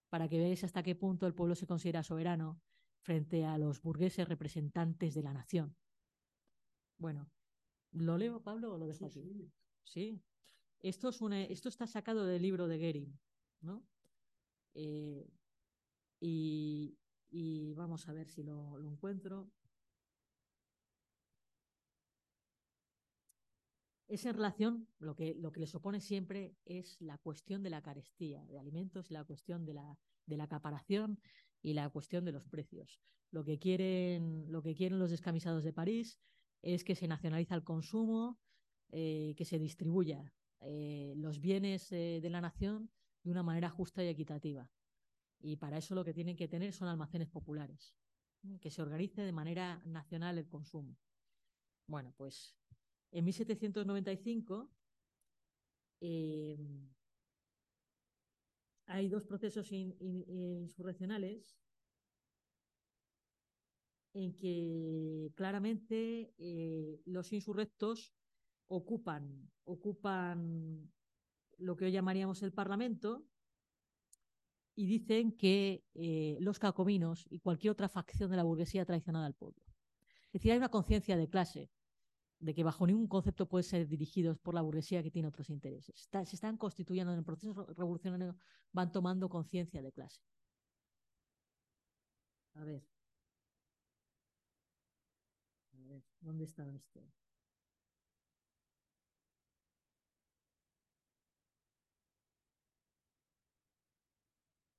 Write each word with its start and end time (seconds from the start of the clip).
para 0.09 0.29
que 0.29 0.37
veáis 0.37 0.63
hasta 0.63 0.83
qué 0.83 0.93
punto 0.93 1.25
el 1.25 1.33
pueblo 1.33 1.55
se 1.55 1.65
considera 1.65 2.03
soberano 2.03 2.61
frente 3.01 3.43
a 3.43 3.57
los 3.57 3.81
burgueses 3.81 4.29
representantes 4.29 5.15
de 5.15 5.23
la 5.23 5.33
nación. 5.33 5.75
Bueno, 6.99 7.27
¿lo 7.91 8.19
leo, 8.19 8.39
Pablo, 8.43 8.75
o 8.75 8.77
lo 8.77 8.85
dejo 8.85 9.07
aquí? 9.07 9.51
Sí. 9.83 10.21
Esto, 10.79 11.09
es 11.09 11.21
una, 11.21 11.41
esto 11.41 11.69
está 11.69 11.87
sacado 11.87 12.23
del 12.27 12.43
libro 12.43 12.67
de 12.67 12.77
Goering, 12.77 13.19
¿no? 13.61 13.83
Y, 16.21 16.95
y 17.33 17.73
vamos 17.73 18.07
a 18.07 18.13
ver 18.13 18.29
si 18.29 18.43
lo, 18.43 18.79
encuentro. 18.79 19.49
Es 24.07 24.25
en 24.25 24.35
relación, 24.35 24.87
lo 24.99 25.15
que, 25.15 25.33
lo 25.33 25.51
que 25.51 25.59
les 25.59 25.73
opone 25.73 25.99
siempre 25.99 26.55
es 26.65 27.01
la 27.01 27.17
cuestión 27.17 27.63
de 27.63 27.71
la 27.71 27.81
carestía 27.81 28.45
de 28.45 28.59
alimentos, 28.59 29.09
la 29.09 29.23
cuestión 29.23 29.65
de 29.65 29.73
la, 29.73 29.97
de 30.27 30.37
la 30.37 30.43
acaparación 30.43 31.19
y 31.63 31.73
la 31.73 31.89
cuestión 31.89 32.23
de 32.23 32.33
los 32.33 32.47
precios. 32.47 33.01
Lo 33.31 33.43
que 33.43 33.57
quieren, 33.57 34.45
lo 34.51 34.61
que 34.61 34.75
quieren 34.75 34.99
los 34.99 35.09
descamisados 35.09 35.63
de 35.63 35.73
París 35.73 36.19
es 36.61 36.83
que 36.83 36.93
se 36.93 37.07
nacionaliza 37.07 37.55
el 37.55 37.63
consumo, 37.63 38.39
eh, 38.91 39.33
que 39.35 39.45
se 39.45 39.57
distribuya 39.57 40.31
eh, 40.59 41.13
los 41.17 41.39
bienes 41.39 41.91
eh, 41.91 42.19
de 42.21 42.29
la 42.29 42.41
nación 42.41 42.91
de 43.23 43.31
una 43.31 43.41
manera 43.41 43.71
justa 43.71 44.03
y 44.03 44.07
equitativa. 44.07 44.69
Y 45.43 45.57
para 45.57 45.77
eso 45.77 45.93
lo 45.93 46.05
que 46.05 46.13
tienen 46.13 46.37
que 46.37 46.47
tener 46.47 46.71
son 46.71 46.87
almacenes 46.87 47.27
populares, 47.27 47.93
que 48.61 48.71
se 48.71 48.81
organice 48.81 49.21
de 49.23 49.33
manera 49.33 49.81
nacional 49.85 50.37
el 50.37 50.47
consumo. 50.47 50.95
Bueno, 51.85 52.13
pues 52.15 52.57
en 53.11 53.25
1795 53.25 54.71
eh, 55.99 56.57
hay 58.85 59.09
dos 59.09 59.25
procesos 59.25 59.69
in- 59.73 59.97
in- 59.99 60.23
insurreccionales 60.63 61.59
en 64.13 64.37
que 64.37 65.33
claramente 65.35 66.33
eh, 66.37 67.01
los 67.05 67.33
insurrectos 67.33 68.15
ocupan, 68.67 69.51
ocupan 69.65 70.89
lo 71.57 71.75
que 71.75 71.85
hoy 71.85 71.91
llamaríamos 71.91 72.43
el 72.43 72.53
Parlamento 72.53 73.27
y 74.75 74.87
dicen 74.87 75.31
que 75.31 75.83
eh, 75.93 76.37
los 76.39 76.59
jacobinos 76.59 77.25
y 77.29 77.39
cualquier 77.39 77.71
otra 77.71 77.89
facción 77.89 78.29
de 78.31 78.37
la 78.37 78.43
burguesía 78.43 78.81
ha 78.83 78.85
traicionado 78.85 79.25
al 79.25 79.35
pueblo. 79.35 79.61
Es 80.27 80.33
decir, 80.33 80.51
hay 80.51 80.57
una 80.57 80.69
conciencia 80.69 81.15
de 81.15 81.29
clase, 81.29 81.69
de 82.39 82.53
que 82.53 82.63
bajo 82.63 82.85
ningún 82.87 83.07
concepto 83.07 83.47
puede 83.47 83.63
ser 83.63 83.87
dirigidos 83.87 84.39
por 84.39 84.55
la 84.55 84.61
burguesía 84.61 85.03
que 85.03 85.11
tiene 85.11 85.27
otros 85.27 85.49
intereses. 85.49 86.07
Se 86.11 86.35
están 86.35 86.57
constituyendo 86.57 87.13
en 87.13 87.19
el 87.19 87.25
proceso 87.25 87.53
revolucionario, 87.75 88.35
van 88.71 88.91
tomando 88.91 89.29
conciencia 89.29 89.81
de 89.81 89.91
clase. 89.91 90.21
A 92.55 92.63
ver. 92.63 92.83
A 95.73 95.83
ver, 95.87 96.03
¿dónde 96.19 96.45
está 96.45 96.67
esto? 96.69 97.01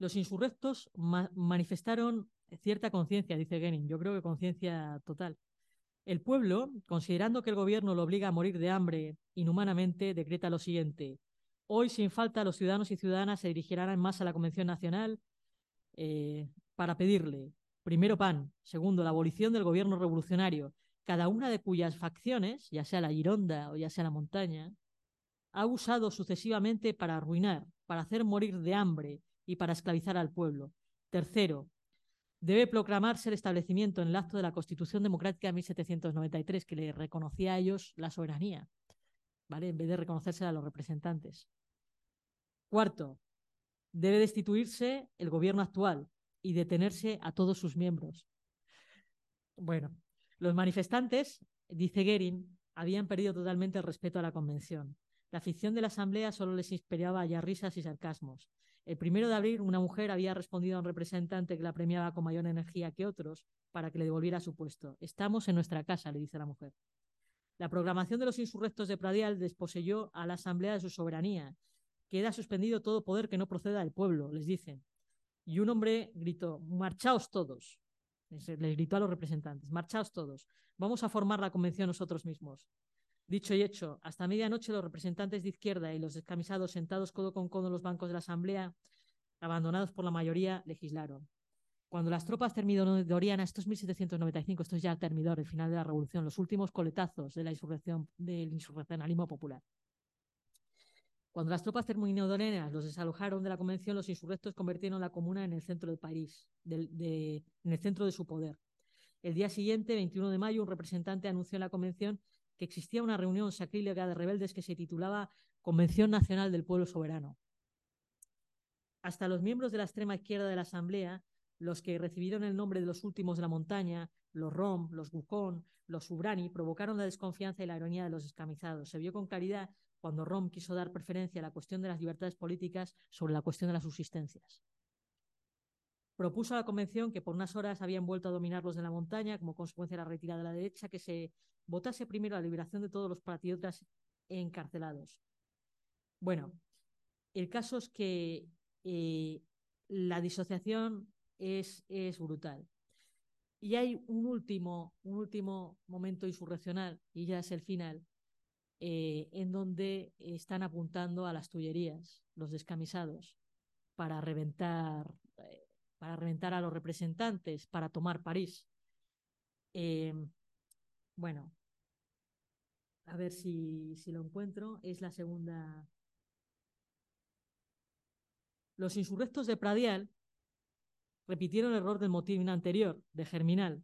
Los 0.04 0.16
insurrectos 0.16 0.90
ma- 0.96 1.30
manifestaron 1.34 2.28
cierta 2.60 2.90
conciencia, 2.90 3.38
dice 3.38 3.58
Genin, 3.58 3.88
yo 3.88 3.98
creo 3.98 4.12
que 4.12 4.20
conciencia 4.20 5.00
total. 5.06 5.38
El 6.04 6.20
pueblo, 6.20 6.70
considerando 6.84 7.40
que 7.40 7.48
el 7.48 7.56
gobierno 7.56 7.94
lo 7.94 8.02
obliga 8.02 8.28
a 8.28 8.30
morir 8.30 8.58
de 8.58 8.68
hambre 8.68 9.16
inhumanamente, 9.34 10.12
decreta 10.12 10.50
lo 10.50 10.58
siguiente. 10.58 11.20
Hoy, 11.68 11.88
sin 11.88 12.10
falta, 12.10 12.44
los 12.44 12.56
ciudadanos 12.56 12.90
y 12.90 12.98
ciudadanas 12.98 13.40
se 13.40 13.48
dirigirán 13.48 13.88
en 13.88 13.98
masa 13.98 14.24
a 14.24 14.26
la 14.26 14.34
Convención 14.34 14.66
Nacional 14.66 15.20
eh, 15.96 16.50
para 16.76 16.98
pedirle, 16.98 17.54
primero, 17.82 18.18
pan, 18.18 18.52
segundo, 18.62 19.04
la 19.04 19.08
abolición 19.08 19.54
del 19.54 19.64
gobierno 19.64 19.98
revolucionario, 19.98 20.74
cada 21.06 21.28
una 21.28 21.48
de 21.48 21.60
cuyas 21.60 21.96
facciones, 21.96 22.68
ya 22.68 22.84
sea 22.84 23.00
la 23.00 23.08
Gironda 23.08 23.70
o 23.70 23.76
ya 23.76 23.88
sea 23.88 24.04
la 24.04 24.10
montaña, 24.10 24.70
ha 25.52 25.64
usado 25.64 26.10
sucesivamente 26.10 26.92
para 26.92 27.16
arruinar, 27.16 27.66
para 27.86 28.02
hacer 28.02 28.22
morir 28.22 28.58
de 28.60 28.74
hambre 28.74 29.22
y 29.46 29.56
para 29.56 29.72
esclavizar 29.72 30.16
al 30.16 30.32
pueblo. 30.32 30.72
Tercero, 31.10 31.70
debe 32.40 32.66
proclamarse 32.66 33.28
el 33.28 33.34
establecimiento 33.34 34.02
en 34.02 34.08
el 34.08 34.16
acto 34.16 34.36
de 34.36 34.42
la 34.42 34.52
Constitución 34.52 35.02
Democrática 35.02 35.48
de 35.48 35.54
1793, 35.54 36.66
que 36.66 36.76
le 36.76 36.92
reconocía 36.92 37.54
a 37.54 37.58
ellos 37.58 37.92
la 37.96 38.10
soberanía, 38.10 38.68
¿vale? 39.48 39.68
En 39.68 39.76
vez 39.76 39.88
de 39.88 39.96
reconocérsela 39.96 40.50
a 40.50 40.52
los 40.52 40.64
representantes. 40.64 41.48
Cuarto, 42.68 43.18
debe 43.92 44.18
destituirse 44.18 45.08
el 45.18 45.30
gobierno 45.30 45.62
actual 45.62 46.08
y 46.42 46.52
detenerse 46.52 47.18
a 47.22 47.32
todos 47.32 47.58
sus 47.58 47.76
miembros. 47.76 48.26
Bueno, 49.56 49.96
los 50.38 50.54
manifestantes, 50.54 51.44
dice 51.68 52.04
Goering, 52.04 52.58
habían 52.74 53.06
perdido 53.06 53.32
totalmente 53.32 53.78
el 53.78 53.84
respeto 53.84 54.18
a 54.18 54.22
la 54.22 54.32
convención. 54.32 54.96
La 55.30 55.40
ficción 55.40 55.74
de 55.74 55.80
la 55.80 55.86
asamblea 55.86 56.32
solo 56.32 56.54
les 56.54 56.72
inspiraba 56.72 57.24
ya 57.24 57.40
risas 57.40 57.76
y 57.76 57.82
sarcasmos. 57.82 58.50
El 58.86 58.98
primero 58.98 59.28
de 59.28 59.34
abril, 59.34 59.60
una 59.62 59.80
mujer 59.80 60.10
había 60.10 60.34
respondido 60.34 60.76
a 60.76 60.80
un 60.80 60.84
representante 60.84 61.56
que 61.56 61.62
la 61.62 61.72
premiaba 61.72 62.12
con 62.12 62.24
mayor 62.24 62.46
energía 62.46 62.92
que 62.92 63.06
otros 63.06 63.46
para 63.72 63.90
que 63.90 63.98
le 63.98 64.04
devolviera 64.04 64.40
su 64.40 64.54
puesto. 64.54 64.98
Estamos 65.00 65.48
en 65.48 65.54
nuestra 65.54 65.84
casa, 65.84 66.12
le 66.12 66.18
dice 66.18 66.38
la 66.38 66.44
mujer. 66.44 66.74
La 67.56 67.70
programación 67.70 68.20
de 68.20 68.26
los 68.26 68.38
insurrectos 68.38 68.88
de 68.88 68.98
Pradial 68.98 69.38
desposeyó 69.38 70.10
a 70.12 70.26
la 70.26 70.34
asamblea 70.34 70.74
de 70.74 70.80
su 70.80 70.90
soberanía. 70.90 71.56
Queda 72.10 72.32
suspendido 72.32 72.82
todo 72.82 73.04
poder 73.04 73.28
que 73.28 73.38
no 73.38 73.48
proceda 73.48 73.78
del 73.78 73.92
pueblo, 73.92 74.30
les 74.32 74.44
dicen. 74.44 74.84
Y 75.46 75.60
un 75.60 75.70
hombre 75.70 76.10
gritó, 76.14 76.58
marchaos 76.60 77.30
todos. 77.30 77.78
Les, 78.28 78.46
gritó 78.76 78.96
a 78.96 79.00
los 79.00 79.10
representantes, 79.10 79.70
marchaos 79.70 80.12
todos. 80.12 80.46
Vamos 80.76 81.04
a 81.04 81.08
formar 81.08 81.40
la 81.40 81.50
convención 81.50 81.86
nosotros 81.86 82.24
mismos. 82.24 82.66
Dicho 83.26 83.54
y 83.54 83.62
hecho, 83.62 83.98
hasta 84.02 84.28
medianoche 84.28 84.72
los 84.72 84.84
representantes 84.84 85.42
de 85.42 85.48
izquierda 85.48 85.94
y 85.94 85.98
los 85.98 86.14
descamisados 86.14 86.72
sentados 86.72 87.10
codo 87.10 87.32
con 87.32 87.48
codo 87.48 87.68
en 87.68 87.72
los 87.72 87.82
bancos 87.82 88.08
de 88.08 88.12
la 88.12 88.18
Asamblea, 88.18 88.76
abandonados 89.40 89.92
por 89.92 90.04
la 90.04 90.10
mayoría, 90.10 90.62
legislaron. 90.66 91.28
Cuando 91.88 92.10
las 92.10 92.24
tropas 92.24 92.52
termidorianas, 92.52 93.50
esto 93.50 93.60
es 93.60 93.66
1795, 93.66 94.62
esto 94.62 94.76
es 94.76 94.82
ya 94.82 94.92
el 94.92 94.98
termidor, 94.98 95.38
el 95.38 95.46
final 95.46 95.70
de 95.70 95.76
la 95.76 95.84
revolución, 95.84 96.24
los 96.24 96.38
últimos 96.38 96.70
coletazos 96.70 97.34
de 97.34 97.44
la 97.44 97.50
insurrección, 97.50 98.08
del 98.18 98.52
insurreccionalismo 98.52 99.26
popular. 99.26 99.62
Cuando 101.30 101.50
las 101.50 101.62
tropas 101.62 101.86
termidorianas 101.86 102.72
los 102.72 102.84
desalojaron 102.84 103.42
de 103.42 103.48
la 103.48 103.56
convención, 103.56 103.96
los 103.96 104.08
insurrectos 104.08 104.54
convirtieron 104.54 105.00
la 105.00 105.10
comuna 105.10 105.44
en 105.44 105.52
el 105.52 105.62
centro 105.62 105.90
del 105.90 105.98
país, 105.98 106.48
del- 106.62 106.96
de- 106.96 107.44
en 107.64 107.72
el 107.72 107.78
centro 107.78 108.04
de 108.04 108.12
su 108.12 108.26
poder. 108.26 108.58
El 109.22 109.34
día 109.34 109.48
siguiente, 109.48 109.94
21 109.94 110.30
de 110.30 110.38
mayo, 110.38 110.62
un 110.62 110.68
representante 110.68 111.28
anunció 111.28 111.56
en 111.56 111.60
la 111.60 111.70
convención 111.70 112.20
que 112.56 112.64
existía 112.64 113.02
una 113.02 113.16
reunión 113.16 113.52
sacrílega 113.52 114.06
de 114.06 114.14
rebeldes 114.14 114.54
que 114.54 114.62
se 114.62 114.76
titulaba 114.76 115.30
Convención 115.62 116.10
Nacional 116.10 116.52
del 116.52 116.64
Pueblo 116.64 116.86
Soberano. 116.86 117.38
Hasta 119.02 119.28
los 119.28 119.42
miembros 119.42 119.72
de 119.72 119.78
la 119.78 119.84
extrema 119.84 120.14
izquierda 120.14 120.48
de 120.48 120.56
la 120.56 120.62
Asamblea, 120.62 121.24
los 121.58 121.82
que 121.82 121.98
recibieron 121.98 122.44
el 122.44 122.56
nombre 122.56 122.80
de 122.80 122.86
los 122.86 123.04
últimos 123.04 123.36
de 123.36 123.42
la 123.42 123.48
montaña, 123.48 124.10
los 124.32 124.52
Rom, 124.52 124.88
los 124.92 125.10
Gucón, 125.10 125.64
los 125.86 126.10
Ubrani, 126.10 126.48
provocaron 126.48 126.96
la 126.96 127.04
desconfianza 127.04 127.62
y 127.62 127.66
la 127.66 127.76
ironía 127.76 128.04
de 128.04 128.10
los 128.10 128.24
escamizados. 128.24 128.88
Se 128.88 128.98
vio 128.98 129.12
con 129.12 129.26
claridad 129.26 129.70
cuando 129.98 130.24
Rom 130.24 130.50
quiso 130.50 130.74
dar 130.74 130.92
preferencia 130.92 131.40
a 131.40 131.42
la 131.42 131.50
cuestión 131.50 131.82
de 131.82 131.88
las 131.88 132.00
libertades 132.00 132.34
políticas 132.34 132.96
sobre 133.10 133.32
la 133.34 133.42
cuestión 133.42 133.68
de 133.68 133.74
las 133.74 133.82
subsistencias. 133.82 134.62
Propuso 136.16 136.54
a 136.54 136.58
la 136.58 136.64
convención 136.64 137.10
que 137.10 137.20
por 137.20 137.34
unas 137.34 137.56
horas 137.56 137.82
habían 137.82 138.06
vuelto 138.06 138.28
a 138.28 138.32
dominar 138.32 138.62
los 138.62 138.76
de 138.76 138.82
la 138.82 138.90
montaña 138.90 139.38
como 139.38 139.54
consecuencia 139.54 139.96
de 139.96 140.02
la 140.02 140.08
retirada 140.08 140.38
de 140.38 140.44
la 140.44 140.52
derecha, 140.52 140.88
que 140.88 140.98
se 140.98 141.32
votase 141.66 142.06
primero 142.06 142.36
la 142.36 142.42
liberación 142.42 142.82
de 142.82 142.88
todos 142.88 143.08
los 143.08 143.20
patriotas 143.20 143.84
encarcelados. 144.28 145.20
Bueno, 146.20 146.52
el 147.34 147.48
caso 147.48 147.78
es 147.78 147.88
que 147.88 148.48
eh, 148.84 149.42
la 149.88 150.20
disociación 150.20 151.12
es, 151.38 151.84
es 151.88 152.18
brutal. 152.18 152.68
Y 153.60 153.76
hay 153.76 154.02
un 154.06 154.26
último, 154.26 154.94
un 155.02 155.16
último 155.16 155.78
momento 155.86 156.26
insurreccional, 156.26 157.00
y 157.12 157.26
ya 157.26 157.38
es 157.38 157.50
el 157.50 157.62
final, 157.62 158.04
eh, 158.80 159.28
en 159.32 159.52
donde 159.52 160.12
están 160.18 160.62
apuntando 160.62 161.26
a 161.26 161.32
las 161.32 161.48
tullerías, 161.48 162.22
los 162.34 162.50
descamisados, 162.50 163.38
para 163.94 164.20
reventar, 164.20 165.14
eh, 165.38 165.66
para 166.04 166.16
reventar 166.16 166.52
a 166.52 166.60
los 166.60 166.70
representantes, 166.70 167.66
para 167.66 167.88
tomar 167.88 168.22
París. 168.22 168.66
Eh, 169.72 170.12
bueno, 171.16 171.50
a 173.06 173.16
ver 173.16 173.32
si, 173.32 173.96
si 173.96 174.12
lo 174.12 174.20
encuentro. 174.20 174.80
Es 174.82 175.00
la 175.00 175.10
segunda. 175.10 175.88
Los 178.76 178.98
insurrectos 178.98 179.46
de 179.46 179.56
Pradial 179.56 180.10
repitieron 181.26 181.72
el 181.72 181.78
error 181.78 181.98
del 181.98 182.10
motín 182.10 182.50
anterior, 182.50 183.02
de 183.14 183.24
Germinal. 183.24 183.82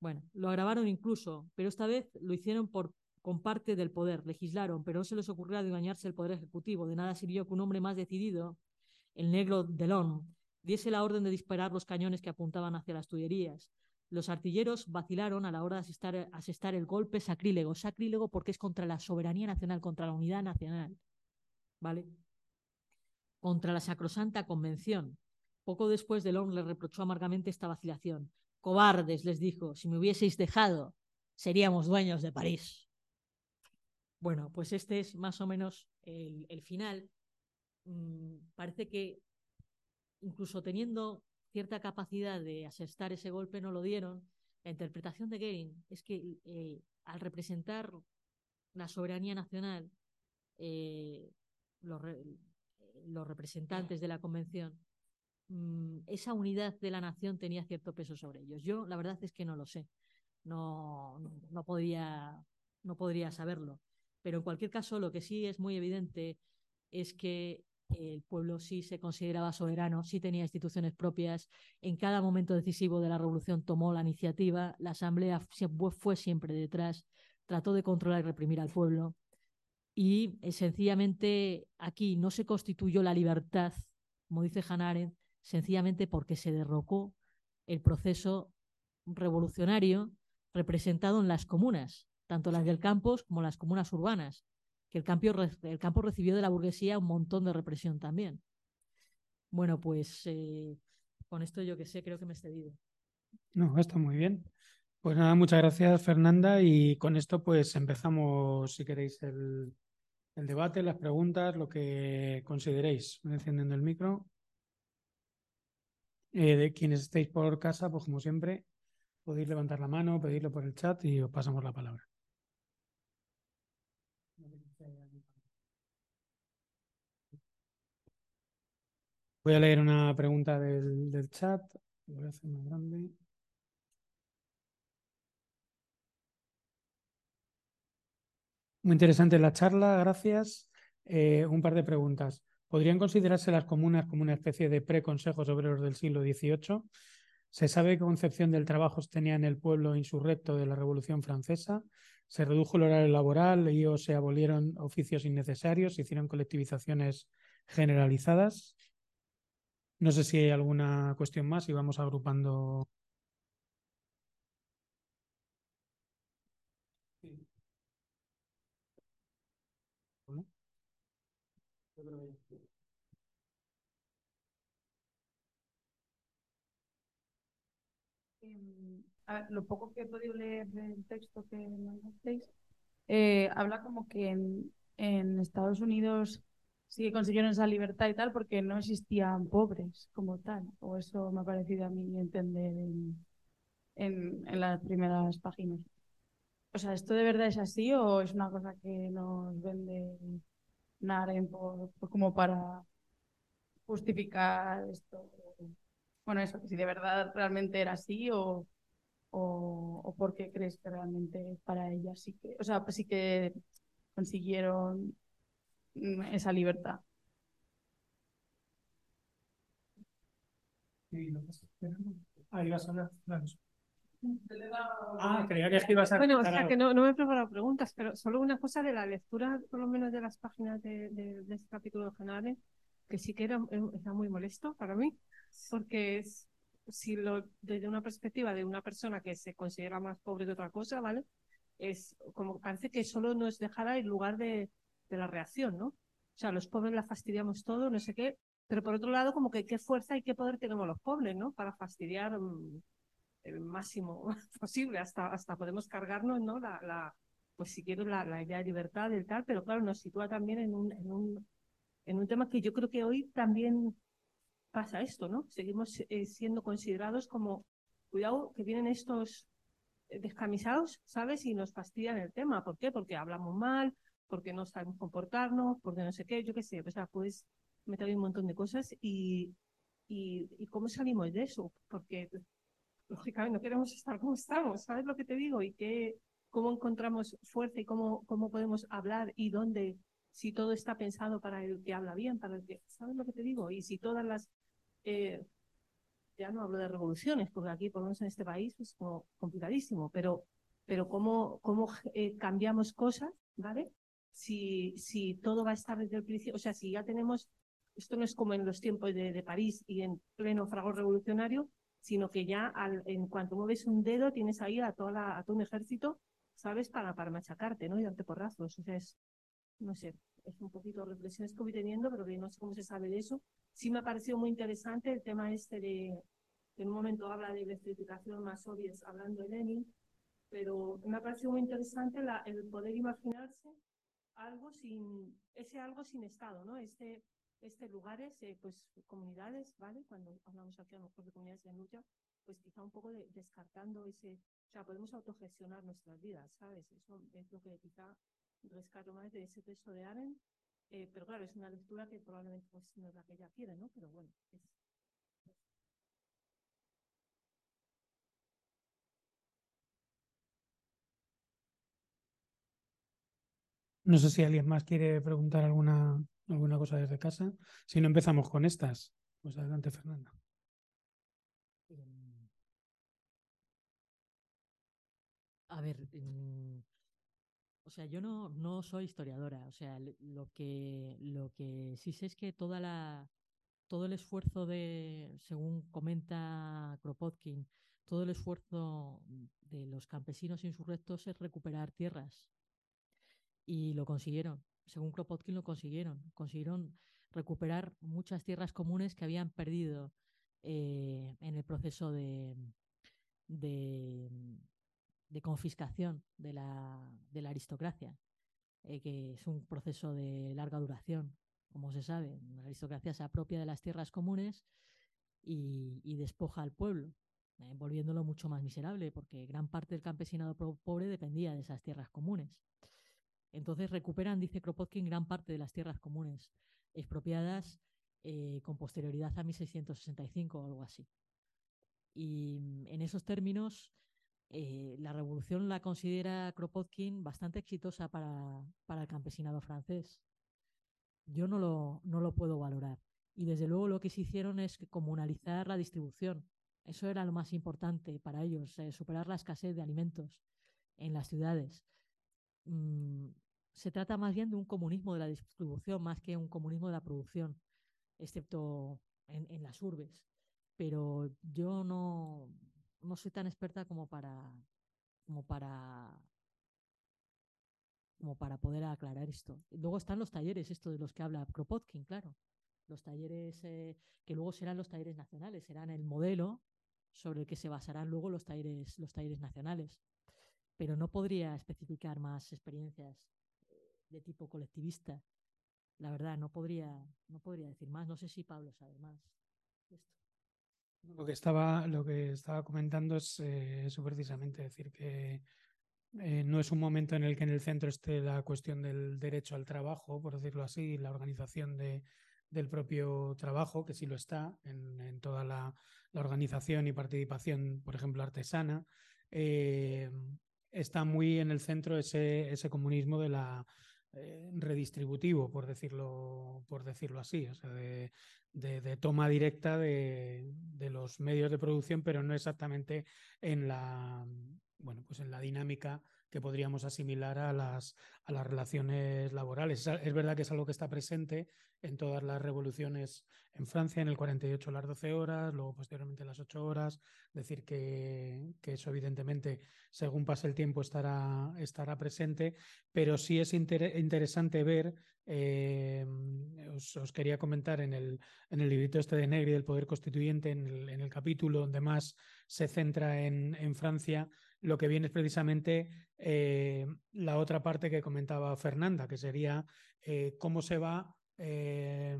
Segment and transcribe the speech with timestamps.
[0.00, 4.84] Bueno, lo agravaron incluso, pero esta vez lo hicieron por, con parte del poder, legislaron,
[4.84, 6.86] pero no se les ocurrió engañarse el poder ejecutivo.
[6.86, 8.56] De nada sirvió que un hombre más decidido,
[9.14, 10.34] el negro Delon,
[10.66, 13.70] diese la orden de disparar los cañones que apuntaban hacia las tullerías.
[14.10, 17.74] Los artilleros vacilaron a la hora de asestar, el golpe sacrílego.
[17.74, 20.98] Sacrílego porque es contra la soberanía nacional, contra la unidad nacional.
[21.80, 22.04] ¿Vale?
[23.38, 25.16] Contra la sacrosanta convención.
[25.62, 28.32] Poco después, Delon le reprochó amargamente esta vacilación.
[28.60, 30.96] Cobardes, les dijo, si me hubieseis dejado,
[31.36, 32.88] seríamos dueños de París.
[34.18, 37.08] Bueno, pues este es más o menos el, final.
[37.84, 39.22] Mm, parece que
[40.26, 41.22] incluso teniendo
[41.52, 44.28] cierta capacidad de asestar ese golpe, no lo dieron.
[44.64, 47.92] La interpretación de Goering es que eh, al representar
[48.74, 49.90] la soberanía nacional,
[50.58, 51.32] eh,
[51.80, 52.02] los,
[53.26, 54.78] representantes de la convención
[55.48, 58.62] Mm, esa unidad de la nación tenía cierto peso sobre ellos.
[58.62, 59.88] Yo la verdad es que no lo sé,
[60.44, 61.18] no,
[61.50, 62.44] no, podría,
[62.82, 63.80] no podría saberlo.
[64.22, 66.38] Pero en cualquier caso, lo que sí es muy evidente
[66.90, 71.48] es que el pueblo sí se consideraba soberano, sí tenía instituciones propias.
[71.80, 75.46] En cada momento decisivo de la revolución tomó la iniciativa, la asamblea
[75.98, 77.04] fue siempre detrás,
[77.46, 79.14] trató de controlar y reprimir al pueblo.
[79.94, 83.72] Y eh, sencillamente aquí no se constituyó la libertad,
[84.28, 87.14] como dice Hannah sencillamente porque se derrocó
[87.66, 88.52] el proceso
[89.06, 90.10] revolucionario
[90.52, 94.44] representado en las comunas, tanto las del campo como las comunas urbanas,
[94.90, 95.26] que el campo,
[95.62, 98.40] el campo recibió de la burguesía un montón de represión también.
[99.50, 100.78] Bueno, pues eh,
[101.28, 102.72] con esto yo que sé, creo que me he excedido.
[103.52, 104.44] No, está muy bien.
[105.00, 109.74] Pues nada, muchas gracias Fernanda y con esto pues empezamos, si queréis, el,
[110.34, 113.20] el debate, las preguntas, lo que consideréis.
[113.24, 114.26] Encendiendo el micro.
[116.32, 118.66] Eh, de quienes estéis por casa, pues como siempre,
[119.24, 122.05] podéis levantar la mano, pedirlo por el chat y os pasamos la palabra.
[129.46, 131.62] Voy a leer una pregunta del, chat.
[132.06, 133.10] Voy a hacer más grande.
[138.82, 140.68] Muy interesante la charla, gracias.
[141.04, 142.42] Eh, un par de preguntas.
[142.66, 146.82] ¿Podrían considerarse las comunas como una especie de preconsejos obreros del siglo XVIII?
[147.48, 151.84] ¿Se sabe qué concepción del trabajo tenía en el pueblo insurrecto de la Revolución Francesa?
[152.26, 155.94] ¿Se redujo el horario laboral y se abolieron oficios innecesarios?
[155.94, 157.28] ¿Se hicieron colectivizaciones
[157.68, 158.74] generalizadas?
[160.00, 162.88] No sé si hay alguna cuestión más y vamos agrupando.
[178.42, 179.02] Em,
[179.50, 182.50] lo poco que he podido leer del texto que mandasteis,
[183.08, 184.72] eh, habla como que en,
[185.40, 186.42] Estados Unidos
[186.88, 191.30] sí que consiguieron esa libertad y tal porque no existían pobres como tal, o eso
[191.32, 192.72] me ha parecido a mí entender
[193.96, 195.80] en, las primeras páginas.
[196.74, 200.18] O sea, ¿esto de verdad es así o es una cosa que nos vende
[201.00, 202.84] Naren por, como para
[203.86, 205.30] justificar esto?
[206.24, 208.66] Bueno, eso, si de verdad realmente era así o,
[209.30, 213.54] o, por qué crees que realmente para ella sí que, o sea, pues sí que
[214.14, 215.16] consiguieron
[216.32, 217.00] esa libertad.
[222.50, 223.10] Ahí vas a hablar.
[225.18, 227.92] Ah, creía que ibas a Bueno, o sea, que no, no me he preparado preguntas,
[227.94, 231.54] pero solo una cosa de la lectura, por lo menos de las páginas de, de,
[231.54, 232.56] este capítulo general,
[233.08, 235.16] que sí que era, era muy molesto para mí,
[235.70, 236.48] porque es,
[236.88, 240.70] si lo, desde una perspectiva de una persona que se considera más pobre de otra
[240.70, 241.24] cosa, ¿vale?
[241.78, 244.70] Es como parece que solo nos dejara el lugar de,
[245.08, 245.86] de la reacción, ¿no?
[245.88, 249.50] O sea, los pobres la fastidiamos todo, no sé qué, pero por otro lado, como
[249.50, 251.52] que qué fuerza y qué poder tenemos los pobres, ¿no?
[251.52, 252.82] Para fastidiar mm,
[253.44, 254.26] el máximo
[254.60, 256.60] posible, hasta, hasta podemos cargarnos, ¿no?
[256.60, 257.14] La, la
[257.56, 260.58] pues si quiero, la, la idea de libertad y tal, pero claro, nos sitúa también
[260.58, 261.46] en un, en un,
[262.04, 263.96] en un tema que yo creo que hoy también
[264.70, 265.46] pasa esto, ¿no?
[265.48, 267.64] Seguimos eh, siendo considerados como
[268.10, 269.46] cuidado que vienen estos
[270.08, 271.44] descamisados, ¿sabes?
[271.46, 272.62] Y nos fastidian el tema.
[272.62, 272.92] ¿Por qué?
[272.92, 273.94] Porque hablamos mal,
[274.28, 276.80] porque no sabemos comportarnos, porque no sé qué, yo qué sé.
[276.80, 277.46] O sea, puedes
[277.84, 279.54] meter un montón de cosas y,
[280.08, 281.72] y, cómo salimos de eso.
[281.88, 282.30] Porque,
[283.08, 285.62] lógicamente, no queremos estar como estamos, ¿sabes lo que te digo?
[285.62, 286.16] Y que,
[286.50, 289.98] cómo encontramos fuerza y cómo, cómo podemos hablar y dónde,
[290.32, 293.32] si todo está pensado para el que habla bien, para el que, ¿sabes lo que
[293.32, 293.70] te digo?
[293.70, 294.50] Y si todas las...
[295.04, 295.44] Eh,
[296.38, 299.26] ya no hablo de revoluciones, porque aquí, por lo menos en este país, es como
[299.38, 300.44] complicadísimo, pero,
[300.84, 303.90] pero cómo, cómo eh, cambiamos cosas, ¿vale?
[304.36, 307.48] Si, si todo va a estar desde el principio, o sea, si ya tenemos,
[307.96, 311.70] esto no es como en los tiempos de, de París y en pleno fragor revolucionario,
[312.00, 315.42] sino que ya al, en cuanto mueves un dedo tienes ahí a, toda la, a
[315.42, 316.20] todo un ejército,
[316.54, 316.90] ¿sabes?
[316.90, 317.98] Para, para machacarte, ¿no?
[317.98, 318.78] Y darte porrazos.
[318.78, 319.16] O sea, es,
[319.78, 320.14] no sé,
[320.44, 323.18] es un poquito reflexiones que voy teniendo, pero que no sé cómo se sabe de
[323.18, 323.40] eso.
[323.72, 326.22] Sí me ha parecido muy interesante el tema este de,
[326.76, 329.94] que en un momento habla de electrificación más obvias, hablando de Lenin,
[330.50, 333.70] pero me ha parecido muy interesante la, el poder imaginarse
[334.36, 336.76] algo sin, ese algo sin Estado, ¿no?
[336.76, 337.24] Este,
[337.60, 338.76] este lugares, eh, pues
[339.06, 340.04] comunidades, ¿vale?
[340.04, 342.04] Cuando hablamos aquí a lo mejor de comunidades en lucha,
[342.44, 346.90] pues quizá un poco de, descartando ese, o sea, podemos autogestionar nuestras vidas, ¿sabes?
[346.92, 348.16] Eso es lo que quizá
[348.64, 350.38] rescato más de ese texto de Aren,
[350.90, 353.76] eh, pero claro, es una lectura que probablemente pues, no es la que ella quiere,
[353.76, 353.88] ¿no?
[353.94, 354.75] Pero bueno, es,
[364.06, 367.52] No sé si alguien más quiere preguntar alguna, alguna cosa desde casa.
[367.86, 370.32] Si no empezamos con estas, pues adelante, Fernanda.
[375.68, 376.78] A ver, mm,
[377.84, 379.64] o sea, yo no, no soy historiadora.
[379.66, 383.28] O sea, lo que, lo que sí sé es que toda la,
[383.88, 387.66] todo el esfuerzo de, según comenta Kropotkin,
[388.06, 389.22] todo el esfuerzo
[389.70, 392.46] de los campesinos insurrectos es recuperar tierras.
[393.66, 394.62] Y lo consiguieron.
[394.86, 396.22] Según Kropotkin lo consiguieron.
[396.34, 396.96] Consiguieron
[397.32, 400.12] recuperar muchas tierras comunes que habían perdido
[400.62, 402.56] eh, en el proceso de,
[403.48, 404.30] de,
[405.42, 408.18] confiscación de la, de la aristocracia,
[408.84, 411.36] eh, que es un proceso de larga duración,
[411.68, 412.40] como se sabe.
[412.54, 414.64] La aristocracia se apropia de las tierras comunes
[415.42, 417.12] y, despoja al pueblo,
[417.58, 422.08] eh, volviéndolo mucho más miserable, porque gran parte del campesinado pobre dependía de esas tierras
[422.08, 422.50] comunes.
[423.52, 426.52] Entonces recuperan, dice Kropotkin, gran parte de las tierras comunes
[426.92, 427.80] expropiadas
[428.22, 431.06] eh, con posterioridad a 1665 o algo así.
[432.14, 433.92] Y mm, en esos términos,
[434.48, 440.20] eh, la revolución la considera Kropotkin bastante exitosa para, para el campesinado francés.
[441.26, 442.98] Yo no lo, no lo puedo valorar.
[443.34, 446.48] Y desde luego lo que se hicieron es comunalizar la distribución.
[446.84, 450.38] Eso era lo más importante para ellos, eh, superar la escasez de alimentos
[450.96, 451.84] en las ciudades.
[452.66, 453.28] Mm,
[453.72, 456.92] se trata más bien de un comunismo de la distribución más que un comunismo de
[456.92, 457.58] la producción,
[458.18, 460.24] excepto en, las urbes.
[460.76, 462.48] Pero yo no,
[463.02, 464.34] no soy tan experta como para,
[465.26, 466.10] como para,
[468.18, 469.62] como para poder aclarar esto.
[469.70, 472.34] Luego están los talleres, esto de los que habla Kropotkin, claro.
[472.88, 476.62] Los talleres eh, que luego serán los talleres nacionales, serán el modelo
[477.12, 480.00] sobre el que se basarán luego los talleres, los talleres nacionales.
[480.76, 483.16] Pero no podría especificar más experiencias
[483.70, 483.74] eh,
[484.10, 485.22] de tipo colectivista.
[485.98, 488.06] La verdad, no podría, no podría decir más.
[488.08, 489.18] No sé si Pablo sabe más
[489.88, 490.16] de esto.
[491.02, 495.42] Lo que estaba, lo que estaba comentando es eh, eso precisamente, decir que
[496.20, 499.18] eh, no es un momento en el que en el centro esté la cuestión del
[499.18, 502.02] derecho al trabajo, por decirlo así, la organización de,
[502.50, 505.74] del propio trabajo, que sí lo está en, en toda la,
[506.14, 508.86] organización y participación, por ejemplo, artesana.
[509.30, 510.10] Eh,
[510.72, 513.66] está muy en el centro ese, ese comunismo de la
[514.12, 518.12] eh, redistributivo, por decirlo, por decirlo así, o sea, de,
[518.52, 523.04] de, de toma directa de, de, los medios de producción, pero no exactamente
[523.42, 524.26] en la,
[524.78, 527.94] bueno, pues en la dinámica que podríamos asimilar a las,
[528.24, 529.86] a las relaciones laborales.
[529.86, 531.48] Es, es, verdad que es algo que está presente
[531.82, 533.24] en todas las revoluciones
[533.58, 537.00] en Francia, en el 48 las 12 horas, luego posteriormente las 8 horas,
[537.32, 542.54] decir que, eso evidentemente según pase el tiempo estará, estará presente,
[542.92, 544.94] pero sí es inter interesante ver,
[545.24, 546.06] eh,
[546.74, 548.20] os, quería comentar en el,
[548.50, 551.80] en el librito este de Negri del Poder Constituyente, en el, en el capítulo donde
[551.80, 552.14] más
[552.46, 554.28] se centra en, en Francia,
[554.66, 555.88] lo que viene es precisamente
[556.18, 559.64] eh, la otra parte que comentaba Fernanda, que sería
[560.02, 562.18] eh, cómo se va, eh,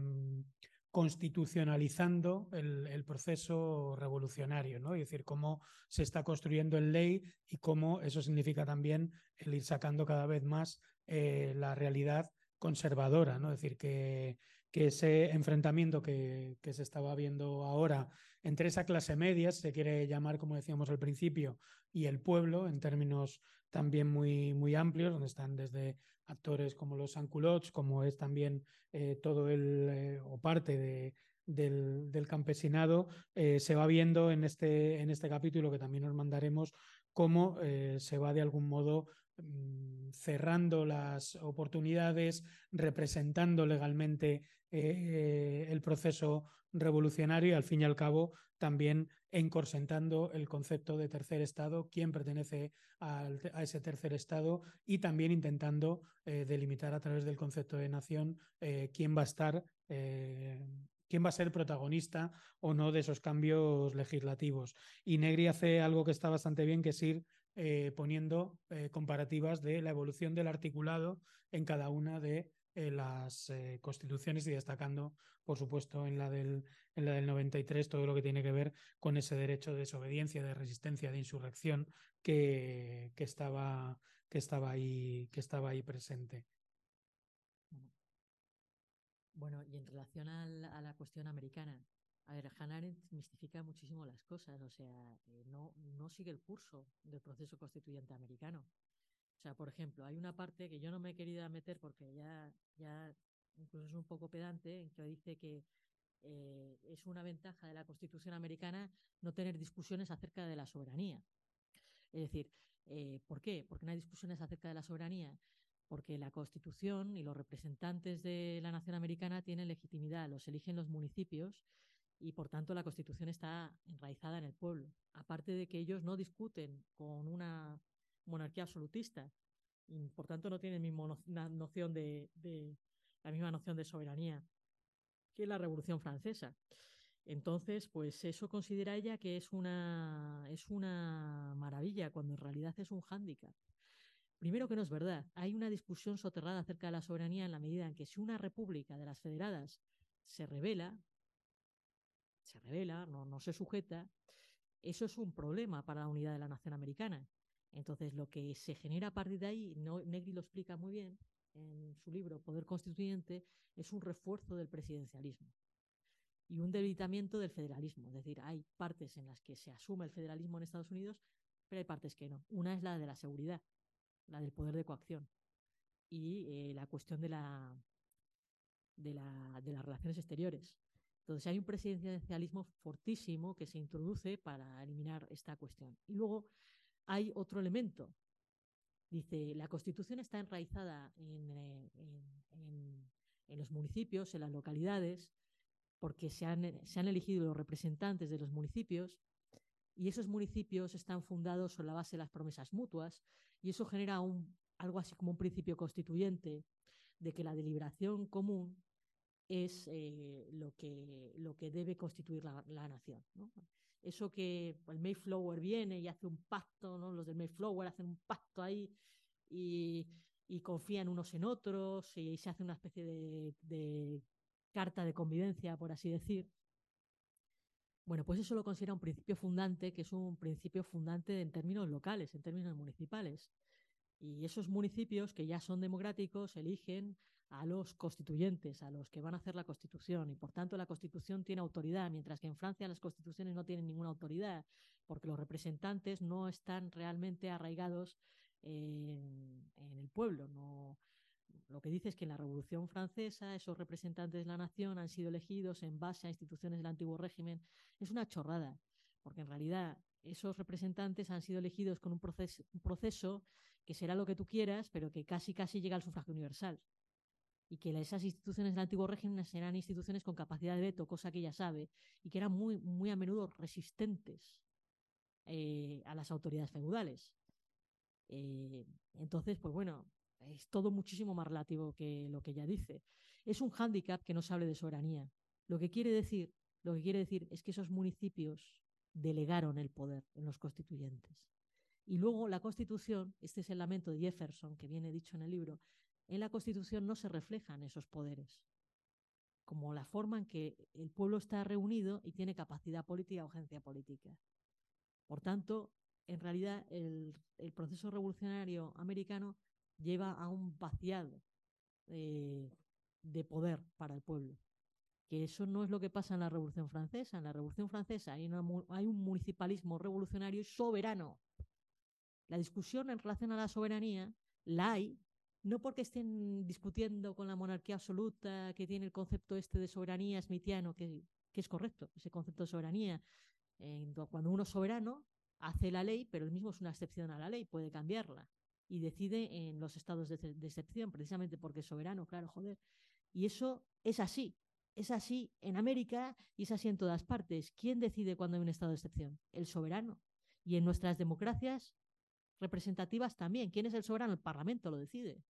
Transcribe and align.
constitucionalizando 0.93 2.49
el, 2.53 3.05
proceso 3.05 3.97
revolucionario, 3.97 4.79
¿no? 4.79 4.95
Es 4.95 5.01
decir, 5.01 5.25
cómo 5.25 5.61
se 5.89 6.05
está 6.05 6.23
construyendo 6.23 6.79
en 6.79 6.93
ley 6.93 7.23
y 7.49 7.59
cómo 7.59 8.01
eso 8.01 8.23
significa 8.23 8.65
también 8.65 9.13
el 9.39 9.53
ir 9.53 9.65
sacando 9.65 10.07
cada 10.07 10.27
vez 10.27 10.45
más 10.45 10.81
la 11.07 11.75
realidad 11.75 12.31
conservadora, 12.59 13.39
¿no? 13.39 13.53
Es 13.53 13.61
decir, 13.61 13.77
que, 13.77 14.39
que 14.71 14.87
ese 14.87 15.31
enfrentamiento 15.31 16.01
que, 16.01 16.57
que, 16.63 16.73
se 16.73 16.83
estaba 16.83 17.15
viendo 17.15 17.65
ahora 17.65 18.09
entre 18.47 18.69
esa 18.69 18.85
clase 18.85 19.17
media, 19.17 19.51
se 19.51 19.73
quiere 19.73 20.07
llamar, 20.07 20.39
como 20.39 20.55
decíamos 20.55 20.89
al 20.89 21.01
principio, 21.01 21.59
y 21.93 22.07
el 22.07 22.21
pueblo, 22.21 22.69
en 22.69 22.79
términos 22.79 23.41
también 23.73 24.07
muy, 24.07 24.55
muy 24.55 24.77
amplios, 24.77 25.11
donde 25.11 25.27
están 25.27 25.57
desde 25.57 25.97
actores 26.27 26.77
como 26.77 26.97
los 26.97 27.13
Sanculots, 27.13 27.73
como 27.73 28.05
es 28.05 28.17
también 28.17 28.65
eh, 28.93 29.19
todo 29.21 29.49
el 29.49 29.89
eh, 29.91 30.21
o 30.25 30.39
parte 30.39 30.79
de, 30.79 31.15
del, 31.45 32.27
campesinado, 32.29 33.09
eh, 33.35 33.59
se 33.59 33.75
va 33.75 33.87
viendo 33.89 34.31
en 34.31 34.45
este, 34.45 35.01
en 35.01 35.11
este 35.11 35.29
capítulo 35.29 35.73
que 35.73 35.81
también 35.81 36.05
os 36.05 36.15
mandaremos 36.15 36.73
cómo 37.13 37.59
se 37.99 38.19
va 38.19 38.35
de 38.35 38.43
algún 38.43 38.69
modo 38.69 39.07
cerrando 40.13 40.85
las 40.85 41.37
oportunidades, 41.37 42.45
representando 42.73 43.67
legalmente 43.67 44.43
eh, 44.71 45.69
el 45.71 45.83
proceso 45.83 46.47
revolucionario 46.73 47.51
y 47.51 47.55
al 47.55 47.63
fin 47.63 47.83
y 47.83 47.85
al 47.85 47.97
cabo 47.97 48.33
también 48.59 49.09
encorsentando 49.31 50.33
el 50.33 50.49
concepto 50.49 50.97
de 50.97 51.09
tercer 51.09 51.43
Estado, 51.43 51.89
quién 51.91 52.11
pertenece 52.11 52.73
a 53.01 53.29
ese 53.61 53.81
tercer 53.81 54.15
Estado 54.15 54.63
y 54.87 54.99
también 54.99 55.31
intentando 55.31 56.01
eh, 56.25 56.47
delimitar 56.47 56.95
a 56.95 57.01
través 57.01 57.25
del 57.25 57.37
concepto 57.37 57.77
de 57.77 57.91
nación 57.91 58.39
eh, 58.61 58.91
quién 58.95 59.17
va 59.17 59.21
a 59.21 59.25
estar, 59.25 59.63
quién 59.87 61.25
va 61.25 61.29
a 61.29 61.33
ser 61.33 61.53
protagonista 61.53 62.33
o 62.61 62.73
no 62.73 62.93
de 62.93 63.01
esos 63.01 63.21
cambios 63.21 63.95
legislativos. 63.95 64.75
Y 65.05 65.19
Negri 65.19 65.49
hace 65.49 65.81
algo 65.81 66.05
que 66.05 66.13
está 66.13 66.31
bastante 66.31 66.65
bien, 66.65 66.83
que 66.83 66.91
es 66.91 67.03
ir 67.03 67.25
eh, 67.57 67.93
poniendo 67.97 68.59
comparativas 68.91 69.63
de 69.63 69.81
la 69.83 69.91
evolución 69.91 70.35
del 70.35 70.47
articulado 70.47 71.21
en 71.51 71.65
cada 71.65 71.89
una 71.89 72.21
de 72.21 72.51
las 72.75 73.49
eh, 73.51 73.79
constituciones 73.81 74.47
y 74.47 74.51
destacando, 74.51 75.15
por 75.45 75.59
supuesto, 75.59 76.07
en 76.07 76.19
la, 76.19 76.31
del, 76.31 76.65
en 76.95 77.05
la 77.07 77.13
del 77.13 77.27
93 77.27 77.89
todo 77.89 78.07
lo 78.07 78.15
que 78.15 78.23
tiene 78.23 78.43
que 78.43 78.53
ver 78.53 78.75
con 79.01 79.17
ese 79.17 79.35
derecho 79.35 79.73
de 79.73 79.79
desobediencia, 79.79 80.45
de 80.45 80.55
resistencia, 80.55 81.11
de 81.11 81.19
insurrección 81.19 81.91
que, 82.23 83.13
que, 83.17 83.25
estaba, 83.25 83.99
que, 84.29 84.39
estaba, 84.39 84.71
ahí, 84.71 85.29
que 85.33 85.41
estaba 85.41 85.71
ahí 85.71 85.83
presente. 85.83 86.45
Bueno, 89.35 89.63
y 89.65 89.77
en 89.77 89.87
relación 89.87 90.29
a 90.29 90.81
la 90.81 90.95
cuestión 90.95 91.27
americana, 91.27 91.79
a 92.29 92.35
ver, 92.35 92.51
Hannah 92.59 92.79
Arendt 92.79 92.99
mistifica 93.11 93.63
muchísimo 93.63 94.05
las 94.05 94.23
cosas, 94.25 94.61
o 94.61 94.69
sea, 94.69 95.19
eh, 95.29 95.45
no, 95.47 95.73
no 95.97 96.11
sigue 96.11 96.31
el 96.31 96.41
curso 96.41 96.87
del 97.05 97.21
proceso 97.21 97.57
constituyente 97.57 98.15
americano. 98.15 98.65
O 99.39 99.41
sea, 99.41 99.55
por 99.55 99.69
ejemplo, 99.69 100.05
hay 100.05 100.17
una 100.17 100.35
parte 100.35 100.69
que 100.69 100.81
yo 100.81 100.91
no 100.91 100.99
me 100.99 101.11
he 101.11 101.15
querido 101.15 101.49
meter 101.49 101.79
porque 101.79 102.13
ya, 102.15 102.53
ya 102.79 103.15
incluso 103.57 103.87
es 103.87 103.95
un 103.95 104.05
poco 104.05 104.29
pedante, 104.29 104.83
en 104.83 104.91
que 104.91 105.05
dice 105.05 105.37
que 105.37 105.65
eh, 106.23 106.81
es 106.85 107.07
una 107.07 107.23
ventaja 107.23 107.69
de 107.69 107.75
la 107.75 107.85
Constitución 107.85 108.35
americana 108.35 108.91
no 109.21 109.33
tener 109.33 109.57
discusiones 109.57 110.11
acerca 110.11 110.47
de 110.47 110.57
la 110.57 110.67
soberanía. 110.67 111.23
Es 112.13 112.21
decir, 112.21 112.51
eh, 112.87 113.21
¿por 113.27 113.41
qué? 113.41 113.65
Porque 113.69 113.87
no 113.87 113.93
hay 113.93 113.99
discusiones 113.99 114.41
acerca 114.41 114.69
de 114.69 114.75
la 114.75 114.83
soberanía. 114.83 115.39
Porque 115.87 116.19
la 116.19 116.33
Constitución 116.33 117.15
y 117.17 117.23
los 117.23 117.37
representantes 117.37 118.25
de 118.25 118.59
la 118.63 118.73
nación 118.73 118.97
americana 118.97 119.43
tienen 119.43 119.69
legitimidad, 119.69 120.29
los 120.29 120.49
eligen 120.49 120.75
los 120.75 120.89
municipios 120.89 121.63
y 122.19 122.33
por 122.33 122.49
tanto 122.49 122.75
la 122.75 122.83
Constitución 122.83 123.29
está 123.29 123.73
enraizada 123.87 124.39
en 124.39 124.45
el 124.45 124.55
pueblo. 124.55 124.93
Aparte 125.13 125.53
de 125.53 125.67
que 125.67 125.79
ellos 125.79 126.03
no 126.03 126.17
discuten 126.17 126.85
con 126.95 127.29
una 127.29 127.81
monarquía 128.25 128.65
absolutista 128.65 129.31
y 129.87 130.09
por 130.11 130.27
tanto 130.27 130.51
no 130.51 130.59
tienen 130.59 130.83
mismo 130.83 131.19
noción 131.27 131.93
de, 131.93 132.31
de, 132.35 132.77
la 133.23 133.31
misma 133.31 133.51
noción 133.51 133.77
de 133.77 133.85
soberanía 133.85 134.45
que 135.35 135.47
la 135.47 135.59
Revolución 135.59 136.01
Francesa. 136.01 136.57
Entonces, 137.25 137.89
pues 137.89 138.25
eso 138.25 138.49
considera 138.49 138.95
ella 138.95 139.19
que 139.19 139.37
es 139.37 139.53
una, 139.53 140.47
es 140.49 140.71
una 140.71 141.55
maravilla, 141.57 142.11
cuando 142.11 142.35
en 142.35 142.41
realidad 142.41 142.75
es 142.79 142.93
un 142.93 143.01
hándicap. 143.01 143.53
Primero 144.39 144.69
que 144.69 144.77
no 144.77 144.83
es 144.83 144.89
verdad. 144.89 145.27
Hay 145.35 145.55
una 145.55 145.69
discusión 145.69 146.19
soterrada 146.19 146.61
acerca 146.61 146.87
de 146.87 146.93
la 146.93 147.01
soberanía 147.01 147.45
en 147.45 147.53
la 147.53 147.59
medida 147.59 147.87
en 147.87 147.95
que 147.95 148.07
si 148.07 148.21
una 148.21 148.39
república 148.39 148.97
de 148.97 149.07
las 149.07 149.21
federadas 149.21 149.81
se 150.25 150.47
revela, 150.47 150.97
se 152.47 152.61
revela, 152.61 153.07
no, 153.07 153.25
no 153.25 153.41
se 153.41 153.53
sujeta, 153.53 154.09
eso 154.83 155.05
es 155.05 155.19
un 155.19 155.33
problema 155.33 155.85
para 155.85 156.03
la 156.03 156.09
unidad 156.09 156.33
de 156.33 156.39
la 156.39 156.49
nación 156.49 156.75
americana. 156.75 157.29
Entonces, 157.73 158.15
lo 158.15 158.31
que 158.31 158.55
se 158.55 158.75
genera 158.75 159.09
a 159.09 159.15
partir 159.15 159.39
de 159.39 159.47
ahí, 159.47 159.75
no, 159.77 160.01
Negri 160.03 160.33
lo 160.33 160.41
explica 160.41 160.77
muy 160.77 160.93
bien 160.93 161.19
en 161.55 161.95
su 161.97 162.11
libro 162.11 162.41
Poder 162.41 162.65
Constituyente, 162.65 163.45
es 163.75 163.93
un 163.93 164.01
refuerzo 164.01 164.57
del 164.57 164.69
presidencialismo 164.69 165.53
y 166.49 166.61
un 166.61 166.71
debilitamiento 166.71 167.39
del 167.39 167.51
federalismo. 167.51 168.07
Es 168.09 168.15
decir, 168.15 168.41
hay 168.41 168.65
partes 168.77 169.17
en 169.17 169.27
las 169.27 169.43
que 169.43 169.57
se 169.57 169.71
asume 169.71 170.05
el 170.05 170.11
federalismo 170.11 170.59
en 170.59 170.65
Estados 170.65 170.91
Unidos, 170.91 171.21
pero 171.69 171.79
hay 171.79 171.85
partes 171.85 172.15
que 172.15 172.29
no. 172.29 172.45
Una 172.51 172.75
es 172.75 172.83
la 172.83 172.99
de 172.99 173.07
la 173.07 173.17
seguridad, 173.17 173.61
la 174.29 174.41
del 174.41 174.53
poder 174.53 174.75
de 174.77 174.85
coacción 174.85 175.29
y 176.09 176.47
eh, 176.49 176.75
la 176.75 176.87
cuestión 176.87 177.21
de, 177.21 177.29
la, 177.29 177.83
de, 178.97 179.15
la, 179.15 179.61
de 179.63 179.73
las 179.73 179.85
relaciones 179.85 180.19
exteriores. 180.19 180.77
Entonces 181.27 181.49
hay 181.49 181.59
un 181.59 181.65
presidencialismo 181.65 182.63
fortísimo 182.85 183.57
que 183.57 183.67
se 183.67 183.79
introduce 183.79 184.39
para 184.39 184.81
eliminar 184.85 185.27
esta 185.29 185.57
cuestión. 185.57 185.99
Y 186.07 186.15
luego 186.15 186.47
hay 187.07 187.33
otro 187.35 187.59
elemento. 187.59 188.15
Dice, 189.11 189.53
la 189.57 189.67
Constitución 189.67 190.21
está 190.21 190.39
enraizada 190.39 191.13
en, 191.17 191.51
eh, 191.51 193.09
los 193.49 193.73
municipios, 193.73 194.37
en 194.37 194.43
las 194.43 194.53
localidades, 194.53 195.29
porque 195.99 196.31
se 196.31 196.47
han, 196.47 196.65
elegido 196.65 197.47
los 197.47 197.57
representantes 197.57 198.31
de 198.31 198.39
los 198.39 198.49
municipios 198.49 199.19
y 199.97 200.07
esos 200.07 200.29
municipios 200.29 200.95
están 200.95 201.25
fundados 201.25 201.73
sobre 201.73 201.89
la 201.89 201.95
base 201.95 202.13
de 202.17 202.19
las 202.19 202.31
promesas 202.31 202.73
mutuas 202.73 203.25
y 203.63 203.71
eso 203.71 203.85
genera 203.85 204.21
algo 204.79 204.99
así 205.01 205.17
como 205.17 205.33
un 205.33 205.39
principio 205.39 205.77
constituyente 205.77 206.65
de 207.19 207.33
que 207.33 207.43
la 207.43 207.57
deliberación 207.57 208.27
común 208.27 208.77
es 209.49 209.89
eh, 209.93 210.49
lo, 210.53 210.75
que, 210.77 211.33
lo 211.39 211.57
que 211.57 211.71
debe 211.71 211.97
constituir 211.97 212.45
la, 212.45 212.65
la 212.69 212.89
nación. 212.89 213.23
eso 214.03 214.31
que 214.31 214.77
el 214.89 214.99
Mayflower 214.99 215.61
viene 215.61 215.99
y 215.99 216.09
hace 216.09 216.27
un 216.27 216.37
pacto, 216.49 216.99
¿no? 216.99 217.13
Los 217.13 217.27
del 217.27 217.37
Mayflower 217.37 217.89
hacen 217.89 218.07
un 218.07 218.19
pacto 218.27 218.63
ahí 218.63 218.91
y, 219.49 220.07
y 220.49 220.61
confían 220.61 221.09
unos 221.09 221.35
en 221.35 221.45
otros 221.45 222.17
y 222.17 222.37
se 222.37 222.51
hace 222.51 222.63
una 222.63 222.75
especie 222.75 223.05
de, 223.05 223.55
de, 223.63 224.23
carta 224.73 225.05
de 225.05 225.15
convivencia, 225.15 225.77
por 225.77 225.93
así 225.93 226.11
decir. 226.11 226.51
Bueno, 228.05 228.25
pues 228.25 228.39
eso 228.41 228.55
lo 228.55 228.63
considera 228.63 228.93
un 228.93 229.01
principio 229.01 229.35
fundante, 229.35 229.93
que 229.93 230.03
es 230.03 230.13
un 230.13 230.37
principio 230.37 230.85
fundante 230.85 231.41
en 231.41 231.51
términos 231.51 231.89
locales, 231.89 232.35
en 232.35 232.43
términos 232.43 232.77
municipales. 232.77 233.51
Y 234.21 234.45
esos 234.45 234.69
municipios 234.69 235.35
que 235.35 235.47
ya 235.47 235.61
son 235.61 235.81
democráticos 235.81 236.57
eligen 236.57 237.17
a 237.51 237.65
los 237.65 237.95
constituyentes, 237.95 238.83
a 238.83 238.91
los 238.91 239.09
que 239.11 239.21
van 239.21 239.35
a 239.35 239.37
hacer 239.37 239.55
la 239.55 239.65
constitución, 239.65 240.31
y 240.31 240.37
por 240.37 240.53
tanto 240.53 240.77
la 240.77 240.87
constitución 240.87 241.45
tiene 241.45 241.61
autoridad, 241.61 242.11
mientras 242.11 242.41
que 242.41 242.49
en 242.49 242.57
Francia 242.57 242.89
las 242.89 243.01
constituciones 243.01 243.55
no 243.55 243.65
tienen 243.65 243.87
ninguna 243.87 244.09
autoridad, 244.09 244.65
porque 245.07 245.27
los 245.27 245.39
representantes 245.39 246.21
no 246.21 246.49
están 246.49 246.91
realmente 246.91 247.49
arraigados 247.49 248.19
en, 248.63 249.71
el 249.77 250.09
pueblo. 250.09 250.49
No, 250.49 250.99
lo 251.69 251.81
que 251.81 251.89
dice 251.89 252.09
es 252.09 252.17
que 252.17 252.25
en 252.25 252.31
la 252.31 252.37
Revolución 252.37 252.89
Francesa 252.89 253.55
esos 253.55 253.79
representantes 253.79 254.45
de 254.45 254.49
la 254.49 254.57
nación 254.57 254.99
han 254.99 255.09
sido 255.09 255.29
elegidos 255.29 255.83
en 255.83 255.99
base 255.99 256.27
a 256.27 256.31
instituciones 256.31 256.79
del 256.79 256.87
antiguo 256.87 257.17
régimen. 257.17 257.63
Es 258.01 258.11
una 258.11 258.27
chorrada, 258.27 258.81
porque 259.23 259.43
en 259.43 259.49
realidad 259.49 259.99
esos 260.23 260.57
representantes 260.57 261.31
han 261.31 261.43
sido 261.43 261.61
elegidos 261.61 262.01
con 262.01 262.13
un 262.13 262.21
un 262.21 262.81
proceso 262.81 263.45
que 263.85 263.95
será 263.95 264.17
lo 264.17 264.27
que 264.27 264.35
tú 264.35 264.47
quieras, 264.47 264.89
pero 264.91 265.13
que 265.13 265.25
casi 265.25 265.55
casi 265.55 265.81
llega 265.81 265.95
al 265.95 266.03
sufragio 266.03 266.33
universal 266.33 266.81
y 267.69 267.79
que 267.79 267.99
esas 268.01 268.25
instituciones 268.25 268.75
del 268.75 268.83
antiguo 268.83 269.07
régimen 269.07 269.45
eran 269.53 269.75
instituciones 269.75 270.23
con 270.23 270.35
capacidad 270.35 270.77
de 270.77 270.83
veto, 270.83 271.07
cosa 271.07 271.33
que 271.33 271.39
ella 271.41 271.53
sabe, 271.53 271.89
y 272.23 272.31
que 272.31 272.39
eran 272.39 272.53
muy, 272.53 272.79
muy 272.79 273.11
a 273.11 273.17
menudo 273.17 273.53
resistentes 273.59 274.61
eh, 275.47 276.03
a 276.07 276.15
las 276.15 276.31
autoridades 276.31 276.71
feudales. 276.71 277.35
Eh, 278.29 278.85
entonces, 279.15 279.59
pues 279.59 279.75
bueno, 279.75 280.07
es 280.41 280.69
todo 280.69 280.91
muchísimo 280.91 281.35
más 281.35 281.47
relativo 281.47 281.93
que 281.93 282.29
lo 282.29 282.41
que 282.43 282.53
ella 282.53 282.67
dice. 282.67 283.03
Es 283.45 283.61
un 283.61 283.71
hándicap 283.71 284.23
que 284.23 284.35
no 284.35 284.43
se 284.43 284.55
hable 284.55 284.67
de 284.67 284.75
soberanía. 284.75 285.31
Lo 285.67 285.79
que 285.79 285.91
quiere 285.91 286.11
decir, 286.11 286.55
lo 286.83 286.95
que 286.95 287.03
quiere 287.03 287.19
decir 287.21 287.47
es 287.51 287.63
que 287.63 287.73
esos 287.73 287.91
municipios 287.91 288.83
delegaron 289.13 289.79
el 289.79 289.91
poder 289.91 290.25
en 290.35 290.45
los 290.45 290.59
constituyentes. 290.59 291.37
Y 292.05 292.19
luego 292.19 292.49
la 292.49 292.61
Constitución, 292.61 293.35
este 293.41 293.63
es 293.63 293.71
el 293.71 293.79
lamento 293.79 294.13
de 294.13 294.19
Jefferson 294.19 294.77
que 294.77 294.87
viene 294.87 295.11
dicho 295.11 295.37
en 295.37 295.43
el 295.43 295.51
libro, 295.51 295.81
en 296.29 296.41
la 296.41 296.49
Constitución 296.49 297.07
no 297.07 297.15
se 297.15 297.29
reflejan 297.29 297.83
esos 297.83 298.07
poderes. 298.07 298.63
como 299.65 299.93
la 299.93 300.05
forma 300.05 300.39
en 300.39 300.47
que 300.47 300.77
el 300.95 301.11
pueblo 301.11 301.39
está 301.39 301.65
reunido 301.65 302.21
y 302.23 302.31
tiene 302.31 302.55
capacidad 302.55 303.05
política 303.05 303.45
o 303.45 303.49
agencia 303.49 303.81
política. 303.81 304.31
Por 305.27 305.41
tanto, 305.41 305.91
en 306.29 306.39
realidad 306.39 306.87
el, 306.89 307.35
proceso 307.75 308.11
revolucionario 308.11 308.93
americano 308.97 309.57
lleva 309.99 310.33
a 310.35 310.49
un 310.49 310.79
vaciado 310.79 311.43
eh, 312.07 312.71
de 313.23 313.45
poder 313.45 313.81
para 313.97 314.15
el 314.15 314.23
pueblo. 314.23 314.57
Que 315.27 315.43
eso 315.43 315.67
no 315.67 315.83
es 315.83 315.91
lo 315.91 315.99
que 315.99 316.11
pasa 316.11 316.35
en 316.35 316.41
la 316.41 316.49
Revolución 316.49 316.89
Francesa. 316.89 317.39
En 317.39 317.45
la 317.45 317.53
Revolución 317.53 317.89
Francesa 317.89 318.35
hay, 318.35 318.47
una 318.47 318.63
hay 318.89 319.07
un 319.07 319.19
municipalismo 319.19 319.99
revolucionario 319.99 320.63
soberano. 320.63 321.41
La 322.47 322.59
discusión 322.59 323.11
en 323.11 323.19
relación 323.19 323.51
a 323.51 323.57
la 323.57 323.67
soberanía 323.67 324.33
la 324.65 324.93
hay 324.93 325.19
no 325.67 325.81
porque 325.81 326.03
estén 326.03 326.65
discutiendo 326.65 327.35
con 327.35 327.49
la 327.49 327.57
monarquía 327.57 327.97
absoluta 327.97 328.73
que 328.75 328.87
tiene 328.87 329.07
el 329.07 329.13
concepto 329.13 329.57
este 329.57 329.81
de 329.81 329.89
soberanía 329.89 330.41
smithiano, 330.41 330.95
que, 330.95 331.25
es 331.53 331.69
correcto, 331.69 332.09
ese 332.15 332.31
concepto 332.31 332.63
de 332.63 332.69
soberanía. 332.69 333.21
Cuando 334.31 334.53
uno 334.53 334.63
es 334.63 334.69
soberano, 334.69 335.25
hace 335.59 335.91
la 335.91 336.05
ley, 336.05 336.25
pero 336.25 336.45
él 336.45 336.53
mismo 336.53 336.71
es 336.71 336.81
una 336.81 336.91
excepción 336.91 337.33
a 337.33 337.39
la 337.39 337.51
ley, 337.51 337.65
puede 337.65 337.91
cambiarla. 337.91 338.49
Y 338.89 339.01
decide 339.01 339.69
en 339.69 339.81
los 339.81 339.97
estados 339.97 340.29
de, 340.29 340.37
de 340.37 340.67
excepción, 340.67 341.11
precisamente 341.11 341.59
porque 341.59 341.81
es 341.81 341.87
soberano, 341.87 342.27
claro, 342.27 342.47
joder. 342.47 342.79
Y 343.33 343.45
eso 343.47 343.83
es 344.05 344.21
así. 344.21 344.55
Es 344.95 345.11
así 345.11 345.51
en 345.61 345.77
América 345.77 346.37
y 346.57 346.63
es 346.63 346.71
así 346.71 346.89
en 346.89 346.97
todas 346.97 347.25
partes. 347.25 347.73
¿Quién 347.73 347.99
decide 347.99 348.37
cuando 348.37 348.57
hay 348.57 348.63
un 348.63 348.69
estado 348.69 348.91
de 348.91 348.97
excepción? 348.97 349.39
El 349.51 349.67
soberano. 349.67 350.21
Y 350.65 350.77
en 350.77 350.85
nuestras 350.85 351.19
democracias 351.19 351.93
representativas 352.61 353.37
también. 353.37 353.71
¿Quién 353.71 353.87
es 353.87 353.95
el 353.95 354.05
soberano? 354.05 354.33
El 354.33 354.39
Parlamento 354.39 354.91
lo 354.91 354.97
decide. 354.97 355.43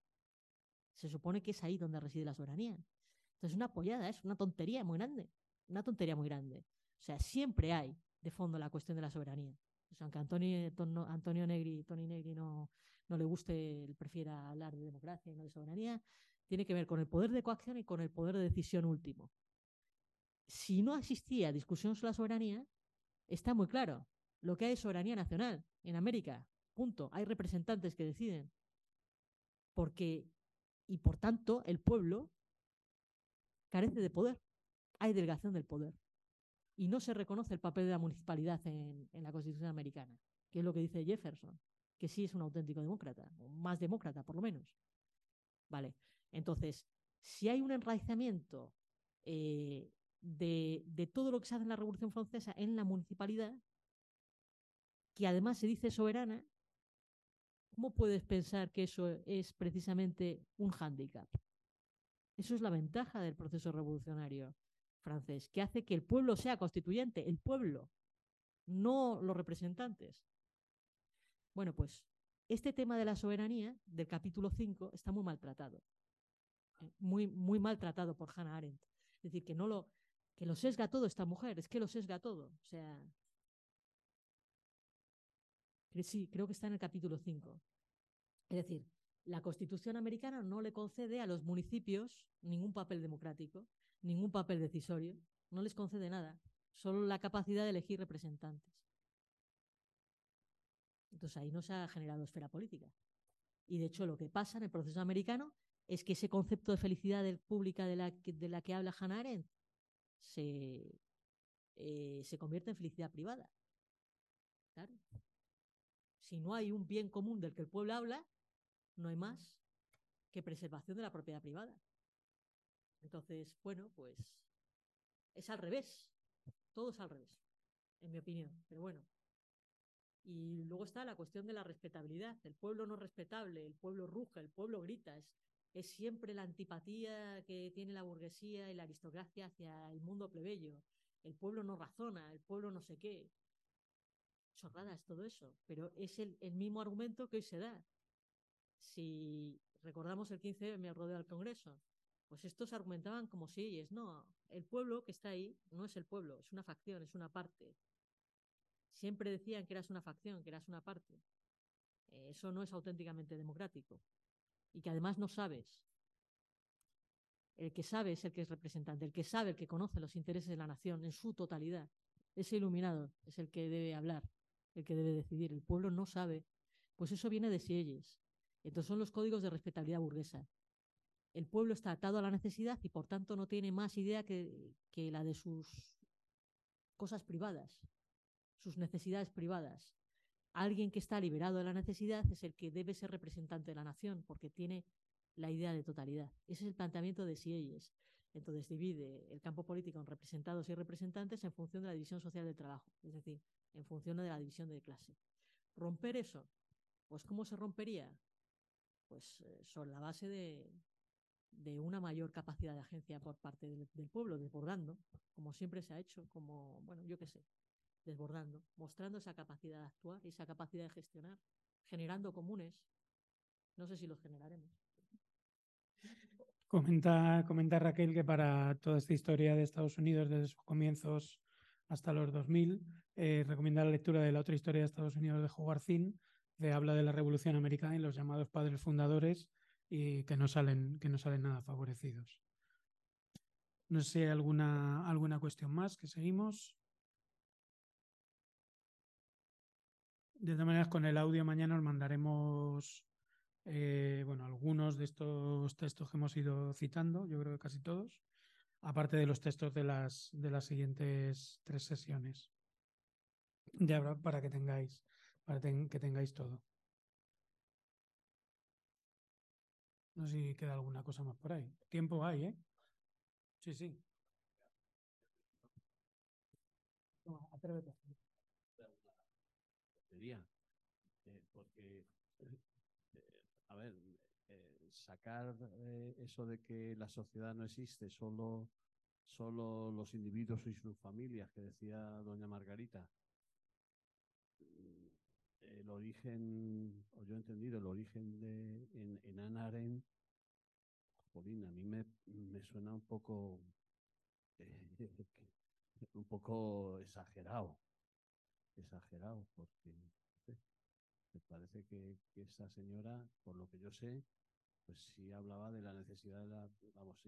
Se 0.97 1.09
supone 1.09 1.41
que 1.41 1.51
es 1.51 1.63
ahí 1.63 1.77
donde 1.77 1.99
reside 1.99 2.25
la 2.25 2.33
soberanía. 2.33 2.77
Entonces, 3.35 3.55
una 3.55 3.71
pollada, 3.71 4.09
es 4.09 4.23
una 4.25 4.35
tontería 4.35 4.83
muy 4.83 4.97
grande. 4.97 5.29
Una 5.67 5.83
tontería 5.83 6.15
muy 6.15 6.27
grande. 6.27 6.65
O 6.99 7.03
sea, 7.03 7.19
siempre 7.19 7.71
hay 7.71 7.95
de 8.21 8.31
fondo 8.31 8.57
la 8.57 8.69
cuestión 8.69 8.95
de 8.95 9.01
la 9.01 9.11
soberanía. 9.11 9.55
O 9.91 9.95
sea, 9.95 10.05
aunque 10.05 10.17
Antonio, 10.17 10.71
Antonio 11.07 11.45
Negri, 11.45 11.83
Tony 11.83 12.07
Negri 12.07 12.33
no, 12.33 12.71
no 13.07 13.17
le 13.17 13.23
guste, 13.23 13.93
prefiera 13.97 14.49
hablar 14.49 14.75
de 14.75 14.85
democracia 14.85 15.31
y 15.31 15.35
no 15.35 15.43
de 15.43 15.51
soberanía, 15.51 16.01
tiene 16.47 16.65
que 16.65 16.73
ver 16.73 16.87
con 16.87 16.99
el 16.99 17.07
poder 17.07 17.31
de 17.31 17.43
coacción 17.43 17.77
y 17.77 17.83
con 17.83 18.01
el 18.01 18.09
poder 18.09 18.35
de 18.35 18.43
decisión 18.43 18.85
último. 18.85 19.31
Si 20.47 20.81
no 20.81 20.97
existía 20.97 21.51
discusión 21.51 21.95
sobre 21.95 22.09
la 22.09 22.13
soberanía, 22.13 22.65
está 23.27 23.53
muy 23.53 23.67
claro. 23.67 24.07
Lo 24.41 24.57
que 24.57 24.65
hay 24.65 24.73
es 24.73 24.79
soberanía 24.79 25.15
nacional 25.15 25.63
en 25.83 25.95
América. 25.95 26.47
Punto. 26.73 27.09
Hay 27.11 27.25
representantes 27.25 27.95
que 27.95 28.05
deciden. 28.05 28.51
Porque, 29.73 30.29
y 30.87 30.97
por 30.97 31.17
tanto, 31.17 31.63
el 31.65 31.79
pueblo 31.79 32.29
carece 33.69 33.99
de 33.99 34.09
poder. 34.09 34.41
Hay 34.99 35.13
delegación 35.13 35.53
del 35.53 35.65
poder. 35.65 35.93
Y 36.75 36.87
no 36.87 36.99
se 36.99 37.13
reconoce 37.13 37.53
el 37.53 37.59
papel 37.59 37.85
de 37.85 37.91
la 37.91 37.97
municipalidad 37.97 38.65
en, 38.65 39.09
en 39.11 39.23
la 39.23 39.31
Constitución 39.31 39.69
americana, 39.69 40.17
que 40.49 40.59
es 40.59 40.65
lo 40.65 40.73
que 40.73 40.79
dice 40.79 41.03
Jefferson, 41.03 41.59
que 41.97 42.07
sí 42.07 42.23
es 42.23 42.33
un 42.33 42.41
auténtico 42.41 42.81
demócrata, 42.81 43.27
o 43.39 43.49
más 43.49 43.79
demócrata 43.79 44.23
por 44.23 44.35
lo 44.35 44.41
menos. 44.41 44.77
Vale, 45.69 45.95
entonces, 46.31 46.85
si 47.19 47.49
hay 47.49 47.61
un 47.61 47.71
enraizamiento 47.71 48.73
eh, 49.25 49.91
de, 50.21 50.83
de 50.87 51.07
todo 51.07 51.31
lo 51.31 51.39
que 51.39 51.47
se 51.47 51.55
hace 51.55 51.63
en 51.63 51.69
la 51.69 51.75
Revolución 51.75 52.11
Francesa 52.11 52.53
en 52.55 52.75
la 52.75 52.83
municipalidad, 52.83 53.53
que 55.13 55.27
además 55.27 55.57
se 55.57 55.67
dice 55.67 55.89
soberana, 55.89 56.43
¿cómo 57.77 57.91
puedes 57.91 58.23
pensar 58.23 58.71
que 58.71 58.81
eso 58.83 59.07
es 59.27 59.53
precisamente 59.53 60.41
un 60.57 60.71
hándicap? 60.71 61.29
Eso 62.35 62.55
es 62.55 62.61
la 62.61 62.71
ventaja 62.71 63.21
del 63.21 63.35
proceso 63.35 63.71
revolucionario 63.71 64.55
francés, 65.03 65.47
que 65.49 65.61
hace 65.61 65.85
que 65.85 65.93
el 65.93 66.01
pueblo 66.01 66.35
sea 66.35 66.57
constituyente, 66.57 67.29
el 67.29 67.37
pueblo, 67.37 67.91
no 68.65 69.21
los 69.21 69.37
representantes. 69.37 70.25
Bueno, 71.53 71.71
pues 71.75 72.03
este 72.49 72.73
tema 72.73 72.97
de 72.97 73.05
la 73.05 73.15
soberanía 73.15 73.77
del 73.85 74.07
capítulo 74.07 74.49
5 74.49 74.89
está 74.91 75.11
muy 75.11 75.23
maltratado. 75.23 75.83
eh, 76.79 76.91
Muy, 76.97 77.27
muy 77.27 77.59
maltratado 77.59 78.17
por 78.17 78.33
Hannah 78.35 78.57
Arendt. 78.57 78.81
Es 79.17 79.21
decir, 79.21 79.45
que 79.45 79.53
no 79.53 79.67
lo, 79.67 79.87
que 80.35 80.47
lo 80.47 80.55
sesga 80.55 80.87
todo 80.87 81.05
esta 81.05 81.25
mujer, 81.25 81.59
es 81.59 81.69
que 81.69 81.79
lo 81.79 81.87
sesga 81.87 82.17
todo. 82.17 82.45
O 82.47 82.65
sea, 82.65 82.99
sí, 86.03 86.27
creo 86.27 86.47
que 86.47 86.53
está 86.53 86.67
en 86.67 86.73
el 86.73 86.79
capítulo 86.79 87.17
5. 87.17 87.59
Es 88.49 88.57
decir, 88.57 88.85
la 89.25 89.41
Constitución 89.41 89.97
americana 89.97 90.41
no 90.41 90.61
le 90.61 90.71
concede 90.71 91.19
a 91.19 91.27
los 91.27 91.43
municipios 91.43 92.25
ningún 92.41 92.73
papel 92.73 93.01
democrático, 93.01 93.67
ningún 94.01 94.31
papel 94.31 94.59
decisorio, 94.59 95.17
no 95.49 95.61
les 95.61 95.75
concede 95.75 96.09
nada, 96.09 96.39
solo 96.75 97.05
la 97.05 97.19
capacidad 97.19 97.63
de 97.63 97.71
elegir 97.71 97.99
representantes. 97.99 98.73
Entonces 101.11 101.37
ahí 101.37 101.51
no 101.51 101.61
se 101.61 101.73
ha 101.73 101.87
generado 101.87 102.23
esfera 102.23 102.47
política. 102.47 102.91
Y 103.67 103.79
de 103.79 103.85
hecho 103.85 104.05
lo 104.05 104.17
que 104.17 104.29
pasa 104.29 104.57
en 104.57 104.65
el 104.65 104.69
proceso 104.69 105.01
americano 105.01 105.53
es 105.87 106.03
que 106.03 106.13
ese 106.13 106.29
concepto 106.29 106.71
de 106.71 106.77
felicidad 106.77 107.23
pública 107.47 107.85
de 107.87 107.95
la, 107.95 108.11
que, 108.11 108.33
de 108.33 108.49
la 108.49 108.61
que 108.61 108.73
habla 108.73 108.95
Hannah 108.97 109.19
Arendt 109.19 109.47
se, 110.19 111.01
eh, 111.75 112.21
se 112.23 112.37
convierte 112.37 112.71
en 112.71 112.77
felicidad 112.77 113.11
privada. 113.11 113.49
Claro. 114.73 114.93
Si 116.27 116.37
no 116.37 116.53
hay 116.53 116.73
un 116.73 116.85
bien 116.85 117.07
común 117.07 117.39
del 117.39 117.53
que 117.53 117.61
el 117.61 117.69
pueblo 117.69 117.93
habla, 117.93 118.21
no 118.97 119.07
hay 119.07 119.15
más 119.15 119.61
que 120.29 120.43
preservación 120.43 120.97
de 120.97 121.03
la 121.03 121.11
propiedad 121.11 121.41
privada. 121.41 121.73
Entonces, 123.01 123.57
bueno, 123.63 123.89
pues 123.95 124.17
es 125.35 125.49
al 125.49 125.57
revés. 125.57 126.05
Todo 126.73 126.89
es 126.89 126.99
al 126.99 127.11
revés, 127.11 127.29
en 128.01 128.11
mi 128.11 128.17
opinión. 128.17 128.51
Pero 128.67 128.81
bueno. 128.81 129.01
Y 130.25 130.65
luego 130.65 130.83
está 130.83 131.05
la 131.05 131.15
cuestión 131.15 131.47
de 131.47 131.53
la 131.53 131.63
respetabilidad. 131.63 132.35
El 132.43 132.55
pueblo 132.55 132.85
no 132.85 132.95
es 132.95 132.99
respetable, 132.99 133.65
el 133.65 133.75
pueblo 133.75 134.05
ruge, 134.05 134.41
el 134.41 134.49
pueblo 134.49 134.81
grita. 134.81 135.17
Es, 135.17 135.33
es 135.73 135.87
siempre 135.87 136.33
la 136.33 136.41
antipatía 136.41 137.41
que 137.45 137.71
tiene 137.73 137.93
la 137.93 138.03
burguesía 138.03 138.69
y 138.69 138.73
la 138.73 138.83
aristocracia 138.83 139.45
hacia 139.45 139.89
el 139.91 140.01
mundo 140.01 140.29
plebeyo. 140.29 140.75
El 141.23 141.35
pueblo 141.35 141.63
no 141.63 141.77
razona, 141.77 142.33
el 142.33 142.41
pueblo 142.41 142.69
no 142.69 142.81
sé 142.81 142.97
qué. 142.97 143.31
Chorradas 144.57 145.03
todo 145.05 145.23
eso. 145.23 145.55
Pero 145.65 145.91
es 145.95 146.19
el, 146.19 146.37
el 146.41 146.55
mismo 146.55 146.81
argumento 146.81 147.29
que 147.29 147.37
hoy 147.37 147.43
se 147.43 147.59
da. 147.59 147.81
Si 148.79 149.61
recordamos 149.81 150.29
el 150.31 150.39
15 150.39 150.77
me 150.77 150.93
rodeo 150.93 151.17
al 151.17 151.25
Congreso, 151.25 151.79
pues 152.27 152.43
estos 152.43 152.73
argumentaban 152.73 153.27
como 153.27 153.47
si 153.47 153.63
ellos, 153.63 153.91
no, 153.91 154.25
el 154.49 154.65
pueblo 154.65 155.03
que 155.03 155.11
está 155.11 155.29
ahí 155.29 155.57
no 155.71 155.85
es 155.85 155.95
el 155.95 156.05
pueblo, 156.05 156.37
es 156.39 156.51
una 156.51 156.63
facción, 156.63 157.01
es 157.03 157.15
una 157.15 157.31
parte. 157.31 157.75
Siempre 158.91 159.31
decían 159.31 159.65
que 159.65 159.73
eras 159.73 159.89
una 159.89 160.01
facción, 160.01 160.43
que 160.43 160.49
eras 160.49 160.67
una 160.67 160.83
parte. 160.83 161.21
Eso 162.29 162.51
no 162.51 162.63
es 162.63 162.73
auténticamente 162.73 163.35
democrático. 163.35 164.01
Y 164.73 164.81
que 164.81 164.89
además 164.89 165.17
no 165.17 165.27
sabes. 165.27 165.81
El 167.57 167.73
que 167.73 167.83
sabe 167.83 168.13
es 168.13 168.25
el 168.25 168.33
que 168.33 168.41
es 168.41 168.49
representante, 168.49 169.05
el 169.05 169.11
que 169.11 169.23
sabe, 169.23 169.51
el 169.51 169.55
que 169.55 169.67
conoce 169.67 169.99
los 169.99 170.15
intereses 170.15 170.49
de 170.49 170.57
la 170.57 170.67
nación 170.67 171.03
en 171.03 171.11
su 171.11 171.33
totalidad. 171.33 171.89
Ese 172.35 172.57
iluminado 172.57 173.11
es 173.23 173.39
el 173.39 173.49
que 173.49 173.67
debe 173.67 173.95
hablar, 173.95 174.23
el 174.77 174.85
que 174.85 174.95
debe 174.95 175.11
decidir. 175.11 175.51
El 175.51 175.61
pueblo 175.61 175.91
no 175.91 176.05
sabe. 176.05 176.45
Pues 176.95 177.11
eso 177.11 177.29
viene 177.29 177.49
de 177.49 177.59
Sieyes. 177.59 178.19
Entonces 178.63 178.87
son 178.87 178.99
los 178.99 179.11
códigos 179.11 179.41
de 179.41 179.49
respetabilidad 179.49 179.99
burguesa 179.99 180.47
el 181.37 181.45
pueblo 181.45 181.73
está 181.75 181.91
atado 181.91 182.17
a 182.17 182.21
la 182.23 182.31
necesidad 182.31 182.79
y 182.81 182.89
por 182.89 183.05
tanto 183.05 183.35
no 183.35 183.47
tiene 183.47 183.71
más 183.71 183.95
idea 183.95 184.23
que, 184.23 184.73
la 184.95 185.23
de 185.23 185.35
sus 185.35 185.93
cosas 186.95 187.23
privadas, 187.23 187.79
sus 188.57 188.79
necesidades 188.79 189.29
privadas. 189.29 189.95
Alguien 190.53 190.89
que 190.89 190.97
está 190.97 191.21
liberado 191.21 191.59
de 191.59 191.63
la 191.63 191.73
necesidad 191.73 192.25
es 192.31 192.43
el 192.43 192.55
que 192.55 192.71
debe 192.71 192.95
ser 192.95 193.11
representante 193.11 193.69
de 193.69 193.75
la 193.75 193.83
nación 193.83 194.23
porque 194.25 194.49
tiene 194.49 194.83
la 195.35 195.51
idea 195.51 195.73
de 195.73 195.83
totalidad. 195.83 196.31
Ese 196.47 196.63
es 196.63 196.69
el 196.69 196.73
planteamiento 196.73 197.23
de 197.23 197.35
Sieyes. 197.35 197.93
Entonces 198.33 198.67
divide 198.67 199.31
el 199.31 199.39
campo 199.39 199.63
político 199.63 199.99
en 199.99 200.07
representados 200.07 200.67
y 200.69 200.73
representantes 200.73 201.43
en 201.43 201.51
función 201.51 201.83
de 201.83 201.87
la 201.89 201.93
división 201.93 202.19
social 202.19 202.45
del 202.45 202.55
trabajo, 202.55 202.91
es 203.03 203.13
decir, 203.13 203.39
en 203.73 203.85
función 203.85 204.17
de 204.17 204.27
la 204.27 204.37
división 204.37 204.67
de 204.69 204.81
clase. 204.81 205.15
Romper 205.75 206.17
eso, 206.17 206.47
pues 207.07 207.25
¿cómo 207.25 207.45
se 207.45 207.55
rompería? 207.55 208.11
Pues 209.07 209.41
eh, 209.41 209.63
sobre 209.65 209.91
la 209.91 209.99
base 209.99 210.27
de, 210.27 210.71
una 211.65 211.99
mayor 211.99 212.31
capacidad 212.31 212.73
de 212.73 212.79
agencia 212.79 213.19
por 213.19 213.37
parte 213.37 213.67
del, 213.67 213.87
del, 213.93 214.09
pueblo, 214.09 214.37
desbordando, 214.37 214.97
como 215.33 215.53
siempre 215.53 215.81
se 215.81 215.93
ha 215.93 215.99
hecho, 215.99 216.27
como, 216.29 216.81
bueno, 216.81 217.03
yo 217.05 217.17
qué 217.17 217.25
sé, 217.25 217.43
desbordando, 218.05 218.63
mostrando 218.75 219.17
esa 219.17 219.33
capacidad 219.33 219.79
de 219.79 219.85
actuar 219.85 220.21
y 220.23 220.29
esa 220.29 220.45
capacidad 220.45 220.83
de 220.83 220.89
gestionar, 220.89 221.37
generando 221.85 222.33
comunes. 222.33 222.73
No 223.75 223.85
sé 223.87 223.97
si 223.97 224.07
los 224.07 224.19
generaremos. 224.19 224.71
Comenta, 226.67 227.45
comenta 227.47 227.79
Raquel 227.79 228.13
que 228.13 228.25
para 228.25 228.75
toda 228.81 228.97
esta 228.97 229.13
historia 229.13 229.55
de 229.55 229.63
Estados 229.63 229.97
Unidos, 229.97 230.29
desde 230.29 230.47
sus 230.47 230.63
comienzos 230.63 231.39
hasta 231.87 232.11
los 232.11 232.33
2000, 232.33 232.85
eh, 233.17 233.43
recomienda 233.45 233.83
la 233.83 233.91
lectura 233.91 234.21
de 234.21 234.31
la 234.31 234.39
otra 234.39 234.55
historia 234.55 234.81
de 234.81 234.85
Estados 234.85 235.15
Unidos 235.15 235.41
de 235.41 235.49
Howard 235.57 235.81
Zinn, 235.81 236.19
que 236.55 236.71
habla 236.71 236.93
de 236.93 237.03
la 237.03 237.11
Revolución 237.11 237.55
Americana 237.55 237.95
y 237.95 237.99
los 237.99 238.15
llamados 238.15 238.47
padres 238.47 238.79
fundadores, 238.79 239.47
y 239.89 240.23
que 240.23 240.37
no 240.37 240.47
salen, 240.47 240.99
que 240.99 241.09
no 241.09 241.17
salen 241.17 241.41
nada 241.41 241.61
favorecidos. 241.61 242.39
No 243.89 244.01
sé 244.01 244.29
alguna, 244.29 245.09
alguna 245.09 245.39
cuestión 245.39 245.71
más 245.71 245.97
que 245.97 246.07
seguimos. 246.07 246.75
De 250.35 250.53
todas 250.53 250.67
maneras, 250.67 250.87
con 250.87 251.05
el 251.05 251.17
audio 251.17 251.43
mañana 251.43 251.75
os 251.75 251.81
mandaremos 251.81 253.03
eh, 253.69 254.23
bueno, 254.25 254.45
algunos 254.45 254.95
de 254.95 255.03
estos 255.03 255.75
textos 255.75 256.09
que 256.09 256.15
hemos 256.15 256.37
ido 256.37 256.73
citando, 256.73 257.25
yo 257.25 257.37
creo 257.41 257.53
que 257.53 257.63
casi 257.63 257.81
todos, 257.81 258.21
aparte 258.81 259.17
de 259.17 259.25
los 259.25 259.41
textos 259.41 259.73
de 259.73 259.83
las, 259.83 260.29
de 260.31 260.49
las 260.49 260.65
siguientes 260.65 261.59
tres 261.65 261.83
sesiones. 261.83 262.49
Ya 263.73 263.97
para 264.21 264.41
que 264.41 264.49
tengáis, 264.49 265.03
para 265.45 265.59
que 265.61 265.99
tengáis 265.99 266.33
todo. 266.33 266.61
No 270.15 270.27
sé 270.27 270.37
si 270.41 270.55
queda 270.55 270.73
alguna 270.73 271.03
cosa 271.03 271.23
más 271.23 271.37
por 271.37 271.53
ahí. 271.53 271.71
Tiempo 271.89 272.25
hay, 272.25 272.45
¿eh? 272.45 272.55
Sí, 273.59 273.73
sí. 273.75 274.03
atrévete. 277.51 277.93
Eh, 281.25 281.41
porque, 281.53 282.05
eh, 282.39 282.59
a 283.67 283.75
ver, 283.75 283.93
eh, 284.47 284.89
sacar 284.93 285.55
eso 286.17 286.45
de 286.45 286.61
que 286.61 286.95
la 286.95 287.07
sociedad 287.09 287.53
no 287.53 287.65
existe, 287.65 288.09
solo, 288.09 288.69
solo 289.25 289.91
los 289.91 290.13
individuos 290.13 290.65
y 290.67 290.73
sus 290.73 290.97
familias, 290.97 291.51
que 291.51 291.61
decía 291.61 291.99
doña 292.23 292.47
Margarita, 292.47 293.09
el 295.79 295.89
origen, 295.89 297.05
o 297.13 297.23
yo 297.23 297.35
he 297.35 297.37
entendido, 297.37 297.79
el 297.79 297.85
origen 297.85 298.39
de 298.39 298.87
en, 298.93 299.19
en 299.23 299.39
Ana 299.39 299.67
Arendt, 299.67 300.03
a 301.35 301.41
mí 301.41 301.55
me, 301.55 302.05
me 302.25 302.61
suena 302.63 302.93
un 302.93 303.01
poco 303.01 303.61
eh, 304.57 304.97
un 306.13 306.25
poco 306.25 306.99
exagerado. 306.99 307.77
Exagerado, 308.75 309.45
porque 309.55 309.95
me 311.33 311.41
parece 311.41 311.83
que, 311.85 312.17
que, 312.33 312.43
esa 312.43 312.67
señora, 312.69 313.21
por 313.43 313.55
lo 313.55 313.67
que 313.67 313.79
yo 313.79 313.91
sé, 313.91 314.23
pues 314.85 314.99
sí 315.15 315.31
hablaba 315.31 315.71
de 315.71 315.81
la 315.81 315.93
necesidad 315.93 316.39
de 316.39 316.47
la. 316.47 316.69
Vamos, 316.95 317.23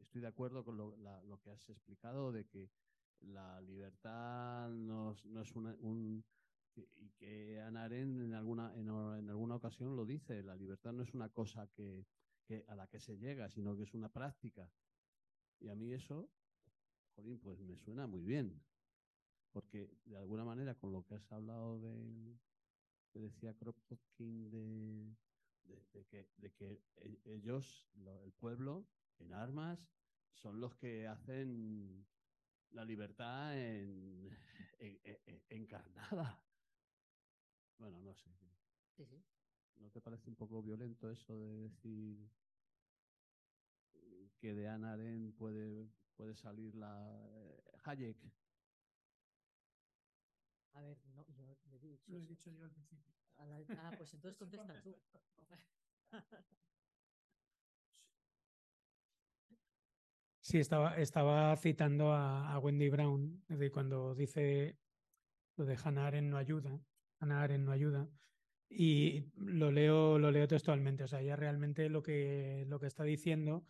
estoy 0.00 0.20
de 0.20 0.26
acuerdo 0.26 0.64
con 0.64 0.76
lo, 0.76 0.96
la, 0.98 1.22
lo 1.24 1.40
que 1.40 1.50
has 1.50 1.68
explicado 1.68 2.32
de 2.32 2.46
que 2.46 2.70
la 3.20 3.60
libertad 3.62 4.68
no, 4.70 5.14
no 5.24 5.42
es 5.42 5.52
una, 5.56 5.74
un, 5.80 6.24
y 6.76 7.10
que 7.18 7.60
Ana 7.60 7.86
en 7.86 8.34
alguna, 8.34 8.72
en, 8.74 8.88
en, 8.88 9.30
alguna 9.30 9.56
ocasión 9.56 9.96
lo 9.96 10.04
dice, 10.04 10.42
la 10.42 10.54
libertad 10.54 10.92
no 10.92 11.02
es 11.02 11.14
una 11.14 11.28
cosa 11.28 11.68
que, 11.68 12.06
que, 12.44 12.64
a 12.68 12.74
la 12.74 12.86
que 12.88 13.00
se 13.00 13.18
llega, 13.18 13.48
sino 13.50 13.76
que 13.76 13.84
es 13.84 13.94
una 13.94 14.08
práctica. 14.10 14.70
Y 15.58 15.68
a 15.68 15.74
mí 15.74 15.92
eso, 15.92 16.30
jolín, 17.14 17.38
pues 17.38 17.60
me 17.60 17.76
suena 17.76 18.06
muy 18.06 18.22
bien, 18.22 18.62
porque 19.52 19.90
de 20.04 20.16
alguna 20.16 20.44
manera 20.44 20.74
con 20.74 20.92
lo 20.92 21.04
que 21.04 21.14
has 21.14 21.32
hablado 21.32 21.80
de, 21.80 22.38
que 23.12 23.20
decía 23.20 23.54
Kropotkin, 23.54 24.50
de, 24.50 25.16
de, 25.64 26.04
que, 26.06 26.28
de 26.36 26.52
que 26.52 26.82
e, 26.96 27.20
ellos, 27.24 27.88
lo, 27.94 28.22
el 28.22 28.32
pueblo, 28.32 28.86
en 29.18 29.34
armas, 29.34 29.78
son 30.32 30.60
los 30.60 30.74
que 30.76 31.06
hacen 31.06 32.06
la 32.70 32.84
libertad 32.84 33.58
en, 33.58 34.30
encarnada. 35.50 36.42
Bueno, 37.80 37.98
no 38.02 38.14
sé. 38.14 38.30
Sí, 38.94 39.06
sí. 39.06 39.16
¿No 39.80 39.90
te 39.90 40.02
parece 40.02 40.28
un 40.28 40.36
poco 40.36 40.62
violento 40.62 41.10
eso 41.10 41.34
de 41.34 41.68
decir 41.68 42.30
que 44.38 44.54
de 44.54 44.68
Ana 44.68 44.92
Arendt 44.92 45.34
puede, 45.36 45.88
puede 46.14 46.34
salir 46.34 46.74
la 46.74 46.92
eh, 47.32 47.62
Hayek? 47.84 48.18
A 50.74 50.82
ver, 50.82 50.98
no, 51.14 51.26
yo 51.36 51.44
le 51.70 51.76
he 51.76 51.78
dicho. 51.78 52.12
Lo 52.12 52.18
he 52.18 52.26
dicho 52.26 52.50
yo 52.50 52.64
al 52.64 52.70
principio. 52.70 53.14
La, 53.38 53.56
ah, 53.88 53.94
pues 53.96 54.12
entonces 54.12 54.36
contesta 54.38 54.82
tú. 54.82 54.94
Sí, 60.42 60.58
estaba, 60.58 60.96
estaba 60.96 61.54
citando 61.56 62.12
a, 62.12 62.52
a 62.52 62.58
Wendy 62.58 62.88
Brown, 62.88 63.44
de 63.48 63.70
cuando 63.70 64.14
dice 64.14 64.78
lo 65.56 65.64
de 65.64 65.76
Hannah 65.82 66.06
Arendt 66.08 66.30
no 66.30 66.38
ayuda. 66.38 66.80
Hannah 67.20 67.42
Arendt 67.42 67.66
no 67.66 67.72
ayuda. 67.72 68.08
Y 68.68 69.26
lo 69.36 69.70
leo, 69.70 70.18
lo 70.18 70.30
leo 70.30 70.46
textualmente. 70.48 71.04
O 71.04 71.08
sea, 71.08 71.20
ella 71.20 71.36
realmente 71.36 71.88
lo 71.88 72.02
que, 72.02 72.64
lo 72.68 72.80
que 72.80 72.86
está 72.86 73.04
diciendo 73.04 73.64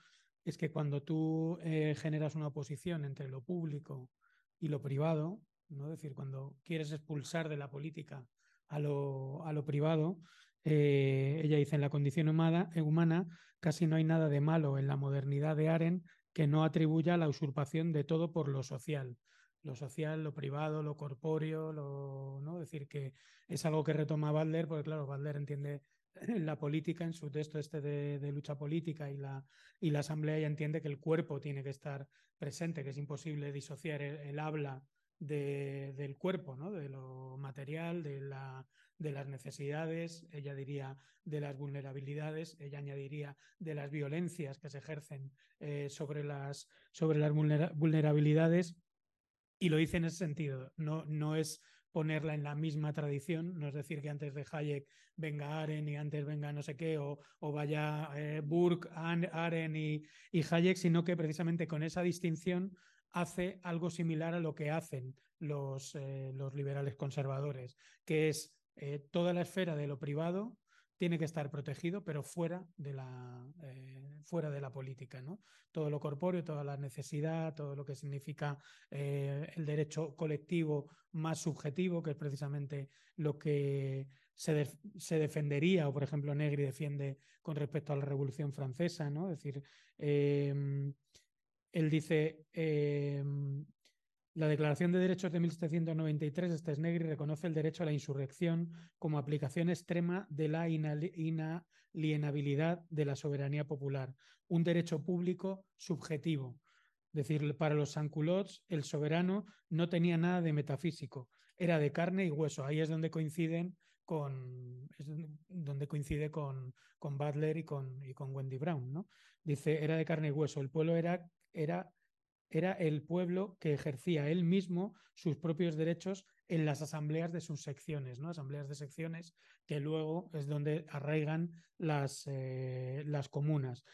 es 0.45 0.57
que 0.57 0.71
cuando 0.71 1.03
tú 1.03 1.59
eh, 1.63 1.95
generas 1.97 2.35
una 2.35 2.49
oposición 2.49 3.05
entre 3.05 3.29
lo 3.29 3.43
público 3.43 4.11
y 4.59 4.69
lo 4.69 4.81
privado, 4.81 5.41
¿no? 5.69 5.85
es 5.87 5.91
decir, 5.91 6.15
cuando 6.15 6.57
quieres 6.65 6.93
expulsar 6.93 7.49
de 7.49 7.57
la 7.57 7.71
política 7.71 8.27
a 8.69 8.79
lo, 8.79 9.45
a 9.45 9.53
lo 9.53 9.65
privado, 9.65 10.19
eh, 10.65 11.41
ella 11.45 11.57
dice, 11.57 11.75
en 11.75 11.81
la 11.81 11.91
condición 11.91 12.29
humana, 12.29 12.71
humana 12.77 13.27
casi 13.61 13.87
no 13.87 13.97
hay 13.97 14.05
nada 14.05 14.29
de 14.29 14.41
malo 14.41 14.79
en 14.79 14.87
la 14.87 14.97
modernidad 14.97 15.57
de 15.57 15.69
Aren 15.69 16.05
que 16.33 16.47
no 16.47 16.65
atribuya 16.65 17.17
la 17.17 17.29
usurpación 17.29 17.93
de 17.93 18.05
todo 18.05 18.33
por 18.33 18.49
lo 18.49 18.63
social 18.63 19.17
lo 19.63 19.75
social, 19.75 20.23
lo 20.25 20.33
privado, 20.35 20.83
lo 20.83 20.97
corpóreo, 20.97 21.73
lo, 21.73 22.41
¿no? 22.43 22.55
Es 22.61 22.71
decir, 22.71 22.89
que 22.89 23.13
es 23.49 23.65
algo 23.67 23.85
que 23.85 23.93
retoma 23.93 24.33
Butler, 24.33 24.67
porque 24.67 24.85
claro, 24.85 25.07
Butler 25.07 25.37
entiende 25.37 25.83
la 26.29 26.59
política 26.59 27.05
en 27.05 27.13
su 27.13 27.31
texto 27.31 27.59
este 27.59 27.81
de, 27.81 28.19
de, 28.19 28.33
lucha 28.33 28.57
política 28.57 29.11
y 29.11 29.17
la, 29.17 29.45
y 29.81 29.91
la 29.91 30.01
asamblea 30.01 30.39
ya 30.39 30.47
entiende 30.47 30.81
que 30.81 30.89
el 30.89 30.99
cuerpo 30.99 31.41
tiene 31.41 31.63
que 31.63 31.71
estar 31.71 32.09
presente, 32.39 32.83
que 32.83 32.91
es 32.91 32.99
imposible 32.99 33.53
disociar 33.53 34.03
el, 34.03 34.39
habla 34.39 34.83
de, 35.19 35.93
del 35.97 36.17
cuerpo, 36.17 36.57
¿no? 36.57 36.73
de 36.73 36.89
lo 36.89 37.37
material, 37.37 38.03
de, 38.03 38.21
la, 38.21 38.67
de 38.99 39.13
las 39.13 39.27
necesidades, 39.27 40.27
ella 40.33 40.55
diría 40.55 40.97
de 41.25 41.41
las 41.41 41.57
vulnerabilidades, 41.57 42.57
ella 42.59 42.79
añadiría 42.79 43.37
de 43.59 43.75
las 43.75 43.91
violencias 43.91 44.59
que 44.59 44.71
se 44.71 44.79
ejercen 44.79 45.33
eh, 45.59 45.89
sobre, 45.91 46.25
las, 46.25 46.69
sobre 46.93 47.19
las 47.19 47.33
vulnerabilidades 47.33 48.75
y 49.61 49.69
lo 49.69 49.77
dice 49.77 49.99
en 49.99 50.07
ese 50.07 50.17
sentido, 50.17 50.73
no, 50.77 51.05
no 51.05 51.37
es 51.37 51.61
ponerla 51.93 52.35
en 52.35 52.43
la 52.43 52.55
misma 52.55 52.93
tradición, 52.93 53.59
no 53.59 53.69
es 53.69 53.75
decir 53.75 54.01
que 54.01 54.11
antes 54.11 54.35
de 54.35 54.45
Hayek 54.51 54.87
venga 55.17 55.61
Aren 55.61 55.89
y 55.89 55.97
antes 55.97 56.25
venga 56.25 56.53
no 56.53 56.63
sé 56.63 56.77
qué, 56.77 56.99
o, 56.99 57.19
o 57.41 57.53
vaya 57.53 58.11
eh, 58.17 58.41
Burke, 58.43 58.89
Aren 58.95 59.77
y, 59.77 60.03
y, 60.33 60.45
Hayek, 60.51 60.77
sino 60.77 61.05
que 61.05 61.17
precisamente 61.17 61.69
con 61.69 61.83
esa 61.83 62.03
distinción 62.03 62.77
hace 63.11 63.61
algo 63.63 63.91
similar 63.91 64.35
a 64.35 64.41
lo 64.41 64.55
que 64.55 64.71
hacen 64.71 65.15
los, 65.41 65.95
eh, 65.95 66.33
liberales 66.55 66.95
conservadores, 66.95 67.77
que 68.05 68.29
es 68.29 68.57
eh, 68.77 69.07
toda 69.11 69.35
la 69.35 69.43
esfera 69.43 69.77
de 69.77 69.87
lo 69.87 69.99
privado 69.99 70.57
tiene 71.01 71.19
que 71.19 71.25
estar 71.25 71.51
protegido, 71.51 72.05
pero 72.05 72.23
fuera 72.23 72.63
de 72.77 72.93
la, 72.93 73.43
eh, 73.63 74.21
fuera 74.23 74.51
de 74.51 74.61
la 74.61 74.71
política. 74.71 75.23
¿no? 75.23 75.41
Todo 75.73 75.89
lo 75.89 75.99
corpóreo, 75.99 76.45
toda 76.45 76.63
la 76.63 76.77
necesidad, 76.77 77.55
todo 77.55 77.75
lo 77.75 77.87
que 77.87 77.95
significa 77.95 78.59
eh, 78.91 79.51
el 79.57 79.65
derecho 79.65 80.15
colectivo 80.15 80.91
más 81.13 81.39
subjetivo, 81.39 82.03
que 82.03 82.11
es 82.11 82.17
precisamente 82.19 82.91
lo 83.17 83.39
que 83.39 84.09
se, 84.35 84.69
se, 84.99 85.19
defendería, 85.19 85.89
o 85.89 85.93
por 85.95 86.03
ejemplo 86.03 86.35
Negri 86.35 86.65
defiende 86.65 87.17
con 87.41 87.57
respecto 87.57 87.95
a 87.95 87.97
la 87.97 88.05
Revolución 88.05 88.53
Francesa. 88.53 89.09
¿no? 89.09 89.31
Decir, 89.31 89.63
eh, 89.97 90.93
él 91.73 91.89
dice 91.89 92.45
la 94.35 94.49
Declaración 94.49 94.93
de 94.93 95.01
Derechos 95.01 95.33
de 95.33 95.41
1793 95.41 96.53
este 96.53 96.77
Negri 96.77 97.03
reconoce 97.05 97.49
el 97.49 97.55
derecho 97.55 97.83
a 97.83 97.87
la 97.87 97.93
insurrección 97.93 98.71
como 98.99 99.19
aplicación 99.19 99.71
extrema 99.71 100.27
de 100.31 100.47
la 100.49 100.69
inalienabilidad 100.69 102.85
de 102.91 103.05
la 103.05 103.17
soberanía 103.17 103.67
popular, 103.67 104.15
un 104.49 104.63
derecho 104.63 105.03
público 105.03 105.65
subjetivo. 105.77 106.61
Es 107.13 107.27
decir, 107.27 107.57
para 107.57 107.75
los 107.75 107.91
sanculots 107.91 108.63
el 108.69 108.85
soberano 108.85 109.47
no 109.69 109.89
tenía 109.89 110.17
nada 110.17 110.43
de 110.43 110.53
metafísico, 110.53 111.29
era 111.57 111.81
de 111.81 111.91
carne 111.91 112.27
y 112.27 112.31
hueso. 112.31 112.65
Ahí 112.65 112.79
es 112.81 112.89
donde 112.89 113.11
coinciden 113.11 113.77
con, 114.05 114.89
donde 115.49 115.89
coincide 115.89 116.31
con, 116.31 116.73
con 116.99 117.19
Butler 117.19 117.57
y 117.57 117.65
con, 117.65 118.01
y 118.05 118.15
con 118.15 118.33
Wendy 118.35 118.59
Brown. 118.59 118.93
¿no? 118.93 119.09
Dice, 119.43 119.83
era 119.83 119.97
de 119.97 120.05
carne 120.05 120.29
y 120.29 120.31
hueso. 120.31 120.61
El 120.61 120.71
pueblo 120.71 120.95
era, 120.97 121.29
era 121.53 121.91
era 122.59 122.73
el 122.73 123.03
pueblo 123.03 123.57
que 123.61 123.73
ejercía 123.73 124.29
él 124.29 124.45
mismo 124.45 124.95
sus 125.15 125.37
propios 125.37 125.77
derechos 125.77 126.27
en 126.49 126.65
las 126.65 126.83
asambleas 126.83 127.33
de 127.33 127.41
sus 127.41 127.63
secciones, 127.63 128.19
¿no? 128.19 128.31
Asambleas 128.31 128.69
de 128.69 128.75
secciones 128.75 129.35
que 129.67 129.79
luego 129.79 130.31
es 130.35 130.49
donde 130.49 130.85
arraigan 130.89 131.53
las, 131.79 132.25
eh, 132.27 133.05
las 133.07 133.29
comunas. 133.29 133.85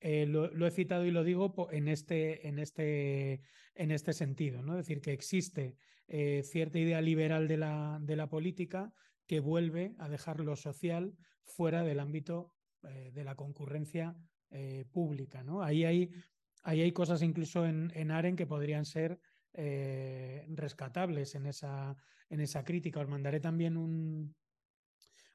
Eh, 0.00 0.26
lo, 0.26 0.66
he 0.66 0.70
citado 0.70 1.06
y 1.06 1.10
lo 1.10 1.24
digo 1.24 1.68
en 1.72 1.88
este, 1.88 2.46
en 2.46 2.58
este, 2.58 3.40
en 3.74 3.90
este 3.90 4.12
sentido, 4.12 4.62
¿no? 4.62 4.78
Es 4.78 4.86
decir, 4.86 5.00
que 5.00 5.12
existe 5.12 5.76
eh, 6.08 6.42
cierta 6.44 6.78
idea 6.78 7.00
liberal 7.00 7.48
de 7.48 7.56
la, 7.56 7.98
de 8.02 8.16
la 8.16 8.28
política 8.28 8.92
que 9.26 9.40
vuelve 9.40 9.94
a 9.98 10.08
dejar 10.08 10.40
lo 10.40 10.56
social 10.56 11.14
fuera 11.44 11.82
del 11.82 12.00
ámbito 12.00 12.54
de 12.80 13.24
la 13.24 13.34
concurrencia 13.34 14.14
pública, 14.92 15.42
¿no? 15.42 15.62
Ahí 15.62 15.84
hay 15.84 16.10
ahí 16.62 16.82
hay 16.82 16.92
cosas 16.92 17.22
incluso 17.22 17.66
en, 17.66 17.90
en 17.94 18.10
Aren 18.10 18.36
que 18.36 18.46
podrían 18.46 18.84
ser 18.84 19.20
eh, 19.54 20.46
rescatables 20.50 21.34
en 21.34 21.46
esa, 21.46 21.96
en 22.28 22.40
esa 22.40 22.64
crítica. 22.64 23.00
Os 23.00 23.08
mandaré 23.08 23.40
también 23.40 23.76
un, 23.76 24.34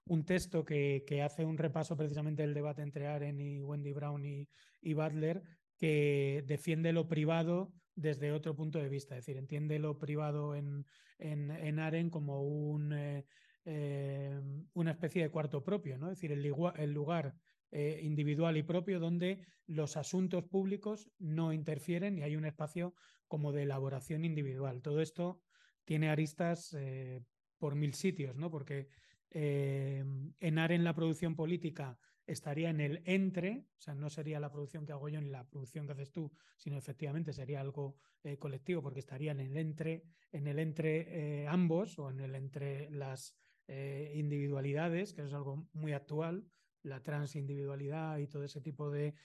un 0.06 0.26
texto 0.26 0.64
que, 0.64 1.04
que, 1.08 1.22
hace 1.22 1.45
un 1.45 1.58
repaso 1.58 1.98
precisamente 1.98 2.44
del 2.44 2.54
debate 2.54 2.82
entre 2.82 3.08
Aren 3.08 3.40
y 3.40 3.62
Wendy 3.62 3.94
Brown 3.94 4.26
y, 4.26 4.48
y, 4.82 4.94
Butler, 4.94 5.41
que 5.78 6.44
defiende 6.45 6.94
lo 6.94 7.08
privado 7.08 7.74
desde 7.95 8.32
otro 8.32 8.56
punto 8.56 8.80
de 8.80 8.90
vista, 8.90 9.16
es 9.16 9.26
decir, 9.26 9.38
entiende 9.38 9.78
lo 9.78 10.00
privado 10.00 10.56
en, 10.56 10.86
en, 11.20 11.52
en 11.52 11.80
Aren 11.80 12.10
como 12.10 12.41
un, 12.41 12.94
eh, 12.94 13.26
eh, 13.65 14.41
una 14.73 14.91
especie 14.91 15.23
de 15.23 15.30
cuarto 15.30 15.64
propio, 15.64 15.98
¿no? 15.98 16.11
es 16.11 16.18
decir, 16.18 16.34
el, 16.34 16.94
lugar 16.94 17.34
eh, 17.72 18.02
individual 18.03 18.57
y 18.57 18.64
propio 18.64 18.99
donde 18.99 19.40
los 19.68 19.95
asuntos 19.95 20.44
públicos 20.44 21.10
no 21.18 21.53
interfieren 21.53 22.18
y 22.18 22.23
hay 22.23 22.35
un 22.35 22.44
espacio 22.44 22.94
como 23.30 23.53
de 23.53 23.64
elaboración 23.64 24.26
individual. 24.26 24.81
Todo 24.81 24.99
esto 24.99 25.40
tiene 25.85 26.10
aristas 26.10 26.76
eh, 26.77 27.22
por 27.57 27.76
mil 27.76 27.94
sitios, 27.94 28.35
¿no? 28.35 28.52
Porque 28.52 28.90
enar 29.35 30.72
en 30.72 30.84
la 30.84 30.94
producción 30.94 31.35
política 31.35 31.98
estaría 32.27 32.69
en 32.69 32.80
el 32.80 33.02
entre, 33.06 33.65
o 33.80 33.81
sea, 33.81 33.95
no 33.95 34.11
sería 34.11 34.40
la 34.40 34.52
producción 34.52 34.85
que 34.85 34.91
hago 34.91 35.10
yo 35.10 35.18
en 35.18 35.31
la 35.31 35.49
producción 35.49 35.88
que 35.88 35.94
haces 35.94 36.11
tú, 36.11 36.31
sino 36.56 36.77
efectivamente 36.77 37.34
sería 37.34 37.60
algo 37.60 37.98
colectivo, 38.38 38.84
porque 38.84 38.99
estaría 38.99 39.31
en 39.31 39.40
el 39.40 39.57
entre, 39.57 40.03
en 40.31 40.45
el 40.45 40.60
entre 40.60 41.48
ambos 41.48 41.98
o 41.98 42.11
en 42.11 42.19
el 42.19 42.35
entre 42.35 42.91
las 42.91 43.35
eh, 43.68 44.11
individualidades, 44.15 45.14
que 45.14 45.23
es 45.23 45.34
algo 45.34 45.68
muy 45.73 45.94
actual, 45.94 46.45
la 46.81 47.02
transindividualidad 47.02 48.18
y 48.18 48.27
todo 48.27 48.44
ese 48.44 48.61
tipo 48.61 48.91
de, 48.91 49.15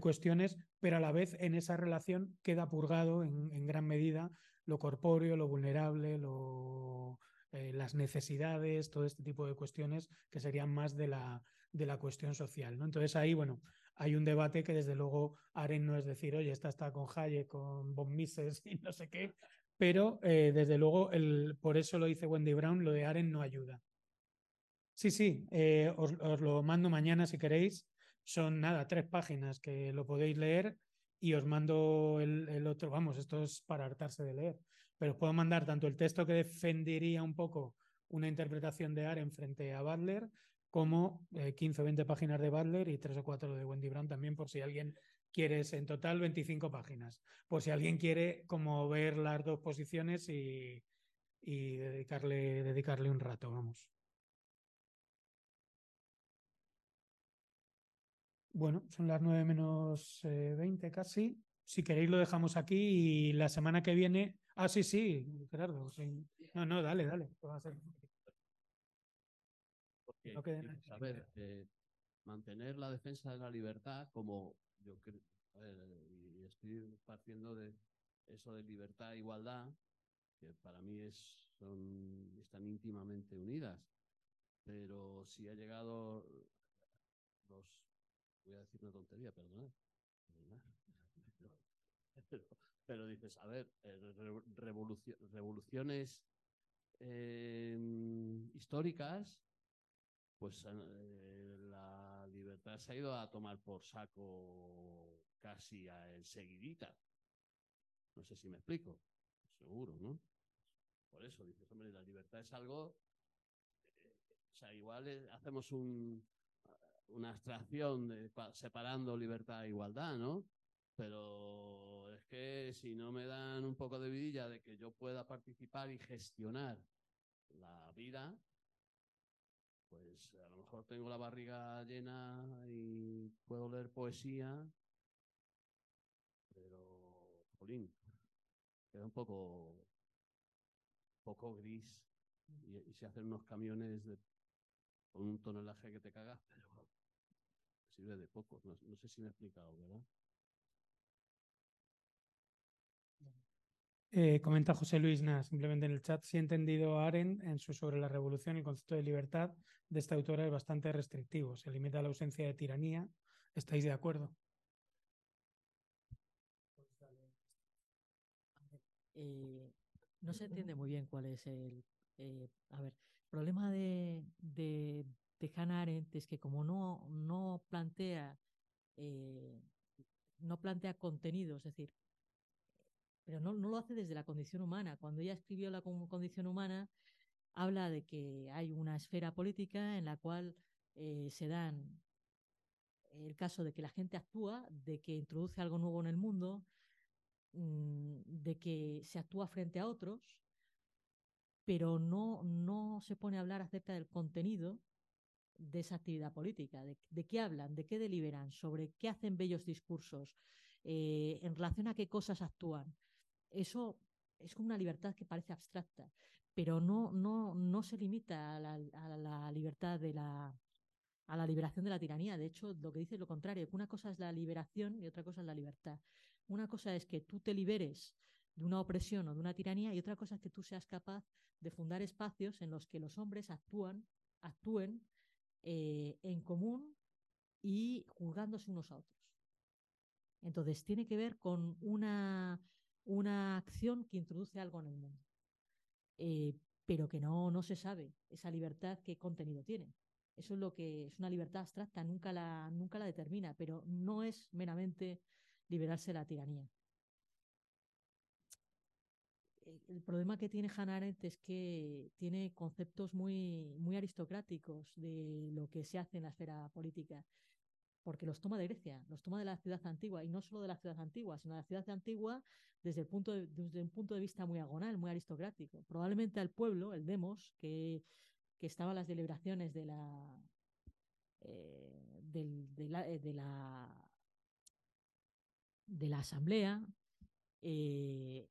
cuestiones, 0.00 0.58
pero 0.80 0.96
a 0.96 1.00
la 1.00 1.12
vez 1.12 1.36
en 1.40 1.54
esa 1.54 1.76
relación 1.76 2.36
queda 2.42 2.68
purgado 2.68 3.24
en, 3.24 3.50
en 3.52 3.66
gran 3.66 3.86
medida 3.86 4.30
lo 4.66 4.78
corpóreo, 4.78 5.36
lo 5.36 5.48
vulnerable, 5.48 6.18
lo, 6.18 7.18
eh, 7.52 7.72
las 7.72 7.94
necesidades, 7.94 8.90
todo 8.90 9.04
este 9.04 9.22
tipo 9.22 9.46
de 9.46 9.54
cuestiones 9.54 10.10
que 10.30 10.40
serían 10.40 10.68
más 10.68 10.96
de 10.96 11.06
la, 11.06 11.42
de 11.72 11.86
la 11.86 11.96
cuestión 11.98 12.34
social. 12.34 12.78
¿no? 12.78 12.84
Entonces 12.84 13.16
ahí, 13.16 13.32
bueno, 13.32 13.62
hay 13.94 14.14
un 14.14 14.24
debate 14.24 14.62
que 14.62 14.74
desde 14.74 14.94
luego 14.94 15.36
Aren 15.54 15.86
no 15.86 15.96
es 15.96 16.04
decir, 16.04 16.34
oye, 16.36 16.50
esta 16.50 16.68
está 16.68 16.92
con 16.92 17.06
Hayek, 17.14 17.46
con 17.46 17.94
von 17.94 18.14
Mises 18.14 18.60
y 18.66 18.74
no 18.76 18.92
sé 18.92 19.08
qué, 19.08 19.32
pero 19.78 20.18
eh, 20.22 20.52
desde 20.54 20.76
luego 20.76 21.10
el, 21.12 21.56
por 21.60 21.76
eso 21.76 21.98
lo 21.98 22.06
dice 22.06 22.26
Wendy 22.26 22.52
Brown, 22.52 22.84
lo 22.84 22.92
de 22.92 23.06
Aren 23.06 23.30
no 23.30 23.40
ayuda. 23.40 23.80
Sí, 24.96 25.10
sí, 25.10 25.46
eh, 25.50 25.92
os, 25.94 26.12
lo 26.40 26.62
mando 26.62 26.88
mañana 26.88 27.26
si 27.26 27.36
queréis. 27.36 27.86
Son 28.24 28.60
nada, 28.60 28.86
tres 28.88 29.04
páginas 29.04 29.60
que 29.60 29.92
lo 29.92 30.06
podéis 30.06 30.38
leer 30.38 30.78
y 31.20 31.34
os 31.34 31.44
mando 31.44 32.18
el, 32.20 32.66
otro. 32.66 32.88
Vamos, 32.88 33.18
esto 33.18 33.42
es 33.42 33.60
para 33.60 33.84
hartarse 33.84 34.24
de 34.24 34.32
leer. 34.32 34.58
Pero 34.96 35.12
os 35.12 35.18
puedo 35.18 35.34
mandar 35.34 35.66
tanto 35.66 35.86
el 35.86 35.98
texto 35.98 36.24
que 36.24 36.32
defendería 36.32 37.22
un 37.22 37.34
poco 37.34 37.76
una 38.08 38.26
interpretación 38.26 38.94
de 38.94 39.04
Aren 39.04 39.30
frente 39.30 39.74
a 39.74 39.82
Butler, 39.82 40.30
como 40.70 41.28
eh, 41.32 41.54
15 41.54 41.82
o 41.82 41.84
20 41.84 42.06
páginas 42.06 42.40
de 42.40 42.48
Butler 42.48 42.88
y 42.88 42.96
3 42.96 43.18
o 43.18 43.22
4 43.22 43.54
de 43.54 43.66
Wendy 43.66 43.90
Brown 43.90 44.08
también, 44.08 44.34
por 44.34 44.48
si 44.48 44.62
alguien 44.62 44.94
quiere, 45.30 45.60
en 45.72 45.84
total 45.84 46.20
25 46.20 46.70
páginas, 46.70 47.20
por 47.48 47.60
si 47.60 47.70
alguien 47.70 47.98
quiere 47.98 48.44
como 48.46 48.88
ver 48.88 49.18
las 49.18 49.44
dos 49.44 49.60
posiciones 49.60 50.30
y, 50.30 50.82
y 51.42 51.76
dedicarle, 51.76 52.62
dedicarle 52.62 53.10
un 53.10 53.20
rato, 53.20 53.50
vamos. 53.50 53.90
Bueno, 58.56 58.86
son 58.88 59.06
las 59.06 59.20
9 59.20 59.44
menos 59.44 60.24
eh, 60.24 60.54
20 60.56 60.90
casi. 60.90 61.38
Si 61.62 61.82
queréis 61.82 62.08
lo 62.08 62.16
dejamos 62.16 62.56
aquí 62.56 62.74
y 62.74 63.32
la 63.34 63.50
semana 63.50 63.82
que 63.82 63.94
viene... 63.94 64.38
Ah, 64.54 64.66
sí, 64.66 64.82
sí, 64.82 65.46
Gerardo. 65.50 65.90
Sí. 65.90 66.26
No, 66.54 66.64
no, 66.64 66.80
dale, 66.80 67.04
dale. 67.04 67.28
Porque, 70.24 70.32
no 70.32 70.40
a 70.90 70.98
ver, 70.98 71.28
eh, 71.34 71.68
mantener 72.24 72.78
la 72.78 72.90
defensa 72.90 73.30
de 73.30 73.36
la 73.36 73.50
libertad 73.50 74.08
como 74.10 74.56
yo 74.78 74.98
creo, 75.00 75.20
y 76.08 76.42
estoy 76.44 76.98
partiendo 77.04 77.54
de 77.54 77.74
eso 78.28 78.54
de 78.54 78.62
libertad 78.62 79.12
e 79.12 79.18
igualdad, 79.18 79.68
que 80.40 80.54
para 80.62 80.80
mí 80.80 81.02
es, 81.02 81.36
son, 81.58 82.34
están 82.38 82.64
íntimamente 82.64 83.36
unidas. 83.36 83.78
Pero 84.64 85.26
si 85.26 85.46
ha 85.46 85.54
llegado 85.54 86.26
los 87.48 87.85
voy 88.46 88.56
a 88.56 88.60
decir 88.60 88.82
una 88.82 88.92
tontería, 88.92 89.32
perdonad. 89.32 89.70
Pero, 92.30 92.44
pero, 92.86 93.06
dices, 93.06 93.36
a 93.38 93.46
ver, 93.46 93.68
eh, 93.84 94.14
revolución, 94.56 95.16
revoluciones 95.32 96.24
eh, 96.98 97.78
históricas, 98.54 99.38
pues 100.38 100.64
eh, 100.66 101.56
la 101.68 102.26
libertad 102.28 102.78
se 102.78 102.92
ha 102.92 102.96
ido 102.96 103.14
a 103.14 103.30
tomar 103.30 103.62
por 103.62 103.84
saco 103.84 105.20
casi 105.40 105.88
a 105.88 106.14
enseguidita. 106.14 106.96
No 108.14 108.24
sé 108.24 108.36
si 108.36 108.48
me 108.48 108.56
explico. 108.56 108.98
Seguro, 109.58 109.98
¿no? 109.98 110.18
Por 111.10 111.24
eso 111.24 111.44
dices, 111.44 111.70
hombre, 111.70 111.92
la 111.92 112.02
libertad 112.02 112.40
es 112.40 112.52
algo. 112.52 112.96
O 114.52 114.54
sea, 114.54 114.72
igual 114.72 115.28
hacemos 115.32 115.70
un, 115.72 116.22
una 117.08 117.30
abstracción 117.30 118.08
de, 118.08 118.30
separando 118.52 119.16
libertad 119.16 119.64
e 119.64 119.68
igualdad, 119.68 120.16
¿no? 120.16 120.44
Pero 120.94 122.12
es 122.14 122.24
que 122.24 122.72
si 122.74 122.94
no 122.94 123.12
me 123.12 123.26
dan 123.26 123.64
un 123.64 123.74
poco 123.74 123.98
de 123.98 124.10
vidilla 124.10 124.48
de 124.48 124.60
que 124.60 124.76
yo 124.76 124.92
pueda 124.92 125.26
participar 125.26 125.90
y 125.90 125.98
gestionar 125.98 126.78
la 127.54 127.92
vida, 127.92 128.34
pues 129.88 130.34
a 130.34 130.48
lo 130.48 130.56
mejor 130.56 130.84
tengo 130.84 131.08
la 131.08 131.16
barriga 131.16 131.84
llena 131.84 132.64
y 132.68 133.28
puedo 133.44 133.68
leer 133.68 133.90
poesía, 133.90 134.66
pero, 136.54 137.46
jolín, 137.58 137.92
queda 138.90 139.04
un 139.04 139.12
poco, 139.12 139.86
poco 141.22 141.54
gris 141.56 142.02
y, 142.64 142.76
y 142.78 142.94
se 142.94 143.06
hacen 143.06 143.26
unos 143.26 143.44
camiones 143.44 144.04
de, 144.04 144.18
con 145.12 145.28
un 145.28 145.40
tonelaje 145.40 145.92
que 145.92 146.00
te 146.00 146.12
cagas, 146.12 146.40
sirve 147.96 148.16
de 148.16 148.28
poco. 148.28 148.60
No, 148.64 148.76
no 148.82 148.96
sé 148.96 149.08
si 149.08 149.20
me 149.20 149.28
he 149.28 149.30
explicado, 149.30 149.74
¿verdad? 149.76 150.02
Eh, 154.12 154.40
comenta 154.40 154.74
José 154.74 154.98
Luis 154.98 155.20
Nas, 155.22 155.48
simplemente 155.48 155.86
en 155.86 155.92
el 155.92 156.00
chat, 156.00 156.22
si 156.24 156.36
he 156.36 156.40
entendido 156.40 156.98
a 156.98 157.06
Arendt 157.06 157.42
en 157.42 157.58
su 157.58 157.74
sobre 157.74 157.98
la 157.98 158.08
revolución, 158.08 158.56
el 158.56 158.62
concepto 158.64 158.94
de 158.94 159.02
libertad 159.02 159.50
de 159.88 160.00
esta 160.00 160.14
autora 160.14 160.44
es 160.46 160.50
bastante 160.50 160.92
restrictivo, 160.92 161.56
se 161.56 161.70
limita 161.70 161.98
a 161.98 162.02
la 162.02 162.08
ausencia 162.08 162.46
de 162.46 162.54
tiranía. 162.54 163.08
¿Estáis 163.54 163.84
de 163.84 163.92
acuerdo? 163.92 164.30
Eh, 169.14 169.72
no 170.20 170.32
se 170.34 170.44
entiende 170.44 170.74
muy 170.74 170.88
bien 170.88 171.06
cuál 171.06 171.26
es 171.26 171.46
el. 171.46 171.84
Eh, 172.18 172.48
a 172.70 172.80
ver, 172.80 172.94
problema 173.30 173.70
de, 173.70 174.22
de, 174.38 175.04
de 175.38 175.52
Hannah 175.54 175.82
Arendt 175.82 176.14
es 176.14 176.26
que 176.26 176.38
como 176.38 176.64
no, 176.64 177.06
no 177.08 177.62
plantea 177.68 178.38
eh, 178.96 179.60
no 180.38 180.60
plantea 180.60 180.94
contenido, 180.94 181.56
es 181.56 181.62
decir, 181.62 181.90
pero 183.24 183.40
no, 183.40 183.52
no, 183.54 183.68
lo 183.68 183.78
hace 183.78 183.94
desde 183.94 184.14
la 184.14 184.24
condición 184.24 184.62
humana. 184.62 184.96
Cuando 184.96 185.20
ella 185.20 185.32
escribió 185.32 185.70
la 185.70 185.82
condición 185.82 186.46
humana, 186.46 186.88
habla 187.54 187.90
de 187.90 188.04
que 188.04 188.50
hay 188.52 188.72
una 188.72 188.96
esfera 188.96 189.34
política 189.34 189.98
en 189.98 190.04
la 190.04 190.16
cual 190.16 190.54
eh, 190.94 191.28
se 191.30 191.48
dan 191.48 192.00
el 193.12 193.34
caso 193.34 193.64
de 193.64 193.72
que 193.72 193.82
la 193.82 193.88
gente 193.88 194.16
actúa, 194.16 194.66
de 194.70 195.00
que 195.00 195.16
introduce 195.16 195.60
algo 195.60 195.78
nuevo 195.78 196.00
en 196.00 196.06
el 196.06 196.16
mundo, 196.16 196.64
mmm, 197.52 198.20
de 198.26 198.58
que 198.58 199.00
se 199.04 199.18
actúa 199.18 199.48
frente 199.48 199.80
a 199.80 199.86
otros, 199.86 200.36
pero 201.64 201.98
no, 201.98 202.42
no 202.44 203.00
se 203.00 203.16
pone 203.16 203.38
a 203.38 203.40
hablar 203.40 203.62
acerca 203.62 203.94
del 203.94 204.06
contenido 204.06 204.78
de 205.58 205.80
esa 205.80 205.96
actividad 205.96 206.32
política, 206.32 206.82
de, 206.82 206.96
de, 207.10 207.24
qué 207.24 207.40
hablan, 207.40 207.74
de 207.74 207.86
qué 207.86 207.98
deliberan, 207.98 208.52
sobre 208.52 208.90
qué 208.98 209.08
hacen 209.08 209.36
bellos 209.36 209.64
discursos, 209.64 210.36
eh, 210.84 211.38
en 211.42 211.54
relación 211.54 211.88
a 211.88 211.94
qué 211.94 212.08
cosas 212.08 212.42
actúan. 212.42 212.94
Eso 213.50 213.98
es 214.38 214.54
como 214.54 214.66
una 214.66 214.78
libertad 214.78 215.14
que 215.14 215.24
parece 215.24 215.52
abstracta, 215.52 216.10
pero 216.54 216.80
no, 216.80 217.10
no, 217.12 217.54
no 217.54 217.82
se 217.82 217.96
limita 217.96 218.56
a 218.56 218.60
la, 218.60 218.74
a 218.74 219.16
la 219.16 219.50
libertad 219.50 219.98
de 219.98 220.12
la, 220.12 220.58
a 221.26 221.36
la 221.36 221.46
liberación 221.46 221.84
de 221.84 221.90
la 221.90 221.98
tiranía. 221.98 222.36
De 222.36 222.46
hecho, 222.46 222.72
lo 222.74 222.92
que 222.92 223.00
dice 223.00 223.16
es 223.16 223.20
lo 223.20 223.26
contrario, 223.26 223.68
que 223.68 223.76
una 223.76 223.86
cosa 223.86 224.10
es 224.10 224.18
la 224.18 224.32
liberación 224.32 224.98
y 224.98 225.06
otra 225.06 225.22
cosa 225.22 225.40
es 225.40 225.46
la 225.46 225.54
libertad. 225.54 225.98
Una 226.48 226.68
cosa 226.68 226.94
es 226.94 227.06
que 227.06 227.20
tú 227.20 227.40
te 227.40 227.52
liberes 227.52 228.14
de 228.54 228.64
una 228.64 228.80
opresión 228.80 229.28
o 229.28 229.34
de 229.34 229.40
una 229.40 229.54
tiranía 229.54 229.94
y 229.94 229.98
otra 229.98 230.16
cosa 230.16 230.36
es 230.36 230.40
que 230.40 230.50
tú 230.50 230.62
seas 230.62 230.86
capaz 230.86 231.24
de 231.60 231.70
fundar 231.70 232.02
espacios 232.02 232.62
en 232.62 232.70
los 232.70 232.86
que 232.86 233.00
los 233.00 233.18
hombres 233.18 233.50
actúan, 233.50 234.06
actúen 234.40 235.02
eh, 235.68 236.16
en 236.22 236.42
común 236.42 236.96
y 237.60 238.04
juzgándose 238.08 238.70
unos 238.70 238.92
a 238.92 238.98
otros. 238.98 239.20
Entonces, 240.42 240.84
tiene 240.84 241.08
que 241.08 241.16
ver 241.16 241.40
con 241.40 241.76
una, 241.80 242.60
una 243.04 243.56
acción 243.56 244.04
que 244.04 244.16
introduce 244.16 244.60
algo 244.60 244.78
en 244.78 244.86
el 244.86 244.96
mundo, 244.96 245.24
eh, 246.18 246.54
pero 246.86 247.08
que 247.08 247.18
no, 247.18 247.50
no 247.50 247.62
se 247.62 247.74
sabe 247.74 248.14
esa 248.30 248.48
libertad 248.48 249.00
qué 249.04 249.18
contenido 249.18 249.64
tiene. 249.64 249.92
Eso 250.36 250.54
es 250.54 250.60
lo 250.60 250.72
que 250.72 251.06
es 251.06 251.18
una 251.18 251.30
libertad 251.30 251.62
abstracta, 251.62 252.04
nunca 252.04 252.32
la, 252.32 252.70
nunca 252.70 253.00
la 253.00 253.06
determina, 253.06 253.54
pero 253.54 253.82
no 253.86 254.22
es 254.22 254.48
meramente 254.52 255.20
liberarse 255.66 256.12
de 256.12 256.14
la 256.14 256.26
tiranía. 256.26 256.70
Eh, 259.66 259.80
El 259.88 260.02
problema 260.02 260.38
que 260.38 260.48
tiene 260.48 260.70
Hannah 260.74 260.96
Arendt 260.96 261.24
es 261.24 261.38
que 261.38 262.10
tiene 262.16 262.52
conceptos 262.54 263.12
muy, 263.12 263.76
muy 263.78 263.96
aristocráticos 263.96 264.94
de 264.96 265.50
lo 265.52 265.68
que 265.68 265.84
se 265.84 265.98
hace 265.98 266.16
en 266.16 266.22
la 266.22 266.30
esfera 266.30 266.68
política, 266.70 267.24
porque 268.02 268.26
los 268.26 268.40
toma 268.40 268.58
de 268.58 268.68
Grecia, 268.68 269.04
los 269.08 269.20
toma 269.22 269.38
de 269.38 269.44
la 269.44 269.56
ciudad 269.56 269.84
antigua, 269.86 270.24
y 270.24 270.28
no 270.28 270.40
solo 270.40 270.62
de 270.62 270.68
la 270.68 270.76
ciudad 270.76 270.98
antigua, 271.00 271.38
sino 271.38 271.54
de 271.54 271.60
la 271.60 271.66
ciudad 271.66 271.90
antigua 271.90 272.42
desde, 272.82 273.00
el 273.02 273.06
punto 273.06 273.32
de, 273.32 273.46
desde 273.48 273.82
un 273.82 273.90
punto 273.90 274.14
de 274.14 274.20
vista 274.20 274.46
muy 274.46 274.58
agonal, 274.58 274.96
muy 274.96 275.10
aristocrático. 275.10 275.82
Probablemente 275.88 276.40
al 276.40 276.50
pueblo, 276.50 276.94
el 276.94 277.04
demos, 277.04 277.52
que 277.58 278.04
que 278.58 278.66
estaba 278.66 278.92
en 278.92 278.96
las 278.96 279.06
deliberaciones 279.06 279.74
de 279.74 279.84
la, 279.84 280.42
eh, 281.40 282.00
del, 282.22 282.74
de, 282.74 282.88
la, 282.88 283.02
de, 283.02 283.32
la, 283.34 284.10
de 285.86 286.08
la 286.08 286.18
asamblea, 286.20 286.82
eh, 287.62 288.48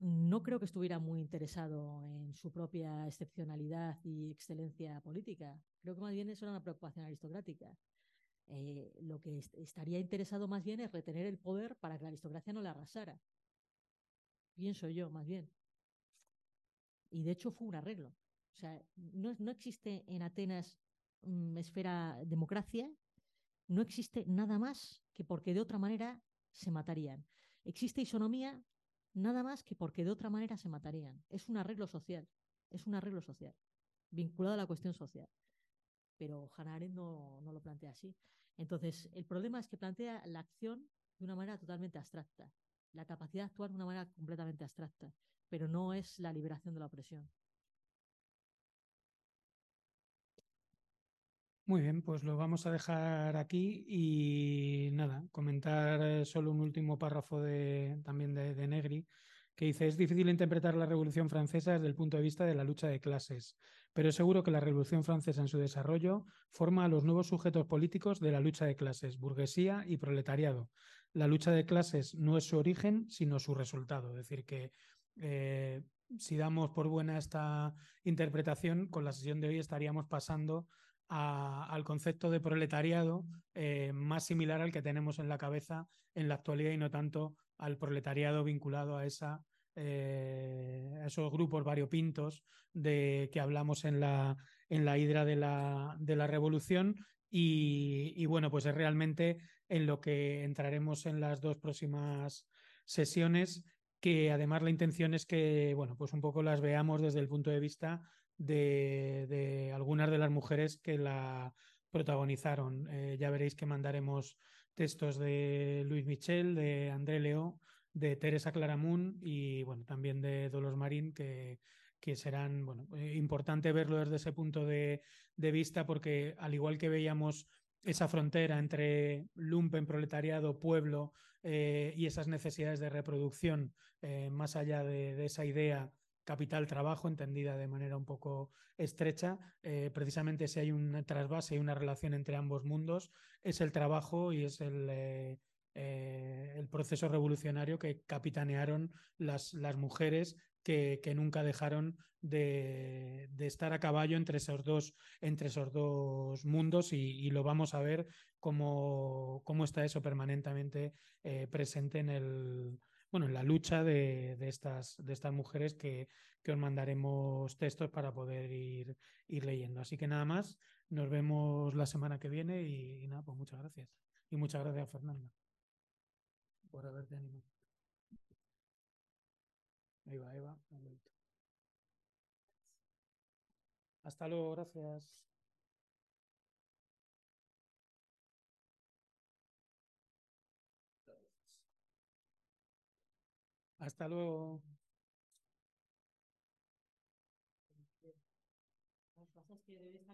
no 0.00 0.42
creo 0.42 0.58
que 0.58 0.64
estuviera 0.64 0.98
muy 0.98 1.20
interesado 1.20 2.02
en 2.06 2.34
su 2.34 2.50
propia 2.50 3.06
excepcionalidad 3.06 3.98
y 4.02 4.30
excelencia 4.30 5.00
política. 5.02 5.62
Creo 5.82 5.94
que 5.94 6.00
más 6.00 6.14
bien 6.14 6.30
eso 6.30 6.46
era 6.46 6.52
una 6.52 6.62
preocupación 6.62 7.04
aristocrática. 7.04 7.76
Eh, 8.46 8.96
lo 9.02 9.20
que 9.20 9.38
est 9.38 9.54
estaría 9.54 9.98
interesado 9.98 10.48
más 10.48 10.64
bien 10.64 10.80
es 10.80 10.90
retener 10.90 11.26
el 11.26 11.38
poder 11.38 11.76
para 11.76 11.98
que 11.98 12.04
la 12.04 12.08
aristocracia 12.08 12.52
no 12.52 12.62
la 12.62 12.70
arrasara. 12.70 13.20
Pienso 14.54 14.88
yo, 14.88 15.10
más 15.10 15.26
bien. 15.26 15.50
Y 17.10 17.22
de 17.22 17.32
hecho 17.32 17.50
fue 17.50 17.68
un 17.68 17.74
arreglo. 17.74 18.08
O 18.08 18.56
sea, 18.56 18.82
no, 18.96 19.34
no 19.38 19.50
existe 19.50 20.04
en 20.06 20.22
Atenas 20.22 20.78
um, 21.22 21.56
esfera 21.58 22.18
democracia, 22.24 22.90
no 23.68 23.82
existe 23.82 24.24
nada 24.26 24.58
más 24.58 25.02
que 25.12 25.24
porque 25.24 25.54
de 25.54 25.60
otra 25.60 25.78
manera 25.78 26.20
se 26.52 26.70
matarían. 26.70 27.24
Existe 27.64 28.00
isonomía 28.00 28.64
nada 29.14 29.42
más 29.42 29.62
que 29.62 29.74
porque 29.74 30.04
de 30.04 30.10
otra 30.10 30.30
manera 30.30 30.56
se 30.56 30.68
matarían. 30.68 31.22
Es 31.28 31.48
un 31.48 31.56
arreglo 31.56 31.86
social, 31.86 32.28
es 32.70 32.86
un 32.86 32.94
arreglo 32.94 33.20
social, 33.22 33.54
vinculado 34.10 34.54
a 34.54 34.58
la 34.58 34.66
cuestión 34.66 34.94
social. 34.94 35.28
Pero 36.16 36.50
Hannah 36.56 36.74
Arendt 36.74 36.94
no, 36.94 37.40
no 37.40 37.52
lo 37.52 37.60
plantea 37.60 37.90
así. 37.90 38.14
Entonces, 38.56 39.08
el 39.12 39.24
problema 39.24 39.58
es 39.58 39.68
que 39.68 39.78
plantea 39.78 40.26
la 40.26 40.40
acción 40.40 40.88
de 41.18 41.24
una 41.24 41.34
manera 41.34 41.58
totalmente 41.58 41.98
abstracta, 41.98 42.52
la 42.92 43.04
capacidad 43.04 43.44
de 43.44 43.46
actuar 43.46 43.70
de 43.70 43.76
una 43.76 43.86
manera 43.86 44.06
completamente 44.12 44.64
abstracta, 44.64 45.14
pero 45.48 45.68
no 45.68 45.94
es 45.94 46.18
la 46.18 46.32
liberación 46.32 46.74
de 46.74 46.80
la 46.80 46.86
opresión. 46.86 47.30
Muy 51.70 51.82
bien, 51.82 52.02
pues 52.02 52.24
lo 52.24 52.36
vamos 52.36 52.66
a 52.66 52.72
dejar 52.72 53.36
aquí 53.36 53.84
y 53.86 54.90
nada, 54.90 55.22
comentar 55.30 56.26
solo 56.26 56.50
un 56.50 56.60
último 56.60 56.98
párrafo 56.98 57.40
de, 57.40 58.00
también 58.02 58.34
de, 58.34 58.66
Negri, 58.66 59.06
que 59.54 59.66
dice, 59.66 59.86
es 59.86 59.96
difícil 59.96 60.28
interpretar 60.28 60.74
la 60.74 60.84
Revolución 60.84 61.30
Francesa 61.30 61.74
desde 61.74 61.86
el 61.86 61.94
punto 61.94 62.16
de 62.16 62.24
vista 62.24 62.44
de 62.44 62.56
la 62.56 62.64
lucha 62.64 62.88
de 62.88 62.98
clases, 62.98 63.56
pero 63.92 64.10
seguro 64.10 64.42
que 64.42 64.50
la 64.50 64.58
Revolución 64.58 65.04
Francesa 65.04 65.42
en 65.42 65.46
su 65.46 65.58
desarrollo 65.58 66.24
forma 66.50 66.84
a 66.84 66.88
los 66.88 67.04
nuevos 67.04 67.28
sujetos 67.28 67.66
políticos 67.66 68.18
de 68.18 68.32
la 68.32 68.40
lucha 68.40 68.66
de 68.66 68.74
clases, 68.74 69.20
burguesía 69.20 69.84
y 69.86 69.98
proletariado. 69.98 70.70
La 71.12 71.28
lucha 71.28 71.52
de 71.52 71.66
clases 71.66 72.16
no 72.16 72.36
es 72.36 72.48
su 72.48 72.58
origen, 72.58 73.08
sino 73.10 73.38
su 73.38 73.54
resultado, 73.54 74.10
es 74.10 74.16
decir, 74.16 74.44
que 74.44 74.72
eh, 75.20 75.82
si 76.18 76.36
damos 76.36 76.70
por 76.70 76.88
buena 76.88 77.16
esta 77.16 77.76
interpretación, 78.02 78.88
con 78.88 79.04
la 79.04 79.12
sesión 79.12 79.40
de 79.40 79.46
hoy 79.46 79.58
estaríamos 79.58 80.06
pasando 80.08 80.66
al 81.10 81.84
concepto 81.84 82.30
de 82.30 82.40
proletariado 82.40 83.24
eh, 83.54 83.90
más 83.92 84.24
similar 84.26 84.60
al 84.60 84.70
que 84.70 84.80
tenemos 84.80 85.18
en 85.18 85.28
la 85.28 85.38
cabeza 85.38 85.88
en 86.14 86.28
la 86.28 86.36
actualidad 86.36 86.70
y 86.70 86.76
no 86.76 86.90
tanto 86.90 87.34
al 87.58 87.76
proletariado 87.76 88.44
vinculado 88.44 88.96
a, 88.96 89.06
esa, 89.06 89.44
eh, 89.74 91.02
esos 91.04 91.30
grupos 91.32 91.64
variopintos 91.64 92.44
de 92.72 93.28
que 93.32 93.40
hablamos 93.40 93.84
en 93.84 94.00
la, 94.00 94.36
en 94.68 94.84
la 94.84 94.98
hidra 94.98 95.24
de 95.24 95.36
la, 95.36 95.96
de 95.98 96.16
la 96.16 96.26
revolución. 96.26 96.96
Y, 97.28 98.12
y 98.16 98.26
bueno, 98.26 98.50
pues 98.50 98.66
es 98.66 98.74
realmente 98.74 99.38
en 99.68 99.86
lo 99.86 100.00
que 100.00 100.44
entraremos 100.44 101.06
en 101.06 101.20
las 101.20 101.40
dos 101.40 101.58
próximas 101.58 102.46
sesiones 102.84 103.62
que 104.00 104.32
además 104.32 104.62
la 104.62 104.70
intención 104.70 105.14
es 105.14 105.26
que, 105.26 105.74
bueno, 105.74 105.96
pues 105.96 106.12
un 106.12 106.20
poco 106.20 106.42
las 106.42 106.60
veamos 106.60 107.02
desde 107.02 107.20
el 107.20 107.28
punto 107.28 107.50
de 107.50 107.60
vista 107.60 108.00
de, 108.40 109.70
algunas 109.74 110.10
de 110.10 110.18
las 110.18 110.30
mujeres 110.30 110.78
que 110.78 110.98
la 110.98 111.54
protagonizaron. 111.90 112.88
Eh, 112.90 113.16
ya 113.18 113.30
veréis 113.30 113.54
que 113.54 113.66
mandaremos 113.66 114.36
textos 114.74 115.18
de 115.18 115.84
Luis 115.86 116.06
Michel, 116.06 116.54
de 116.54 116.90
André 116.90 117.20
Leo, 117.20 117.60
de 117.92 118.16
Teresa 118.16 118.52
Claramunt 118.52 119.18
y 119.20 119.62
bueno, 119.64 119.84
también 119.84 120.20
de 120.20 120.48
Dolores 120.48 120.78
Marín, 120.78 121.12
que, 121.12 121.60
que 122.00 122.16
serán, 122.16 122.64
bueno, 122.64 122.88
eh, 122.96 123.14
importante 123.16 123.72
verlo 123.72 123.98
desde 123.98 124.16
ese 124.16 124.32
punto 124.32 124.64
de, 124.64 125.02
de, 125.36 125.52
vista 125.52 125.84
porque 125.84 126.34
al 126.38 126.54
igual 126.54 126.78
que 126.78 126.88
veíamos 126.88 127.46
esa 127.82 128.08
frontera 128.08 128.58
entre 128.58 129.26
lumpen, 129.34 129.86
proletariado, 129.86 130.60
pueblo 130.60 131.12
eh, 131.42 131.92
y 131.96 132.06
esas 132.06 132.28
necesidades 132.28 132.80
de 132.80 132.90
reproducción, 132.90 133.74
más 134.30 134.56
allá 134.56 134.82
de 134.82 135.26
esa 135.26 135.44
idea 135.44 135.92
capital-trabajo, 136.30 137.08
entendida 137.08 137.56
de 137.56 137.66
manera 137.66 137.96
un 137.96 138.04
poco 138.04 138.52
estrecha. 138.78 139.36
Eh, 139.64 139.90
precisamente 139.92 140.46
si 140.46 140.60
hay 140.60 140.70
un 140.70 141.04
trasvase 141.04 141.56
y 141.56 141.58
una 141.58 141.74
relación 141.74 142.14
entre 142.14 142.36
ambos 142.36 142.62
mundos, 142.62 143.10
es 143.42 143.60
el 143.60 143.72
trabajo 143.72 144.32
y 144.32 144.44
es 144.44 144.60
el, 144.60 144.86
eh, 144.90 145.40
eh, 145.74 146.54
el 146.56 146.68
proceso 146.68 147.08
revolucionario 147.08 147.80
que 147.80 148.02
capitanearon 148.06 148.92
las, 149.18 149.54
las 149.54 149.74
mujeres 149.76 150.36
que, 150.62 151.00
que, 151.02 151.16
nunca 151.16 151.42
dejaron 151.42 151.96
de, 152.20 153.28
de, 153.32 153.46
estar 153.48 153.72
a 153.72 153.80
caballo 153.80 154.16
entre 154.16 154.36
esos 154.36 154.62
dos, 154.62 154.94
entre 155.20 155.48
esos 155.48 155.72
dos 155.72 156.44
mundos 156.44 156.92
y, 156.92 157.28
lo 157.30 157.42
vamos 157.42 157.74
a 157.74 157.80
ver 157.80 158.06
cómo, 158.38 159.42
cómo 159.44 159.64
está 159.64 159.84
eso 159.84 160.00
permanentemente 160.00 160.94
presente 161.50 161.98
en 161.98 162.08
el, 162.08 162.78
bueno, 163.10 163.26
en 163.26 163.34
la 163.34 163.42
lucha 163.42 163.82
de, 163.82 164.36
estas, 164.48 164.96
de 165.04 165.12
estas 165.12 165.32
mujeres 165.32 165.74
que, 165.74 166.08
os 166.48 166.56
mandaremos 166.56 167.56
textos 167.58 167.90
para 167.90 168.12
poder 168.12 168.50
ir, 168.50 168.96
ir 169.28 169.44
leyendo. 169.44 169.80
Así 169.80 169.96
que 169.96 170.08
nada 170.08 170.24
más, 170.24 170.58
nos 170.88 171.08
vemos 171.08 171.74
la 171.74 171.86
semana 171.86 172.18
que 172.18 172.28
viene 172.28 172.62
y, 172.62 173.06
nada, 173.06 173.22
pues 173.22 173.36
muchas 173.38 173.60
gracias. 173.60 173.88
Y 174.30 174.36
muchas 174.36 174.62
gracias, 174.62 174.88
Fernanda, 174.90 175.30
por 176.70 176.86
haberte 176.86 177.16
animado. 177.16 177.44
Ahí 180.06 180.18
va, 180.18 180.30
ahí. 180.30 181.00
Hasta 184.02 184.26
luego, 184.26 184.50
gracias. 184.52 185.29
Hasta 193.80 194.06
luego. 194.08 194.60